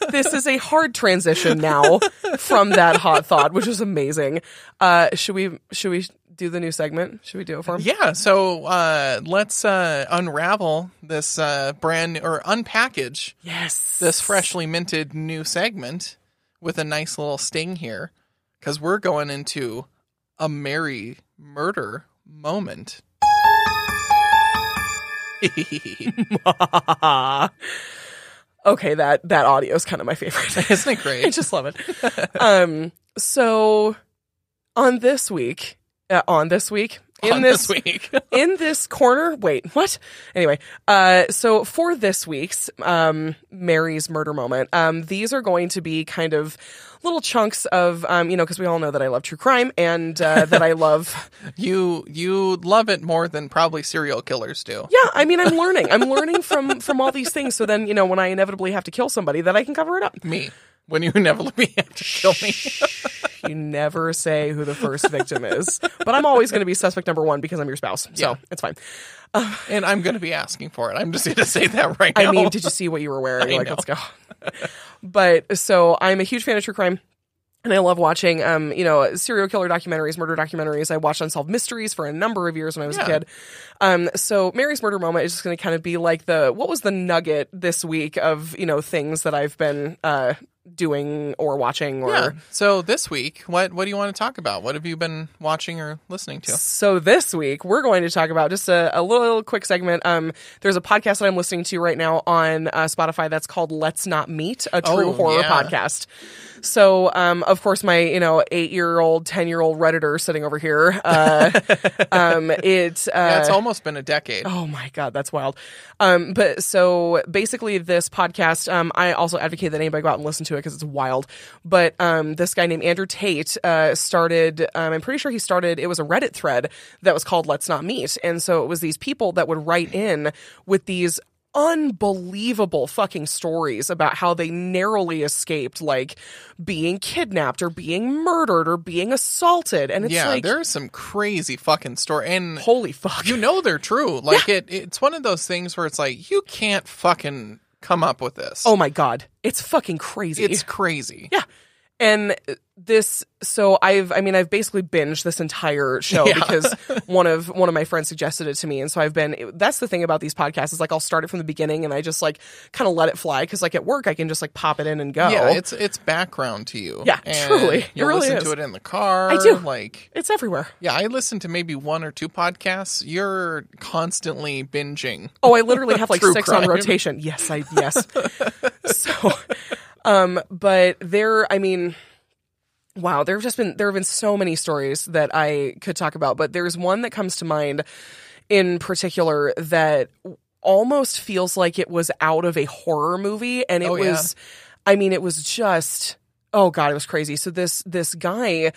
this 0.10 0.34
is 0.34 0.46
a 0.46 0.58
hard 0.58 0.94
transition 0.94 1.58
now 1.58 2.00
from 2.38 2.70
that 2.70 2.96
hot 2.96 3.24
thought, 3.26 3.52
which 3.52 3.66
is 3.66 3.80
amazing. 3.80 4.42
Uh 4.80 5.08
should 5.14 5.34
we 5.34 5.58
should 5.72 5.90
we 5.90 6.06
do 6.36 6.48
the 6.50 6.60
new 6.60 6.70
segment? 6.70 7.20
Should 7.24 7.38
we 7.38 7.44
do 7.44 7.58
it 7.58 7.64
for 7.64 7.76
him? 7.76 7.80
yeah 7.82 8.12
so 8.12 8.64
uh 8.66 9.20
let's 9.24 9.64
uh 9.64 10.04
unravel 10.10 10.90
this 11.02 11.38
uh 11.38 11.72
brand 11.80 12.14
new, 12.14 12.20
or 12.20 12.40
unpackage 12.40 13.34
Yes. 13.42 13.98
this 13.98 14.20
freshly 14.20 14.66
minted 14.66 15.14
new 15.14 15.44
segment 15.44 16.16
with 16.60 16.78
a 16.78 16.84
nice 16.84 17.16
little 17.18 17.38
sting 17.38 17.76
here 17.76 18.10
because 18.60 18.80
we're 18.80 18.98
going 18.98 19.30
into 19.30 19.86
a 20.38 20.48
merry 20.48 21.16
murder 21.38 22.04
moment 22.26 23.00
okay, 28.66 28.94
that 28.94 29.20
that 29.24 29.46
audio 29.46 29.74
is 29.74 29.84
kind 29.84 30.00
of 30.00 30.06
my 30.06 30.14
favorite. 30.14 30.56
isn't 30.70 30.92
it 30.92 31.02
great? 31.02 31.26
I 31.26 31.30
just 31.30 31.52
love 31.52 31.66
it. 31.66 31.76
Um, 32.40 32.92
so 33.16 33.96
on 34.76 35.00
this 35.00 35.30
week, 35.30 35.78
uh, 36.10 36.22
on 36.28 36.48
this 36.48 36.70
week, 36.70 37.00
in 37.22 37.32
on 37.32 37.42
this, 37.42 37.66
this 37.66 37.82
week 37.84 38.10
in 38.30 38.56
this 38.56 38.86
corner, 38.86 39.34
wait, 39.36 39.74
what? 39.74 39.98
Anyway, 40.34 40.58
uh, 40.86 41.24
so 41.30 41.64
for 41.64 41.96
this 41.96 42.26
week's 42.26 42.70
um 42.82 43.34
Mary's 43.50 44.10
murder 44.10 44.34
moment, 44.34 44.68
um, 44.72 45.02
these 45.02 45.32
are 45.32 45.42
going 45.42 45.68
to 45.70 45.80
be 45.80 46.04
kind 46.04 46.34
of 46.34 46.56
little 47.02 47.20
chunks 47.20 47.64
of 47.66 48.04
um, 48.08 48.30
you 48.30 48.36
know, 48.36 48.44
because 48.44 48.58
we 48.58 48.66
all 48.66 48.78
know 48.78 48.90
that 48.90 49.02
I 49.02 49.08
love 49.08 49.22
true 49.22 49.38
crime 49.38 49.72
and 49.78 50.20
uh, 50.20 50.44
that 50.46 50.62
I 50.62 50.72
love 50.72 51.30
You 51.56 52.04
you 52.08 52.56
love 52.56 52.88
it 52.88 53.02
more 53.02 53.28
than 53.28 53.48
probably 53.48 53.82
serial 53.82 54.22
killers 54.22 54.62
do. 54.64 54.86
Yeah, 54.90 55.10
I 55.14 55.24
mean, 55.24 55.40
I'm 55.40 55.56
learning. 55.56 55.90
I'm 55.90 56.02
learning 56.02 56.42
from 56.42 56.80
from 56.80 57.00
all 57.00 57.12
these 57.12 57.30
things. 57.30 57.54
So 57.54 57.66
then, 57.66 57.86
you 57.86 57.94
know, 57.94 58.06
when 58.06 58.18
I 58.18 58.26
inevitably 58.28 58.72
have 58.72 58.84
to 58.84 58.90
kill 58.90 59.08
somebody, 59.08 59.40
that 59.42 59.56
I 59.56 59.64
can 59.64 59.74
cover 59.74 59.96
it 59.96 60.02
up. 60.02 60.22
Me. 60.24 60.50
When 60.86 61.02
you 61.02 61.12
inevitably 61.14 61.66
have 61.76 61.94
to 61.94 62.04
kill 62.04 62.32
me. 62.42 62.54
You 63.46 63.54
never 63.54 64.12
say 64.14 64.52
who 64.52 64.64
the 64.64 64.74
first 64.74 65.08
victim 65.10 65.44
is, 65.44 65.78
but 65.98 66.14
I'm 66.14 66.24
always 66.24 66.50
going 66.50 66.60
to 66.60 66.66
be 66.66 66.72
suspect 66.74 67.06
number 67.06 67.22
one 67.22 67.40
because 67.42 67.60
I'm 67.60 67.66
your 67.68 67.76
spouse. 67.76 68.08
So 68.14 68.30
Yeah. 68.30 68.34
it's 68.50 68.62
fine. 68.62 68.74
and 69.68 69.84
I'm 69.84 70.00
gonna 70.00 70.18
be 70.18 70.32
asking 70.32 70.70
for 70.70 70.90
it. 70.90 70.96
I'm 70.96 71.12
just 71.12 71.26
gonna 71.26 71.44
say 71.44 71.66
that 71.66 72.00
right 72.00 72.16
now. 72.16 72.28
I 72.28 72.30
mean, 72.30 72.48
did 72.48 72.64
you 72.64 72.70
see 72.70 72.88
what 72.88 73.02
you 73.02 73.10
were 73.10 73.20
wearing? 73.20 73.52
I 73.52 73.56
like, 73.58 73.66
know. 73.66 73.72
let's 73.74 73.84
go. 73.84 73.94
But 75.02 75.56
so 75.56 75.96
I'm 76.00 76.20
a 76.20 76.24
huge 76.24 76.44
fan 76.44 76.56
of 76.56 76.64
true 76.64 76.74
crime. 76.74 77.00
And 77.64 77.74
I 77.74 77.78
love 77.80 77.98
watching, 77.98 78.42
um, 78.42 78.72
you 78.72 78.84
know, 78.84 79.16
serial 79.16 79.48
killer 79.48 79.68
documentaries, 79.68 80.16
murder 80.16 80.36
documentaries. 80.36 80.92
I 80.92 80.96
watched 80.96 81.20
Unsolved 81.20 81.50
Mysteries 81.50 81.92
for 81.92 82.06
a 82.06 82.12
number 82.12 82.48
of 82.48 82.56
years 82.56 82.76
when 82.76 82.84
I 82.84 82.86
was 82.86 82.96
a 82.96 83.04
kid. 83.04 83.26
Um, 83.80 84.08
so 84.14 84.52
Mary's 84.54 84.80
Murder 84.80 85.00
Moment 85.00 85.24
is 85.24 85.32
just 85.32 85.44
going 85.44 85.56
to 85.56 85.62
kind 85.62 85.74
of 85.74 85.82
be 85.82 85.96
like 85.96 86.24
the 86.24 86.52
what 86.54 86.68
was 86.68 86.82
the 86.82 86.92
nugget 86.92 87.48
this 87.52 87.84
week 87.84 88.16
of 88.16 88.56
you 88.58 88.64
know 88.64 88.80
things 88.80 89.24
that 89.24 89.34
I've 89.34 89.58
been 89.58 89.98
uh, 90.04 90.34
doing 90.76 91.34
or 91.38 91.56
watching 91.56 92.02
or. 92.02 92.10
Yeah. 92.12 92.30
So 92.50 92.82
this 92.82 93.10
week, 93.10 93.42
what 93.46 93.72
what 93.72 93.84
do 93.84 93.90
you 93.90 93.96
want 93.96 94.14
to 94.14 94.18
talk 94.18 94.38
about? 94.38 94.62
What 94.62 94.74
have 94.74 94.86
you 94.86 94.96
been 94.96 95.28
watching 95.40 95.80
or 95.80 95.98
listening 96.08 96.40
to? 96.42 96.52
So 96.52 96.98
this 96.98 97.34
week 97.34 97.64
we're 97.64 97.82
going 97.82 98.02
to 98.02 98.10
talk 98.10 98.30
about 98.30 98.50
just 98.50 98.68
a, 98.68 98.90
a 98.98 99.02
little 99.02 99.42
quick 99.42 99.64
segment. 99.64 100.04
Um, 100.06 100.32
there's 100.60 100.76
a 100.76 100.80
podcast 100.80 101.18
that 101.18 101.26
I'm 101.26 101.36
listening 101.36 101.64
to 101.64 101.78
right 101.80 101.98
now 101.98 102.22
on 102.26 102.68
uh, 102.68 102.84
Spotify 102.84 103.28
that's 103.30 103.46
called 103.46 103.72
"Let's 103.72 104.06
Not 104.06 104.28
Meet," 104.28 104.66
a 104.72 104.82
true 104.82 105.08
Oh, 105.08 105.12
horror 105.12 105.40
yeah. 105.40 105.50
podcast. 105.62 106.06
So, 106.62 107.12
um, 107.14 107.42
of 107.44 107.62
course, 107.62 107.84
my 107.84 107.98
you 107.98 108.20
know 108.20 108.42
eight 108.50 108.70
year 108.70 108.98
old, 108.98 109.26
ten 109.26 109.48
year 109.48 109.60
old 109.60 109.78
redditor 109.78 110.20
sitting 110.20 110.44
over 110.44 110.58
here. 110.58 111.00
Uh, 111.04 111.50
um, 112.12 112.50
it 112.50 113.06
uh, 113.08 113.12
Yeah, 113.14 113.40
it's 113.40 113.48
almost 113.48 113.84
been 113.84 113.96
a 113.96 114.02
decade. 114.02 114.44
Oh 114.46 114.66
my 114.66 114.90
god, 114.92 115.12
that's 115.12 115.32
wild. 115.32 115.56
Um, 116.00 116.32
but 116.32 116.62
so 116.62 117.22
basically, 117.30 117.78
this 117.78 118.08
podcast, 118.08 118.72
um, 118.72 118.92
I 118.94 119.12
also 119.12 119.38
advocate 119.38 119.72
that 119.72 119.80
anybody 119.80 120.02
go 120.02 120.08
out 120.08 120.16
and 120.16 120.24
listen 120.24 120.44
to 120.46 120.54
it 120.54 120.58
because 120.58 120.74
it's 120.74 120.84
wild. 120.84 121.26
But 121.64 121.94
um, 122.00 122.34
this 122.34 122.54
guy 122.54 122.66
named 122.66 122.82
Andrew 122.82 123.06
Tate 123.06 123.56
uh, 123.64 123.94
started. 123.94 124.62
Um, 124.74 124.92
I'm 124.92 125.00
pretty 125.00 125.18
sure 125.18 125.30
he 125.30 125.38
started. 125.38 125.78
It 125.78 125.86
was 125.86 125.98
a 125.98 126.04
Reddit 126.04 126.32
thread 126.32 126.70
that 127.02 127.14
was 127.14 127.24
called 127.24 127.46
"Let's 127.46 127.68
Not 127.68 127.84
Meet," 127.84 128.18
and 128.22 128.42
so 128.42 128.64
it 128.64 128.66
was 128.66 128.80
these 128.80 128.96
people 128.96 129.32
that 129.32 129.48
would 129.48 129.66
write 129.66 129.94
in 129.94 130.32
with 130.66 130.86
these 130.86 131.20
unbelievable 131.54 132.86
fucking 132.86 133.26
stories 133.26 133.90
about 133.90 134.14
how 134.14 134.34
they 134.34 134.50
narrowly 134.50 135.22
escaped 135.22 135.80
like 135.80 136.16
being 136.62 136.98
kidnapped 136.98 137.62
or 137.62 137.70
being 137.70 138.22
murdered 138.22 138.68
or 138.68 138.76
being 138.76 139.12
assaulted 139.12 139.90
and 139.90 140.04
it's 140.04 140.14
yeah, 140.14 140.28
like 140.28 140.42
there's 140.42 140.68
some 140.68 140.88
crazy 140.88 141.56
fucking 141.56 141.96
story, 141.96 142.28
and 142.28 142.58
holy 142.58 142.92
fuck 142.92 143.26
you 143.26 143.36
know 143.36 143.60
they're 143.60 143.78
true. 143.78 144.20
Like 144.28 144.48
it, 144.48 144.66
it's 144.68 145.00
one 145.00 145.14
of 145.14 145.22
those 145.22 145.46
things 145.46 145.76
where 145.76 145.86
it's 145.86 145.98
like 145.98 146.30
you 146.30 146.42
can't 146.42 146.86
fucking 146.86 147.60
come 147.80 148.04
up 148.04 148.20
with 148.20 148.34
this. 148.34 148.64
oh 148.66 148.76
my 148.76 148.90
god 148.90 149.24
it's 149.42 149.62
fucking 149.62 149.96
crazy 149.96 150.44
it's 150.44 150.62
crazy. 150.62 151.28
Yeah. 151.32 151.42
And 152.00 152.36
this, 152.76 153.24
so 153.42 153.76
I've, 153.82 154.12
I 154.12 154.20
mean, 154.20 154.36
I've 154.36 154.48
basically 154.50 154.82
binged 154.82 155.24
this 155.24 155.40
entire 155.40 156.00
show 156.00 156.26
Yeah. 156.28 156.34
because 156.34 156.72
one 157.06 157.26
of 157.26 157.48
one 157.48 157.68
of 157.68 157.74
my 157.74 157.82
friends 157.82 158.06
suggested 158.06 158.46
it 158.46 158.54
to 158.54 158.68
me, 158.68 158.80
and 158.80 158.88
so 158.88 159.00
I've 159.00 159.12
been. 159.12 159.50
That's 159.54 159.80
the 159.80 159.88
thing 159.88 160.04
about 160.04 160.20
these 160.20 160.32
podcasts 160.32 160.72
is 160.72 160.78
like 160.78 160.92
I'll 160.92 161.00
start 161.00 161.24
it 161.24 161.26
from 161.28 161.38
the 161.38 161.44
beginning 161.44 161.84
and 161.84 161.92
I 161.92 162.00
just 162.02 162.22
like 162.22 162.38
kind 162.70 162.86
of 162.88 162.94
let 162.94 163.08
it 163.08 163.18
fly 163.18 163.42
because 163.42 163.62
like 163.62 163.74
at 163.74 163.84
work 163.84 164.06
I 164.06 164.14
can 164.14 164.28
just 164.28 164.40
like 164.40 164.54
pop 164.54 164.78
it 164.78 164.86
in 164.86 165.00
and 165.00 165.12
go. 165.12 165.28
Yeah, 165.28 165.50
it's 165.50 165.72
it's 165.72 165.98
background 165.98 166.68
to 166.68 166.78
you. 166.78 167.02
Yeah, 167.04 167.18
And 167.26 167.36
truly. 167.48 167.84
You'll 167.94 168.06
really 168.06 168.20
listen 168.20 168.36
is. 168.38 168.44
to 168.44 168.52
it 168.52 168.58
in 168.60 168.70
the 168.70 168.78
car. 168.80 169.30
I 169.32 169.42
do. 169.42 169.56
Like, 169.56 170.10
it's 170.14 170.30
everywhere. 170.30 170.68
yeah, 170.78 170.94
I 170.94 171.06
listen 171.06 171.40
to 171.40 171.48
maybe 171.48 171.74
one 171.74 172.04
or 172.04 172.12
two 172.12 172.28
podcasts. 172.28 173.02
You're 173.04 173.64
constantly 173.80 174.62
binging. 174.62 175.30
Oh, 175.42 175.56
I 175.56 175.62
literally 175.62 175.98
have 175.98 176.10
like 176.10 176.22
six 176.32 176.48
on 176.48 176.64
rotation. 176.68 177.18
Yes, 177.18 177.50
I 177.50 177.64
yes. 177.76 178.06
so, 178.86 179.32
um, 180.08 180.40
but 180.50 180.96
there, 181.00 181.50
I 181.52 181.58
mean, 181.58 181.94
wow, 182.96 183.24
there 183.24 183.36
have 183.36 183.42
just 183.42 183.56
been 183.56 183.76
there 183.76 183.88
have 183.88 183.94
been 183.94 184.04
so 184.04 184.36
many 184.36 184.56
stories 184.56 185.04
that 185.06 185.30
I 185.34 185.74
could 185.80 185.96
talk 185.96 186.14
about, 186.14 186.36
but 186.36 186.52
there's 186.52 186.76
one 186.76 187.02
that 187.02 187.10
comes 187.10 187.36
to 187.36 187.44
mind 187.44 187.82
in 188.48 188.78
particular 188.78 189.52
that 189.56 190.08
almost 190.62 191.20
feels 191.20 191.56
like 191.56 191.78
it 191.78 191.88
was 191.90 192.10
out 192.20 192.44
of 192.44 192.56
a 192.56 192.64
horror 192.64 193.18
movie, 193.18 193.68
and 193.68 193.82
it 193.82 193.90
Oh, 193.90 193.96
yeah. 193.96 194.12
was, 194.12 194.34
I 194.86 194.96
mean, 194.96 195.12
it 195.12 195.22
was 195.22 195.42
just. 195.42 196.16
Oh 196.54 196.70
god, 196.70 196.90
it 196.90 196.94
was 196.94 197.04
crazy. 197.06 197.36
So 197.36 197.50
this 197.50 197.82
this 197.84 198.14
guy 198.14 198.72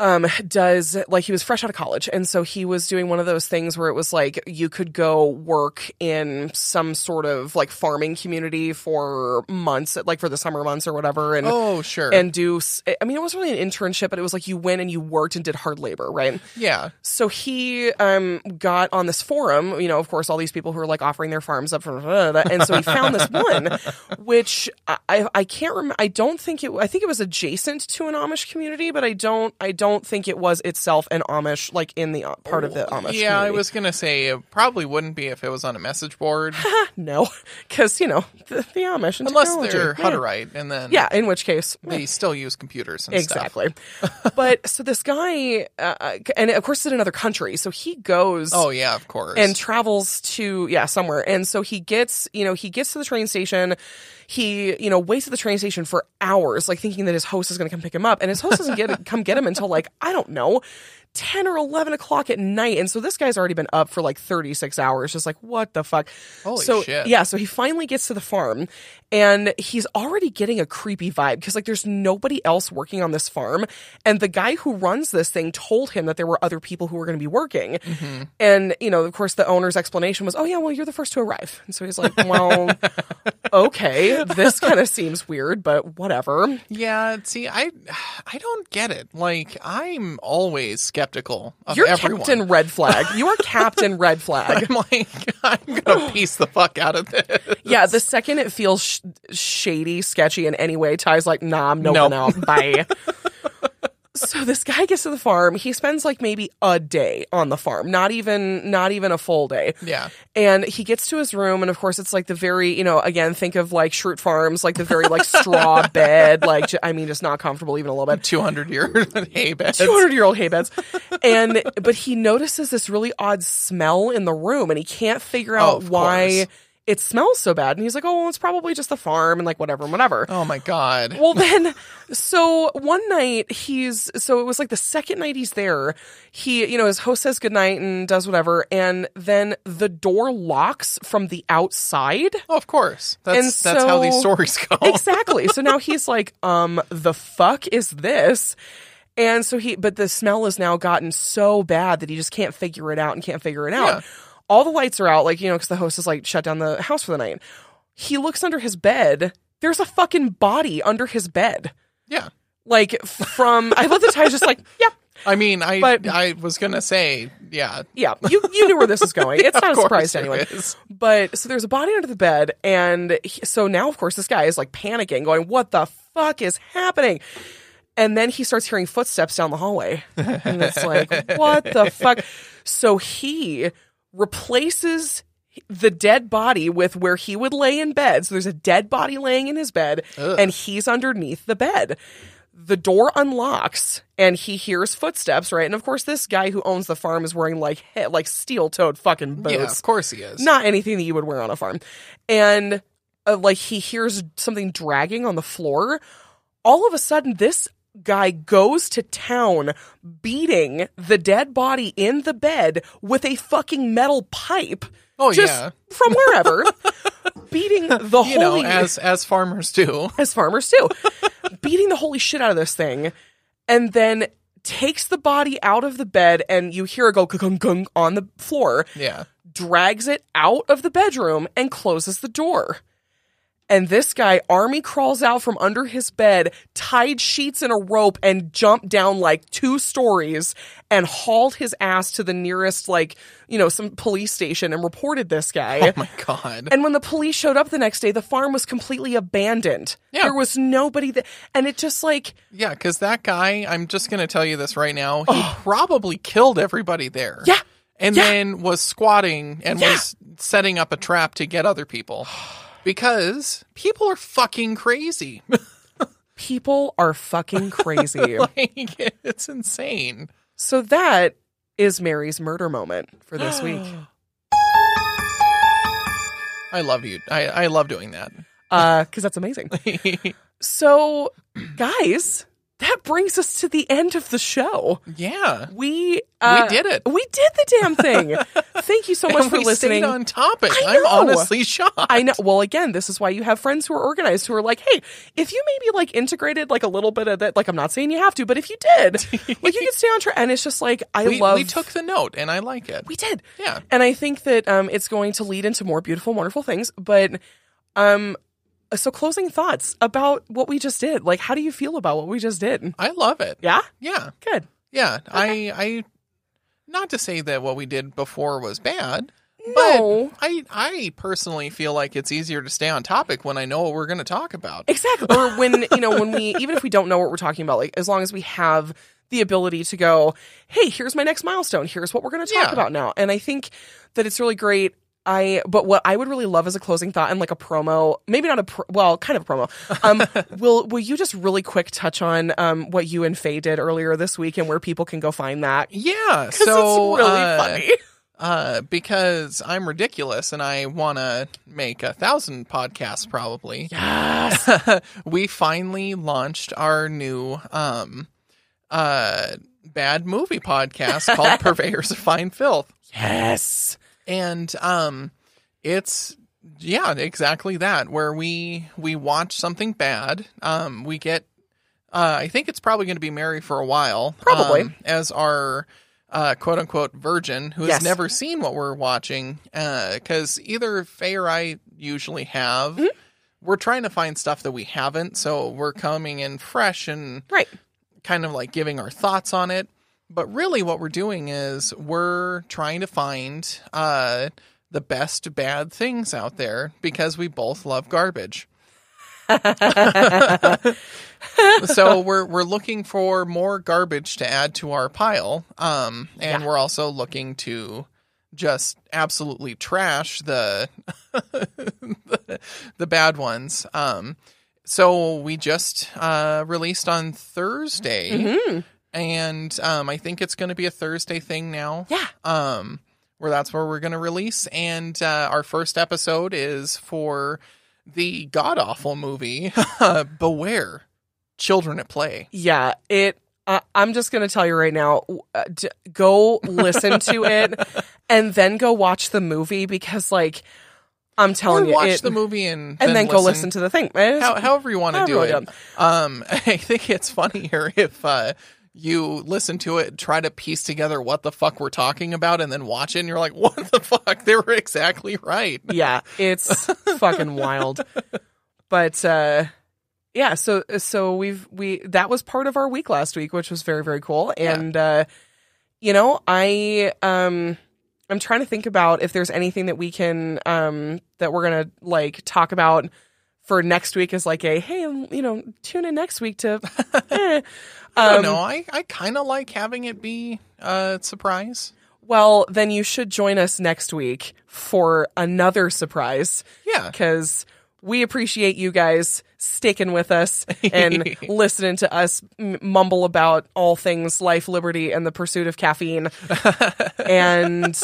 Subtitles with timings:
[0.00, 2.08] um does like he was fresh out of college.
[2.12, 4.92] And so he was doing one of those things where it was like you could
[4.92, 10.64] go work in some sort of like farming community for months like for the summer
[10.64, 12.12] months or whatever and Oh, sure.
[12.12, 12.60] and do
[13.00, 15.00] I mean it wasn't really an internship but it was like you went and you
[15.00, 16.40] worked and did hard labor right?
[16.56, 20.72] Yeah, so he um got on this forum you know of course all these people
[20.72, 23.78] who are like offering their farms up for and so he found this one
[24.18, 27.86] which i i I can't remember i don't think it i think it was adjacent
[27.88, 31.72] to an amish community but i don't i don't think it was itself an amish
[31.72, 33.40] like in the uh, part of the amish yeah.
[33.40, 36.54] I was gonna say it probably wouldn't be if it was on a message board,
[36.96, 37.28] no
[37.68, 40.04] because you know the, the amish unless they're Yeah.
[40.04, 43.36] Hutterite, and then yeah in which case they still use computers and stuff.
[43.46, 43.74] exactly
[44.36, 48.52] but so this guy uh, and of course it's in another country so he goes
[48.54, 49.38] Oh yeah, of course.
[49.38, 53.04] and travels to yeah somewhere and so he gets you know he gets to the
[53.04, 53.74] train station
[54.26, 57.50] he you know waits at the train station for hours like thinking that his host
[57.50, 58.20] is going to come pick him up.
[58.20, 60.60] And his host doesn't get come get him until like i don't know
[61.14, 62.76] 10 or 11 o'clock at night.
[62.76, 65.84] And so this guy's already been up for like 36 hours just like what the
[65.84, 66.08] fuck?
[66.42, 67.06] Holy so shit.
[67.06, 68.66] yeah so he finally gets to the farm
[69.12, 73.28] and he's already getting a creepy vibe because like there's nobody else working on this
[73.28, 73.64] farm
[74.04, 76.96] and the guy who runs this thing told him that there were other people who
[76.96, 78.22] were going to be working Mm-hmm.
[78.40, 81.12] and you know of course the owner's explanation was oh yeah well you're the first
[81.14, 82.70] to arrive and so he's like well
[83.52, 87.70] okay this kind of seems weird but whatever yeah, see, I
[88.26, 89.08] I don't get it.
[89.14, 92.18] Like I'm always skeptical of you're everyone.
[92.20, 95.08] captain red flag you are captain red flag I'm like,
[95.42, 97.56] I'm gonna peace the fuck out of this.
[97.64, 99.00] yeah the second it feels sh-
[99.30, 102.12] shady sketchy in any way ty's like nah i'm noping Nope.
[102.36, 102.86] out bye
[104.16, 107.56] so this guy gets to the farm he spends like maybe a day on the
[107.56, 110.08] farm not even not even a full day Yeah.
[110.36, 113.00] and he gets to his room and of course it's like the very you know
[113.00, 117.08] again think of like Schrute farms like the very like straw bed like I mean
[117.08, 119.78] just not comfortable even a little bit 200 year old hay beds.
[119.78, 120.70] 200 year old hay beds
[121.20, 125.58] and but he notices this really odd smell in the room and he can't figure
[125.58, 126.58] oh, out of why course.
[126.86, 129.46] It smells so bad and he's like oh well, it's probably just the farm and
[129.46, 131.16] like whatever and whatever Oh my god.
[131.18, 131.74] well then
[132.12, 135.94] so one night he's so it was like the second night he's there
[136.30, 140.98] he you know his host says goodnight and does whatever and then the door locks
[141.02, 143.16] from the outside Oh, of course.
[143.24, 144.76] That's And that's how these stories go.
[144.82, 148.56] exactly so now he's like um the fuck is this
[149.16, 152.54] and so he but the smell has now gotten so bad that he just can't
[152.54, 154.00] figure it out and can't figure it out Yeah.
[154.48, 156.58] All the lights are out like you know because the host has like shut down
[156.58, 157.40] the house for the night
[157.94, 161.72] he looks under his bed there's a fucking body under his bed
[162.08, 162.28] Yeah.
[162.66, 164.88] like from I love the tie just like yeah
[165.26, 167.82] I mean, I But- I was gonna say, yeah.
[167.94, 170.76] yeah you you knew where this is going it's not a surprise to anyone is.
[170.90, 174.26] but so there's a body under the bed and he, so now of course this
[174.28, 177.20] guy is like panicking going what the fuck is happening
[177.96, 180.02] And then he starts hearing footsteps down the hallway.
[180.16, 182.24] And it's like, what the fuck?
[182.64, 183.70] So he
[184.14, 185.22] replaces
[185.68, 188.26] the dead body with where he would lay in bed.
[188.26, 190.36] So there's a dead body laying in his bed, Ugh.
[190.38, 191.96] and he's underneath the bed.
[192.52, 195.66] The door unlocks and he hears footsteps, right?
[195.66, 198.96] And of course, this guy who owns the farm is wearing like like steel toed
[198.98, 200.40] fucking boots Yeah, of course he is.
[200.40, 201.80] not anything that you would wear on a farm.
[202.28, 202.80] And
[203.26, 206.00] uh, like he hears something dragging on the floor.
[206.64, 207.68] All of a sudden, this
[208.02, 209.72] guy goes to town
[210.22, 214.84] beating the dead body in the bed with a fucking metal pipe.
[215.18, 215.70] Oh, just yeah.
[215.90, 216.64] from wherever,
[217.50, 220.10] beating the you know, as as farmers do.
[220.18, 220.88] as farmers do,
[221.60, 223.12] beating the holy shit out of this thing,
[223.68, 224.26] and then
[224.64, 228.14] takes the body out of the bed, and you hear a go gung gung on
[228.14, 229.24] the floor Yeah.
[229.52, 232.78] drags it out of the bedroom and closes the door.
[233.70, 238.18] And this guy, Army, crawls out from under his bed, tied sheets in a rope,
[238.22, 240.54] and jumped down like two stories
[240.90, 243.16] and hauled his ass to the nearest, like,
[243.48, 245.80] you know, some police station and reported this guy.
[245.88, 246.68] Oh my god.
[246.70, 249.96] And when the police showed up the next day, the farm was completely abandoned.
[250.12, 250.24] Yeah.
[250.24, 251.24] There was nobody there.
[251.54, 254.94] And it just like, yeah, because that guy, I'm just gonna tell you this right
[254.94, 257.42] now, he probably killed everybody there.
[257.46, 257.60] yeah,
[257.98, 258.24] and Yeah.
[258.24, 259.92] then was squatting and Yeah.
[259.92, 262.26] was setting up a trap to get other people.
[262.84, 265.42] Because people are fucking crazy.
[266.36, 268.38] people are fucking crazy.
[268.56, 270.28] like, it's insane.
[270.56, 271.36] so that
[271.78, 273.82] is Mary's murder moment for this week.
[276.72, 277.20] I love you.
[277.30, 278.32] I, I love doing that.
[278.70, 279.70] uh because that's amazing
[280.60, 281.30] so
[281.76, 282.46] guys
[282.78, 285.66] that brings us to the end of the show yeah.
[285.72, 287.02] we uh, we did it.
[287.06, 288.36] we did the damn thing
[288.84, 290.72] thank you so much for listening on topic.
[290.84, 291.98] I I'm honestly shocked.
[291.98, 292.34] I know.
[292.38, 295.02] Well, again, this is why you have friends who are organized who are like, "Hey,
[295.36, 298.10] if you maybe like integrated like a little bit of that, like I'm not saying
[298.10, 299.14] you have to, but if you did,
[299.62, 301.56] like you can stay on track." And it's just like I we, love.
[301.56, 303.06] we took the note and I like it.
[303.06, 303.42] we did.
[303.58, 303.80] Yeah.
[303.90, 306.92] And I think that um, it's going to lead into more beautiful, wonderful things.
[306.96, 307.40] But
[307.96, 308.36] um,
[309.02, 311.24] so closing thoughts about what we just did.
[311.24, 312.94] Like, how do you feel about what we just did?
[312.98, 313.58] I love it.
[313.62, 314.30] Yeah, Yeah.
[314.44, 314.66] good.
[314.92, 315.18] Yeah.
[315.28, 316.04] I I
[316.86, 319.32] not to say that what we did before was bad.
[319.66, 323.64] No, But I I personally feel like it's easier to stay on topic when I
[323.64, 324.84] know what we're going to talk about.
[324.88, 325.34] exactly.
[325.34, 327.78] or when you know when we even if we don't know what we're talking about,
[327.78, 328.92] like as long as we have
[329.30, 330.34] the ability to go,
[330.68, 331.86] hey, here's my next milestone.
[331.86, 332.72] Here's what we're going to talk Yeah.
[332.72, 333.14] about now.
[333.16, 333.70] And I think
[334.14, 334.94] that it's really great.
[335.26, 338.16] I but what I would really love as a closing thought and like a promo,
[338.26, 340.04] maybe not a pro, well, kind of a promo.
[340.04, 340.22] Um,
[340.58, 344.16] will will you just really quick touch on um what you and Faye did earlier
[344.16, 345.88] this week and where people can go find that?
[345.92, 347.90] Yeah, So it's really uh, funny.
[348.38, 353.88] uh, because I'm ridiculous and I want to make a thousand podcasts probably.
[353.90, 355.00] Yes.
[355.24, 358.28] we finally launched our new um
[358.90, 359.56] uh
[359.86, 362.92] bad movie podcast called Purveyors of Fine Filth.
[363.14, 363.96] yes.
[364.26, 365.30] And um
[365.82, 366.36] it's
[366.78, 370.46] yeah, exactly that where we we watch something bad.
[370.62, 371.44] Um we get
[372.12, 374.34] uh I think it's probably going to be Mary for a while.
[374.40, 374.82] Probably.
[374.82, 375.86] um, as our
[376.30, 378.02] uh, quote unquote virgin who has Yes.
[378.02, 382.94] never seen what we're watching because either Faye or I usually have.
[382.96, 383.06] Mm-hmm.
[383.62, 387.68] We're trying to find stuff that we haven't, so we're coming in fresh and Right.
[388.24, 389.88] kind of like giving our thoughts on it.
[390.30, 394.48] But really, what we're doing is we're trying to find uh,
[394.90, 398.66] the best bad things out there because we both love garbage.
[401.84, 406.66] so we're we're looking for more garbage to add to our pile, um, and Yeah.
[406.66, 408.06] we're also looking to
[408.54, 410.88] just absolutely trash the
[411.32, 412.60] the,
[412.98, 413.86] the bad ones.
[413.92, 414.36] Um,
[414.86, 418.80] so we just uh, released on Thursday, Mm-hmm.
[419.14, 422.06] And um, I think it's going to be a Thursday thing now.
[422.10, 422.26] Yeah.
[422.44, 423.00] Um,
[423.38, 427.60] where that's where we're going to release, and uh, our first episode is for
[428.06, 429.72] the god awful movie
[430.38, 431.02] Beware,
[431.56, 432.48] Children at Play.
[432.50, 433.38] Yeah, it.
[433.66, 435.22] Uh, I'm just gonna tell you right now.
[435.54, 437.80] Uh, d- go listen to it,
[438.28, 440.62] and then go watch the movie because, like,
[441.38, 443.88] I'm Or telling you, watch it, the movie and and then go listen to the
[443.88, 444.10] thing.
[444.14, 445.54] How, however you want to do it.
[445.96, 448.52] Um, I think it's funnier if uh,
[448.94, 452.72] you listen to it, try to piece together what the fuck we're talking about, and
[452.72, 454.44] then watch it, and you're like, "What the fuck?
[454.44, 456.86] They were exactly right." yeah, it's
[457.18, 458.00] fucking wild.
[458.88, 459.64] But uh,
[460.32, 463.82] yeah, so so we've we that was part of our week last week, which was
[463.82, 464.54] very very cool.
[464.56, 464.74] Yeah.
[464.74, 465.24] And uh,
[466.00, 467.76] you know, I um.
[468.30, 471.90] I'm trying to think about if there's anything that we can um that we're gonna
[472.00, 473.10] like talk about
[473.64, 476.80] for next week is like a hey, you know, tune in next week to.
[477.30, 477.60] eh.
[478.16, 478.54] I don't Um, know.
[478.56, 481.92] I, I kind of like having it be a surprise.
[482.26, 487.10] Well, then you should join us next week for another surprise Yeah.
[487.10, 487.66] because
[488.02, 492.42] we appreciate you guys sticking with us and listening to us
[492.80, 496.28] mumble about all things life, liberty, and the pursuit of caffeine
[497.26, 498.00] and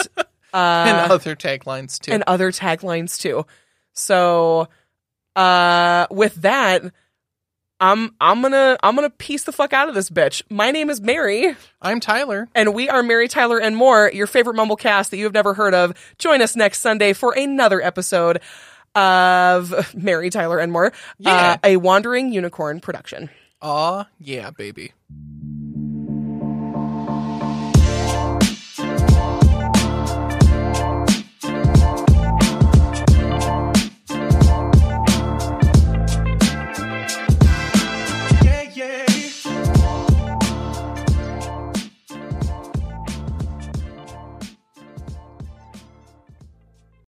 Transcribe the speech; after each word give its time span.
and 0.53 1.13
other 1.13 1.37
taglines 1.37 1.99
too. 2.01 2.11
Uh, 2.11 2.15
and 2.15 2.25
other 2.27 2.51
taglines 2.51 3.19
too. 3.19 3.47
So, 3.93 4.69
uh, 5.41 6.07
with 6.11 6.35
that, 6.37 6.83
I'm 7.81 8.15
I'm 8.21 8.43
gonna 8.43 8.77
I'm 8.83 8.95
gonna 8.95 9.09
peace 9.11 9.45
the 9.45 9.53
fuck 9.53 9.73
out 9.73 9.89
of 9.89 9.95
this 9.95 10.11
bitch. 10.11 10.43
My 10.51 10.71
name 10.71 10.91
is 10.91 11.01
Mary. 11.01 11.57
I'm 11.81 11.99
Tyler. 11.99 12.49
And 12.55 12.75
we 12.75 12.89
are 12.91 13.03
Mary 13.03 13.27
Tyler 13.27 13.59
and 13.59 13.75
more, 13.75 14.11
your 14.13 14.27
favorite 14.27 14.57
Mumblecast 14.57 15.09
that 15.11 15.17
you 15.17 15.25
have 15.25 15.33
never 15.33 15.55
heard 15.55 15.73
of. 15.75 15.95
Join 16.19 16.43
us 16.43 16.57
next 16.57 16.81
Sunday 16.81 17.15
for 17.15 17.33
another 17.33 17.81
episode 17.81 18.41
of 18.95 19.95
Mary 19.95 20.29
Tyler 20.31 20.59
and 20.59 20.73
more, 20.73 20.93
Yeah. 21.19 21.53
uh, 21.55 21.57
a 21.65 21.77
Wandering 21.79 22.33
Unicorn 22.33 22.81
production. 22.81 23.31
Aw, 23.63 24.07
yeah, 24.19 24.51
baby. 24.51 24.93